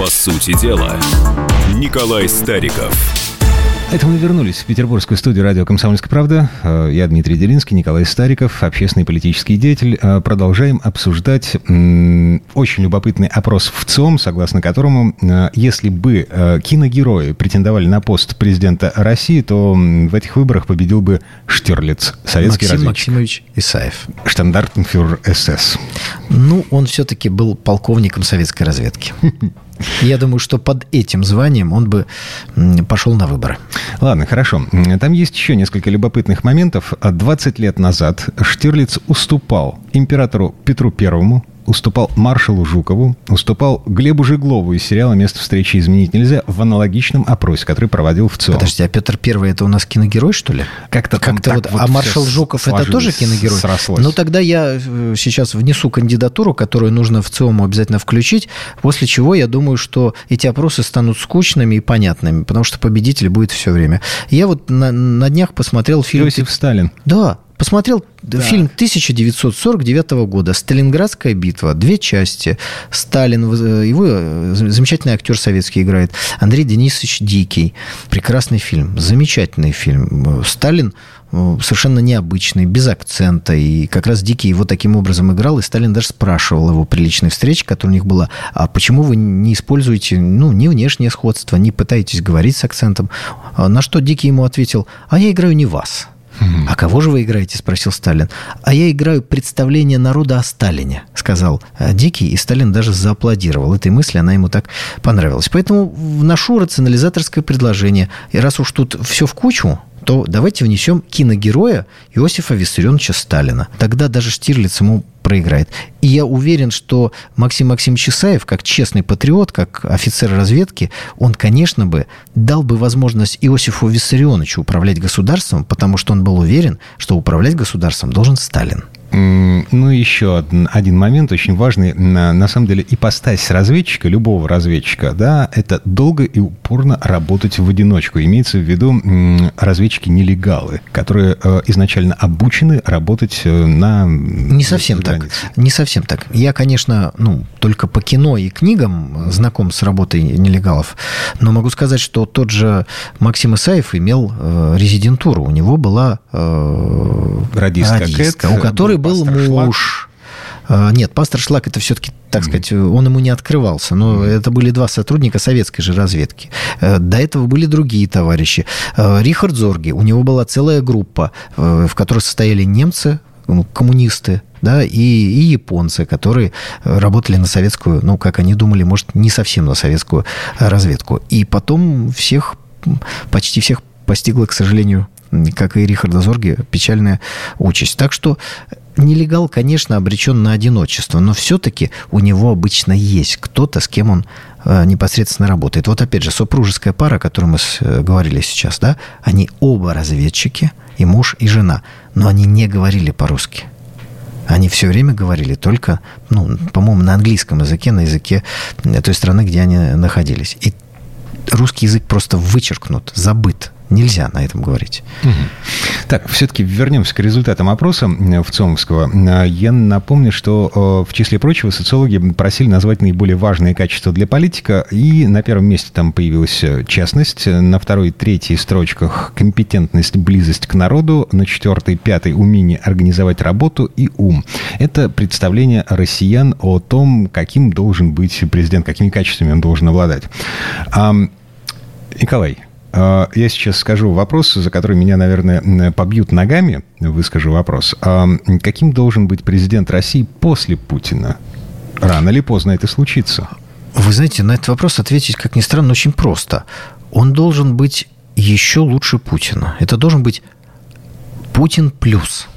По 0.00 0.06
сути 0.06 0.58
дела, 0.58 0.98
Николай 1.74 2.26
Стариков– 2.26 2.90
это 3.92 4.06
мы 4.06 4.18
вернулись 4.18 4.58
в 4.58 4.66
петербургскую 4.66 5.18
студию 5.18 5.42
радио 5.42 5.64
«Комсомольская 5.64 6.08
правда». 6.08 6.48
Э, 6.62 6.88
я 6.92 7.08
Дмитрий 7.08 7.36
Делинский, 7.36 7.76
Николай 7.76 8.06
Стариков, 8.06 8.62
общественный 8.62 9.04
политический 9.04 9.56
деятель. 9.56 9.98
Э, 10.00 10.20
продолжаем 10.20 10.80
обсуждать 10.84 11.56
очень 11.56 12.82
любопытный 12.84 13.26
опрос 13.26 13.72
в 13.74 13.84
ЦИОМ, 13.84 14.20
согласно 14.20 14.62
которому, 14.62 15.16
э, 15.20 15.50
если 15.54 15.88
бы 15.88 16.60
киногерои 16.62 17.32
претендовали 17.32 17.88
на 17.88 18.00
пост 18.00 18.36
президента 18.36 18.92
России, 18.94 19.42
то 19.42 19.74
в 19.74 20.14
этих 20.14 20.36
выборах 20.36 20.68
победил 20.68 21.02
бы 21.02 21.20
Штирлиц, 21.46 22.14
советский 22.24 22.66
Максим 22.66 22.70
разведчик. 22.70 22.86
Максимович 22.86 23.42
Исаев. 23.56 24.06
Штандартенфюрер 24.24 25.18
СС. 25.24 25.78
Ну, 26.28 26.64
он 26.70 26.86
все-таки 26.86 27.28
был 27.28 27.56
полковником 27.56 28.22
советской 28.22 28.62
разведки. 28.62 29.14
Я 30.02 30.18
думаю, 30.18 30.38
что 30.38 30.58
под 30.58 30.86
этим 30.92 31.24
званием 31.24 31.72
он 31.72 31.88
бы 31.88 32.06
пошел 32.88 33.14
на 33.14 33.26
выборы. 33.26 33.58
Ладно, 34.00 34.26
хорошо. 34.26 34.66
Там 35.00 35.12
есть 35.12 35.34
еще 35.34 35.56
несколько 35.56 35.90
любопытных 35.90 36.44
моментов. 36.44 36.94
20 37.02 37.58
лет 37.58 37.78
назад 37.78 38.28
Штирлиц 38.40 38.98
уступал 39.06 39.78
императору 39.92 40.54
Петру 40.64 40.90
Первому 40.90 41.44
уступал 41.70 42.10
маршалу 42.16 42.64
Жукову, 42.64 43.16
уступал 43.28 43.82
Глебу 43.86 44.24
Жиглову 44.24 44.72
из 44.72 44.82
сериала 44.82 45.12
«Место 45.12 45.38
встречи 45.38 45.76
изменить 45.76 46.12
нельзя» 46.12 46.42
в 46.48 46.60
аналогичном 46.60 47.24
опросе, 47.26 47.64
который 47.64 47.86
проводил 47.86 48.28
в 48.28 48.36
ЦИОМ. 48.36 48.56
Подожди, 48.56 48.82
а 48.82 48.88
Петр 48.88 49.16
Первый 49.16 49.50
это 49.52 49.64
у 49.64 49.68
нас 49.68 49.86
киногерой, 49.86 50.32
что 50.32 50.52
ли? 50.52 50.64
Как-то 50.90 51.20
как 51.20 51.34
вот, 51.34 51.70
вот. 51.70 51.80
А 51.80 51.86
маршал 51.86 52.24
Жуков 52.26 52.66
это 52.66 52.84
тоже 52.90 53.12
киногерой? 53.12 53.56
Срослось. 53.56 54.02
Ну 54.02 54.10
тогда 54.10 54.40
я 54.40 54.78
э, 54.84 55.14
сейчас 55.16 55.54
внесу 55.54 55.90
кандидатуру, 55.90 56.54
которую 56.54 56.92
нужно 56.92 57.22
в 57.22 57.30
ЦИОМу 57.30 57.64
обязательно 57.64 58.00
включить, 58.00 58.48
после 58.82 59.06
чего 59.06 59.36
я 59.36 59.46
думаю, 59.46 59.76
что 59.76 60.14
эти 60.28 60.48
опросы 60.48 60.82
станут 60.82 61.18
скучными 61.18 61.76
и 61.76 61.80
понятными, 61.80 62.42
потому 62.42 62.64
что 62.64 62.80
победитель 62.80 63.28
будет 63.28 63.52
все 63.52 63.70
время. 63.70 64.00
Я 64.28 64.48
вот 64.48 64.70
на, 64.70 64.90
на 64.90 65.30
днях 65.30 65.54
посмотрел 65.54 66.02
фильм... 66.02 66.24
Иосиф 66.24 66.50
Сталин. 66.50 66.90
Да, 67.04 67.38
Посмотрел 67.60 68.02
да. 68.22 68.40
фильм 68.40 68.70
1949 68.74 70.10
года 70.26 70.54
«Сталинградская 70.54 71.34
битва». 71.34 71.74
Две 71.74 71.98
части. 71.98 72.56
Сталин, 72.90 73.42
его 73.84 74.06
э, 74.08 74.54
замечательный 74.54 75.12
актер 75.12 75.38
советский 75.38 75.82
играет. 75.82 76.10
Андрей 76.38 76.64
Денисович 76.64 77.18
Дикий. 77.20 77.74
Прекрасный 78.08 78.56
фильм. 78.56 78.98
Замечательный 78.98 79.72
фильм. 79.72 80.42
Сталин 80.42 80.94
э, 81.32 81.58
совершенно 81.60 81.98
необычный, 81.98 82.64
без 82.64 82.88
акцента. 82.88 83.52
И 83.52 83.86
как 83.88 84.06
раз 84.06 84.22
Дикий 84.22 84.48
его 84.48 84.64
таким 84.64 84.96
образом 84.96 85.30
играл. 85.30 85.58
И 85.58 85.62
Сталин 85.62 85.92
даже 85.92 86.06
спрашивал 86.06 86.70
его 86.70 86.86
при 86.86 87.02
личной 87.02 87.28
встрече, 87.28 87.66
которая 87.66 87.92
у 87.92 87.94
них 87.94 88.06
была, 88.06 88.30
а 88.54 88.68
почему 88.68 89.02
вы 89.02 89.16
не 89.16 89.52
используете, 89.52 90.18
ну, 90.18 90.50
не 90.50 90.68
внешнее 90.68 91.10
сходство, 91.10 91.56
не 91.56 91.72
пытаетесь 91.72 92.22
говорить 92.22 92.56
с 92.56 92.64
акцентом? 92.64 93.10
На 93.58 93.82
что 93.82 94.00
Дикий 94.00 94.28
ему 94.28 94.44
ответил, 94.44 94.86
а 95.10 95.18
я 95.18 95.30
играю 95.30 95.54
не 95.54 95.66
вас. 95.66 96.08
«А 96.68 96.74
кого 96.74 97.00
же 97.00 97.10
вы 97.10 97.22
играете?»– 97.22 97.58
спросил 97.58 97.92
Сталин. 97.92 98.28
«А 98.62 98.72
я 98.72 98.90
играю 98.90 99.22
представление 99.22 99.98
народа 99.98 100.38
о 100.38 100.42
Сталине»,– 100.42 101.02
сказал 101.14 101.62
э, 101.78 101.92
Дикий, 101.92 102.28
и 102.28 102.36
Сталин 102.36 102.72
даже 102.72 102.92
зааплодировал 102.92 103.74
этой 103.74 103.90
мысли, 103.90 104.18
она 104.18 104.32
ему 104.32 104.48
так 104.48 104.68
понравилась. 105.02 105.48
Поэтому 105.48 105.88
вношу 105.88 106.58
рационализаторское 106.58 107.42
предложение. 107.42 108.08
И 108.32 108.38
раз 108.38 108.60
уж 108.60 108.72
тут 108.72 108.96
все 109.04 109.26
в 109.26 109.34
кучу, 109.34 109.78
то 110.04 110.24
давайте 110.26 110.64
внесем 110.64 111.02
киногероя 111.02 111.86
Иосифа 112.14 112.54
Виссарионовича 112.54 113.12
Сталина. 113.12 113.68
Тогда 113.78 114.08
даже 114.08 114.30
Штирлиц 114.30 114.80
ему 114.80 115.04
проиграет. 115.30 115.68
И 116.00 116.08
я 116.08 116.24
уверен, 116.24 116.72
что 116.72 117.12
Максим 117.36 117.68
Максимович 117.68 118.08
Исаев, 118.08 118.46
как 118.46 118.64
честный 118.64 119.04
патриот, 119.04 119.52
как 119.52 119.84
офицер 119.84 120.28
разведки, 120.32 120.90
он, 121.18 121.34
конечно 121.34 121.86
бы, 121.86 122.06
дал 122.34 122.64
бы 122.64 122.76
возможность 122.76 123.38
Иосифу 123.40 123.86
Виссарионовичу 123.86 124.62
управлять 124.62 124.98
государством, 124.98 125.64
потому 125.64 125.98
что 125.98 126.14
он 126.14 126.24
был 126.24 126.36
уверен, 126.40 126.80
что 126.98 127.14
управлять 127.16 127.54
государством 127.54 128.12
должен 128.12 128.34
Сталин. 128.34 128.82
Ну, 129.12 129.90
еще 129.90 130.38
один, 130.38 130.68
один 130.72 130.96
момент 130.96 131.32
очень 131.32 131.56
важный. 131.56 131.92
На, 131.94 132.32
на 132.32 132.48
самом 132.48 132.66
деле, 132.66 132.84
ипостась 132.88 133.50
разведчика, 133.50 134.08
любого 134.08 134.48
разведчика, 134.48 135.12
да, 135.12 135.48
это 135.52 135.80
долго 135.84 136.24
и 136.24 136.38
упорно 136.38 136.98
работать 137.00 137.58
в 137.58 137.68
одиночку. 137.68 138.20
Имеется 138.20 138.58
в 138.58 138.62
виду 138.62 139.00
разведчики-нелегалы, 139.56 140.80
которые 140.92 141.36
э, 141.42 141.62
изначально 141.66 142.14
обучены 142.14 142.82
работать 142.84 143.42
э, 143.44 143.66
на... 143.66 144.06
Не 144.06 144.64
совсем 144.64 145.02
так. 145.02 145.28
Не 145.56 145.70
совсем 145.70 146.04
так. 146.04 146.26
Я, 146.32 146.52
конечно, 146.52 147.12
ну, 147.18 147.44
только 147.58 147.86
по 147.86 148.00
кино 148.00 148.36
и 148.36 148.48
книгам 148.48 149.30
знаком 149.30 149.70
с 149.70 149.82
работой 149.82 150.22
нелегалов, 150.22 150.96
но 151.40 151.52
могу 151.52 151.70
сказать, 151.70 152.00
что 152.00 152.26
тот 152.26 152.50
же 152.50 152.86
Максим 153.18 153.54
Исаев 153.54 153.94
имел 153.94 154.32
э, 154.38 154.76
резидентуру. 154.78 155.42
У 155.42 155.50
него 155.50 155.76
была 155.76 156.20
э, 156.32 157.40
радистка, 157.54 157.98
радистка 158.00 158.48
Кэт, 158.48 158.58
у 158.58 158.60
которой 158.60 158.96
был 159.00 159.24
муж. 159.24 160.10
А, 160.72 160.92
нет, 160.92 161.12
пастор 161.12 161.40
Шлак 161.40 161.66
это 161.66 161.80
все-таки, 161.80 162.12
так 162.30 162.44
сказать, 162.44 162.70
он 162.72 163.04
ему 163.04 163.18
не 163.18 163.30
открывался. 163.30 163.96
Но 163.96 164.24
это 164.24 164.52
были 164.52 164.70
два 164.70 164.86
сотрудника 164.86 165.40
советской 165.40 165.82
же 165.82 165.94
разведки. 165.94 166.48
Э, 166.80 166.98
до 166.98 167.18
этого 167.18 167.46
были 167.46 167.66
другие 167.66 168.06
товарищи. 168.06 168.66
Э, 168.96 169.20
Рихард 169.20 169.56
Зорги, 169.56 169.90
у 169.90 170.02
него 170.02 170.22
была 170.22 170.44
целая 170.44 170.80
группа, 170.80 171.32
э, 171.56 171.86
в 171.90 171.94
которой 171.96 172.20
состояли 172.20 172.62
немцы, 172.62 173.18
ну, 173.48 173.64
коммунисты, 173.64 174.42
да, 174.62 174.84
и, 174.84 174.90
и 174.92 175.40
японцы, 175.40 176.06
которые 176.06 176.52
работали 176.84 177.36
на 177.36 177.46
советскую, 177.46 177.98
ну, 178.04 178.16
как 178.16 178.38
они 178.38 178.54
думали, 178.54 178.84
может, 178.84 179.16
не 179.16 179.28
совсем 179.28 179.64
на 179.64 179.74
советскую 179.74 180.24
разведку. 180.60 181.20
И 181.30 181.44
потом 181.44 182.12
всех, 182.12 182.54
почти 183.32 183.60
всех 183.60 183.82
постигла, 184.06 184.46
к 184.46 184.52
сожалению, 184.52 185.08
как 185.54 185.76
и 185.76 185.86
Рихарда 185.86 186.20
Зорги, 186.20 186.56
печальная 186.70 187.20
участь. 187.58 187.96
Так 187.96 188.12
что 188.12 188.38
нелегал, 188.96 189.48
конечно, 189.48 189.96
обречен 189.96 190.42
на 190.42 190.52
одиночество, 190.52 191.20
но 191.20 191.32
все-таки 191.32 191.90
у 192.10 192.20
него 192.20 192.50
обычно 192.50 192.92
есть 192.92 193.36
кто-то, 193.36 193.80
с 193.80 193.88
кем 193.88 194.10
он 194.10 194.26
э, 194.64 194.84
непосредственно 194.84 195.48
работает. 195.48 195.88
Вот 195.88 196.02
опять 196.02 196.22
же, 196.22 196.30
супружеская 196.30 196.92
пара, 196.92 197.16
о 197.16 197.18
которой 197.18 197.46
мы 197.46 197.58
э, 197.80 198.02
говорили 198.02 198.40
сейчас, 198.40 198.78
да, 198.78 198.96
они 199.22 199.48
оба 199.60 199.94
разведчики, 199.94 200.72
и 200.98 201.04
муж, 201.04 201.34
и 201.38 201.48
жена, 201.48 201.82
но 202.14 202.28
они 202.28 202.44
не 202.44 202.66
говорили 202.66 203.10
по-русски. 203.10 203.64
Они 204.46 204.68
все 204.68 204.88
время 204.88 205.14
говорили 205.14 205.54
только, 205.54 206.00
ну, 206.28 206.58
по-моему, 206.72 207.02
на 207.02 207.14
английском 207.14 207.60
языке, 207.60 207.92
на 207.92 208.00
языке 208.00 208.42
той 208.82 209.14
страны, 209.14 209.42
где 209.42 209.62
они 209.62 209.78
находились. 209.78 210.56
И 210.60 210.74
русский 211.50 211.86
язык 211.86 212.02
просто 212.04 212.36
вычеркнут, 212.36 213.12
забыт 213.14 213.72
Нельзя 213.90 214.30
на 214.32 214.44
этом 214.44 214.62
говорить. 214.62 215.02
Так, 216.06 216.28
все-таки 216.28 216.62
вернемся 216.62 217.14
к 217.14 217.20
результатам 217.20 217.68
опроса 217.68 218.08
в 218.08 218.50
ЦОМовского. 218.50 219.44
Я 219.44 219.72
напомню, 219.72 220.32
что 220.32 221.04
в 221.08 221.12
числе 221.12 221.38
прочего 221.38 221.70
социологи 221.70 222.18
просили 222.32 222.68
назвать 222.68 223.02
наиболее 223.02 223.36
важные 223.36 223.74
качества 223.74 224.12
для 224.12 224.26
политика, 224.26 224.86
и 224.90 225.26
на 225.26 225.42
первом 225.42 225.66
месте 225.66 225.90
там 225.92 226.12
появилась 226.12 226.64
честность, 226.86 227.46
на 227.46 227.78
второй 227.78 228.08
и 228.08 228.12
третьей 228.12 228.56
строчках 228.56 229.32
компетентность, 229.34 230.16
близость 230.16 230.66
к 230.66 230.74
народу, 230.74 231.28
на 231.32 231.44
четвертой, 231.44 231.96
пятой 231.96 232.32
умение 232.32 232.78
организовать 232.78 233.40
работу 233.40 233.90
и 233.96 234.08
ум. 234.16 234.44
Это 234.78 235.08
представление 235.08 235.84
россиян 235.88 236.54
о 236.60 236.78
том, 236.78 237.28
каким 237.28 237.72
должен 237.72 238.12
быть 238.12 238.42
президент, 238.50 238.86
какими 238.86 239.10
качествами 239.10 239.52
он 239.52 239.60
должен 239.60 239.88
обладать. 239.88 240.24
Николай, 242.20 242.58
я 242.92 243.48
сейчас 243.48 243.76
скажу 243.76 244.12
вопрос, 244.12 244.54
за 244.54 244.70
который 244.70 244.96
меня, 244.96 245.16
наверное, 245.16 245.92
побьют 245.92 246.32
ногами. 246.32 246.82
Выскажу 246.98 247.52
вопрос. 247.52 247.94
А, 248.00 248.26
каким 248.62 248.92
должен 248.92 249.28
быть 249.28 249.44
президент 249.44 249.90
России 249.90 250.26
после 250.40 250.76
Путина? 250.76 251.36
Рано 252.00 252.30
или 252.30 252.40
поздно 252.40 252.72
это 252.72 252.86
случится. 252.86 253.48
Вы 253.94 254.12
знаете, 254.12 254.42
на 254.42 254.52
этот 254.52 254.68
вопрос 254.68 254.98
ответить, 254.98 255.36
как 255.36 255.56
ни 255.56 255.60
странно, 255.60 255.92
очень 255.92 256.12
просто. 256.12 256.64
Он 257.12 257.32
должен 257.32 257.76
быть 257.76 258.08
еще 258.36 258.80
лучше 258.80 259.18
Путина. 259.18 259.76
Это 259.80 259.96
должен 259.96 260.22
быть 260.22 260.42
Путин 261.52 261.90
плюс. 261.90 262.48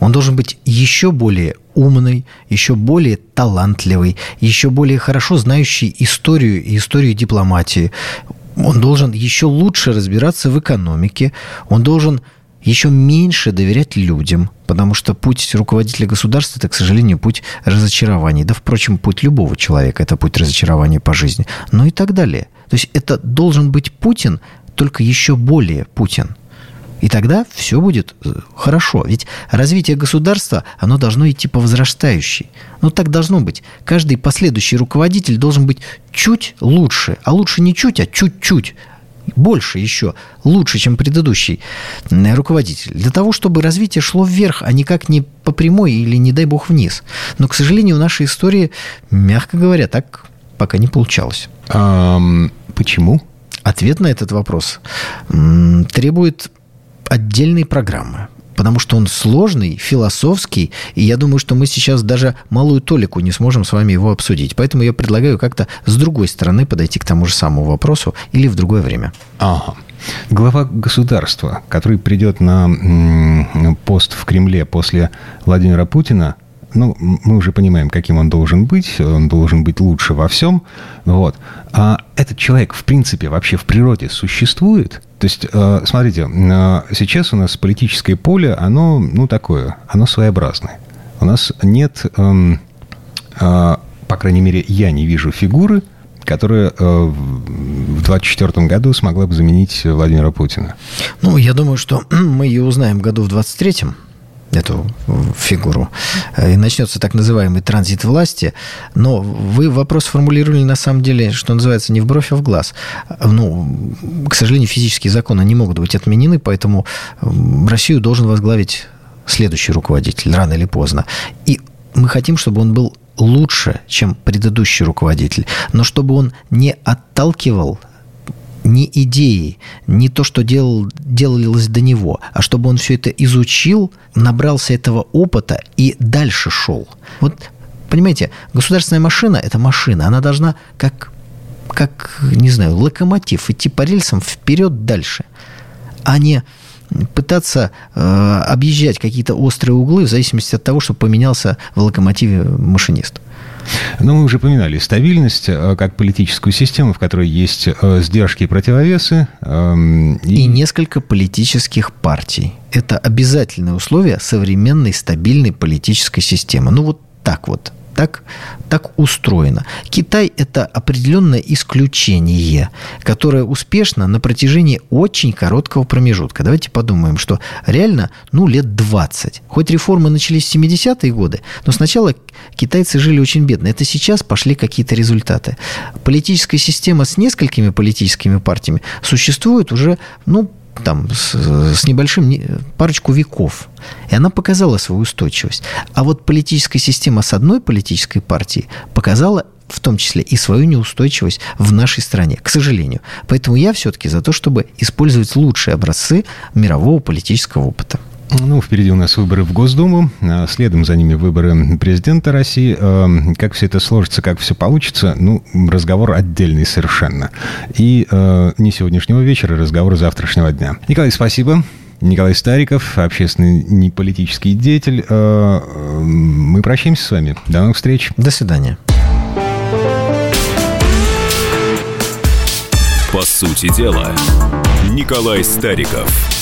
Он 0.00 0.10
должен 0.10 0.34
быть 0.34 0.58
еще 0.64 1.12
более 1.12 1.54
умный, 1.74 2.26
еще 2.48 2.74
более 2.74 3.16
талантливый, 3.16 4.16
еще 4.40 4.68
более 4.68 4.98
хорошо 4.98 5.36
знающий 5.36 5.94
историю 6.00 6.62
и 6.62 6.76
историю 6.76 7.14
дипломатии 7.14 7.92
он 8.56 8.80
должен 8.80 9.12
еще 9.12 9.46
лучше 9.46 9.92
разбираться 9.92 10.50
в 10.50 10.58
экономике, 10.58 11.32
он 11.68 11.82
должен 11.82 12.20
еще 12.62 12.90
меньше 12.90 13.50
доверять 13.50 13.96
людям, 13.96 14.50
потому 14.66 14.94
что 14.94 15.14
путь 15.14 15.54
руководителя 15.54 16.06
государства– 16.06 16.58
это, 16.60 16.68
к 16.68 16.74
сожалению, 16.74 17.18
путь 17.18 17.42
разочарований. 17.64 18.44
Да, 18.44 18.54
впрочем, 18.54 18.98
путь 18.98 19.22
любого 19.22 19.56
человека– 19.56 20.02
это 20.04 20.16
путь 20.16 20.36
разочарования 20.36 21.00
по 21.00 21.12
жизни. 21.12 21.46
Ну 21.72 21.86
и 21.86 21.90
так 21.90 22.12
далее. 22.12 22.48
То 22.68 22.74
есть 22.74 22.88
это 22.92 23.18
должен 23.18 23.72
быть 23.72 23.90
Путин, 23.92 24.40
только 24.74 25.02
еще 25.02 25.36
более 25.36 25.86
Путин– 25.86 26.36
и 27.02 27.08
тогда 27.08 27.44
все 27.52 27.80
будет 27.80 28.14
э, 28.24 28.32
хорошо. 28.56 29.04
Ведь 29.04 29.26
развитие 29.50 29.96
государства, 29.96 30.62
оно 30.78 30.98
должно 30.98 31.28
идти 31.28 31.48
по 31.48 31.58
возрастающей. 31.58 32.48
Ну, 32.80 32.90
так 32.90 33.10
должно 33.10 33.40
быть. 33.40 33.64
Каждый 33.84 34.16
последующий 34.16 34.78
руководитель 34.78 35.36
должен 35.36 35.66
быть 35.66 35.78
чуть 36.12 36.54
лучше. 36.60 37.18
А 37.24 37.32
лучше 37.32 37.60
не 37.60 37.74
чуть, 37.74 37.98
а 37.98 38.06
чуть-чуть 38.06 38.76
больше 39.36 39.78
еще, 39.78 40.14
лучше, 40.44 40.78
чем 40.78 40.96
предыдущий 40.96 41.60
руководитель, 42.10 42.92
для 42.92 43.10
того, 43.10 43.32
чтобы 43.32 43.62
развитие 43.62 44.02
шло 44.02 44.24
вверх, 44.24 44.62
а 44.62 44.72
никак 44.72 45.08
не 45.08 45.22
по 45.22 45.52
прямой 45.52 45.92
или, 45.92 46.16
не 46.16 46.32
дай 46.32 46.44
бог, 46.44 46.68
вниз. 46.68 47.02
Но, 47.38 47.48
к 47.48 47.54
сожалению, 47.54 47.96
в 47.96 48.00
нашей 48.00 48.26
истории, 48.26 48.70
мягко 49.10 49.56
говоря, 49.56 49.88
так 49.88 50.26
пока 50.58 50.78
не 50.78 50.88
получалось. 50.88 51.48
А, 51.68 52.20
почему? 52.74 53.22
Ответ 53.62 54.00
на 54.00 54.08
этот 54.08 54.32
вопрос 54.32 54.80
требует 55.28 56.50
отдельной 57.12 57.64
программы 57.64 58.28
потому 58.54 58.78
что 58.78 58.96
он 58.96 59.06
сложный, 59.06 59.76
философский, 59.76 60.70
и 60.94 61.02
я 61.02 61.16
думаю, 61.16 61.38
что 61.38 61.54
мы 61.54 61.66
сейчас 61.66 62.02
даже 62.02 62.36
малую 62.50 62.80
толику 62.80 63.18
не 63.20 63.32
сможем 63.32 63.64
с 63.64 63.72
вами 63.72 63.92
его 63.92 64.12
обсудить. 64.12 64.54
Поэтому 64.54 64.84
я 64.84 64.92
предлагаю 64.92 65.38
как-то 65.38 65.66
с 65.86 65.96
другой 65.96 66.28
стороны 66.28 66.66
подойти 66.66 66.98
к 66.98 67.04
тому 67.04 67.24
же 67.24 67.34
самому 67.34 67.64
вопросу 67.64 68.14
или 68.30 68.46
в 68.46 68.54
другое 68.54 68.82
время. 68.82 69.14
Ага. 69.38 69.74
Глава 70.30 70.64
государства, 70.64 71.62
который 71.68 71.98
придет 71.98 72.40
на 72.40 73.76
пост 73.84 74.12
в 74.12 74.24
Кремле 74.26 74.64
после 74.64 75.10
Владимира 75.46 75.86
Путина, 75.86 76.36
ну, 76.74 76.96
мы 76.98 77.36
уже 77.36 77.52
понимаем, 77.52 77.90
каким 77.90 78.18
он 78.18 78.30
должен 78.30 78.66
быть. 78.66 79.00
Он 79.00 79.28
должен 79.28 79.64
быть 79.64 79.80
лучше 79.80 80.14
во 80.14 80.28
всем. 80.28 80.62
Вот. 81.04 81.36
А 81.72 81.98
этот 82.16 82.38
человек, 82.38 82.74
в 82.74 82.84
принципе, 82.84 83.28
вообще 83.28 83.56
в 83.56 83.64
природе 83.64 84.08
существует? 84.08 85.02
То 85.22 85.26
есть, 85.26 85.46
э, 85.52 85.82
смотрите, 85.86 86.22
э, 86.28 86.82
сейчас 86.94 87.32
у 87.32 87.36
нас 87.36 87.56
политическое 87.56 88.16
поле, 88.16 88.54
оно, 88.54 88.98
ну, 88.98 89.28
такое, 89.28 89.76
оно 89.86 90.04
своеобразное. 90.04 90.80
У 91.20 91.24
нас 91.24 91.52
нет, 91.62 92.06
эм, 92.16 92.60
э, 93.40 93.76
по 94.08 94.16
крайней 94.16 94.40
мере, 94.40 94.64
я 94.66 94.90
не 94.90 95.06
вижу 95.06 95.30
фигуры, 95.30 95.84
которая 96.24 96.72
в 96.76 98.02
2024 98.02 98.66
году 98.66 98.92
смогла 98.92 99.28
бы 99.28 99.34
заменить 99.34 99.82
Владимира 99.84 100.32
Путина. 100.32 100.74
Ну, 101.20 101.36
я 101.36 101.54
думаю, 101.54 101.76
что 101.76 102.02
мы 102.10 102.48
ее 102.48 102.64
узнаем 102.64 102.98
в 102.98 103.02
году 103.02 103.22
в 103.22 103.28
2023 103.28 103.92
эту 104.52 104.86
фигуру, 105.36 105.88
и 106.38 106.56
начнется 106.56 107.00
так 107.00 107.14
называемый 107.14 107.62
транзит 107.62 108.04
власти. 108.04 108.52
Но 108.94 109.20
вы 109.20 109.70
вопрос 109.70 110.04
формулировали 110.04 110.62
на 110.62 110.76
самом 110.76 111.02
деле, 111.02 111.32
что 111.32 111.54
называется, 111.54 111.92
не 111.92 112.00
в 112.00 112.06
бровь, 112.06 112.32
а 112.32 112.36
в 112.36 112.42
глаз. 112.42 112.74
Ну, 113.24 113.94
к 114.28 114.34
сожалению, 114.34 114.68
физические 114.68 115.10
законы 115.10 115.42
не 115.42 115.54
могут 115.54 115.78
быть 115.78 115.94
отменены, 115.94 116.38
поэтому 116.38 116.86
Россию 117.20 118.00
должен 118.00 118.26
возглавить 118.26 118.86
следующий 119.26 119.72
руководитель, 119.72 120.34
рано 120.34 120.52
или 120.52 120.66
поздно. 120.66 121.06
И 121.46 121.60
мы 121.94 122.08
хотим, 122.08 122.36
чтобы 122.36 122.60
он 122.60 122.74
был 122.74 122.96
лучше, 123.16 123.80
чем 123.86 124.14
предыдущий 124.14 124.84
руководитель, 124.84 125.46
но 125.72 125.84
чтобы 125.84 126.14
он 126.14 126.32
не 126.50 126.76
отталкивал 126.84 127.78
не 128.64 128.90
идеи, 128.92 129.58
не 129.86 130.08
то, 130.08 130.24
что 130.24 130.42
делал, 130.42 130.88
делалось 130.98 131.68
до 131.68 131.80
него, 131.80 132.20
а 132.32 132.42
чтобы 132.42 132.70
он 132.70 132.76
все 132.76 132.94
это 132.94 133.10
изучил, 133.10 133.92
набрался 134.14 134.74
этого 134.74 135.06
опыта 135.12 135.62
и 135.76 135.96
дальше 135.98 136.50
шел. 136.50 136.88
Вот, 137.20 137.50
понимаете, 137.88 138.30
государственная 138.54 139.00
машина– 139.00 139.36
это 139.42 139.58
машина, 139.58 140.06
она 140.06 140.20
должна 140.20 140.54
как, 140.76 141.12
как, 141.68 142.20
не 142.22 142.50
знаю, 142.50 142.76
локомотив 142.76 143.50
идти 143.50 143.68
по 143.68 143.82
рельсам 143.82 144.20
вперед 144.20 144.84
дальше, 144.84 145.24
а 146.04 146.18
не 146.18 146.42
пытаться 147.14 147.70
э, 147.94 148.42
объезжать 148.46 148.98
какие-то 148.98 149.34
острые 149.34 149.74
углы 149.74 150.04
в 150.04 150.10
зависимости 150.10 150.54
от 150.54 150.64
того, 150.64 150.80
что 150.80 150.94
поменялся 150.94 151.56
в 151.74 151.80
локомотиве 151.80 152.42
машинист. 152.42 153.20
Ну, 154.00 154.16
мы 154.16 154.24
уже 154.24 154.38
упоминали 154.38 154.78
стабильность 154.78 155.48
э, 155.48 155.76
как 155.76 155.96
политическую 155.96 156.52
систему, 156.52 156.92
в 156.92 156.98
которой 156.98 157.28
есть 157.28 157.68
э, 157.68 158.00
сдержки 158.02 158.44
и 158.44 158.46
противовесы. 158.46 159.28
Эм, 159.42 160.16
и... 160.16 160.42
и 160.42 160.46
несколько 160.46 161.00
политических 161.00 161.92
партий. 161.92 162.54
Это 162.72 162.98
обязательное 162.98 163.74
условие 163.74 164.18
современной 164.20 164.92
стабильной 164.92 165.52
политической 165.52 166.20
системы. 166.20 166.70
Ну, 166.70 166.84
вот 166.84 167.00
так 167.22 167.48
вот 167.48 167.72
так, 167.94 168.24
так 168.68 168.98
устроено. 168.98 169.64
Китай– 169.88 170.32
это 170.36 170.64
определенное 170.64 171.40
исключение, 171.40 172.70
которое 173.02 173.44
успешно 173.44 174.06
на 174.06 174.20
протяжении 174.20 174.80
очень 174.90 175.32
короткого 175.32 175.84
промежутка. 175.84 176.42
Давайте 176.42 176.70
подумаем, 176.70 177.18
что 177.18 177.40
реально, 177.66 178.10
ну, 178.32 178.46
лет 178.46 178.74
20. 178.74 179.42
Хоть 179.48 179.70
реформы 179.70 180.10
начались 180.10 180.48
в 180.48 180.54
70-е 180.54 181.12
годы, 181.12 181.40
но 181.66 181.72
сначала 181.72 182.14
китайцы 182.54 182.98
жили 182.98 183.20
очень 183.20 183.44
бедно. 183.44 183.68
Это 183.68 183.84
сейчас 183.84 184.22
пошли 184.22 184.54
какие-то 184.54 184.94
результаты. 184.94 185.56
Политическая 186.04 186.58
система 186.58 187.04
с 187.04 187.16
несколькими 187.16 187.70
политическими 187.70 188.38
партиями 188.38 188.82
существует 189.02 189.72
уже, 189.72 189.98
ну, 190.26 190.50
там, 190.84 191.08
с, 191.10 191.34
с 191.34 191.84
небольшим 191.84 192.32
парочку 192.76 193.12
веков. 193.12 193.68
И 194.10 194.14
она 194.14 194.30
показала 194.30 194.78
свою 194.78 195.02
устойчивость. 195.02 195.62
А 195.94 196.04
вот 196.04 196.24
политическая 196.24 196.78
система 196.78 197.22
с 197.22 197.32
одной 197.32 197.60
политической 197.60 198.20
партией 198.20 198.68
показала 198.94 199.46
в 199.68 199.80
том 199.80 199.96
числе 199.96 200.22
и 200.22 200.36
свою 200.36 200.64
неустойчивость 200.64 201.40
в 201.58 201.72
нашей 201.72 202.02
стране, 202.02 202.36
к 202.36 202.48
сожалению. 202.48 203.00
Поэтому 203.26 203.56
я 203.56 203.72
все-таки 203.72 204.08
за 204.08 204.20
то, 204.20 204.32
чтобы 204.32 204.66
использовать 204.78 205.34
лучшие 205.34 205.74
образцы 205.74 206.24
мирового 206.54 207.00
политического 207.00 207.64
опыта. 207.64 207.98
Ну, 208.40 208.62
впереди 208.62 208.90
у 208.90 208.96
нас 208.96 209.16
выборы 209.16 209.44
в 209.44 209.52
Госдуму, 209.52 210.10
а 210.22 210.46
следом 210.46 210.84
за 210.84 210.96
ними 210.96 211.14
выборы 211.14 211.76
президента 211.78 212.32
России. 212.32 212.76
Э, 212.78 213.34
как 213.36 213.52
все 213.52 213.66
это 213.66 213.78
сложится, 213.78 214.22
как 214.22 214.38
все 214.38 214.54
получится, 214.54 215.14
ну, 215.18 215.42
разговор 215.68 216.12
отдельный 216.12 216.64
совершенно. 216.64 217.30
И 217.76 218.06
э, 218.10 218.52
не 218.58 218.72
сегодняшнего 218.72 219.20
вечера, 219.20 219.56
разговор 219.56 219.96
завтрашнего 219.96 220.50
дня. 220.52 220.76
Николай, 220.88 221.10
спасибо. 221.10 221.62
Николай 222.00 222.34
Стариков, 222.34 222.98
общественный 222.98 223.62
неполитический 223.62 224.54
деятель. 224.54 225.04
Мы 225.08 226.60
прощаемся 226.60 227.04
с 227.04 227.10
вами. 227.12 227.36
До 227.46 227.60
новых 227.60 227.76
встреч. 227.76 228.10
До 228.16 228.32
свидания. 228.32 228.76
По 233.12 233.22
сути 233.22 233.72
дела, 233.76 234.10
Николай 234.90 235.44
Стариков. 235.44 236.41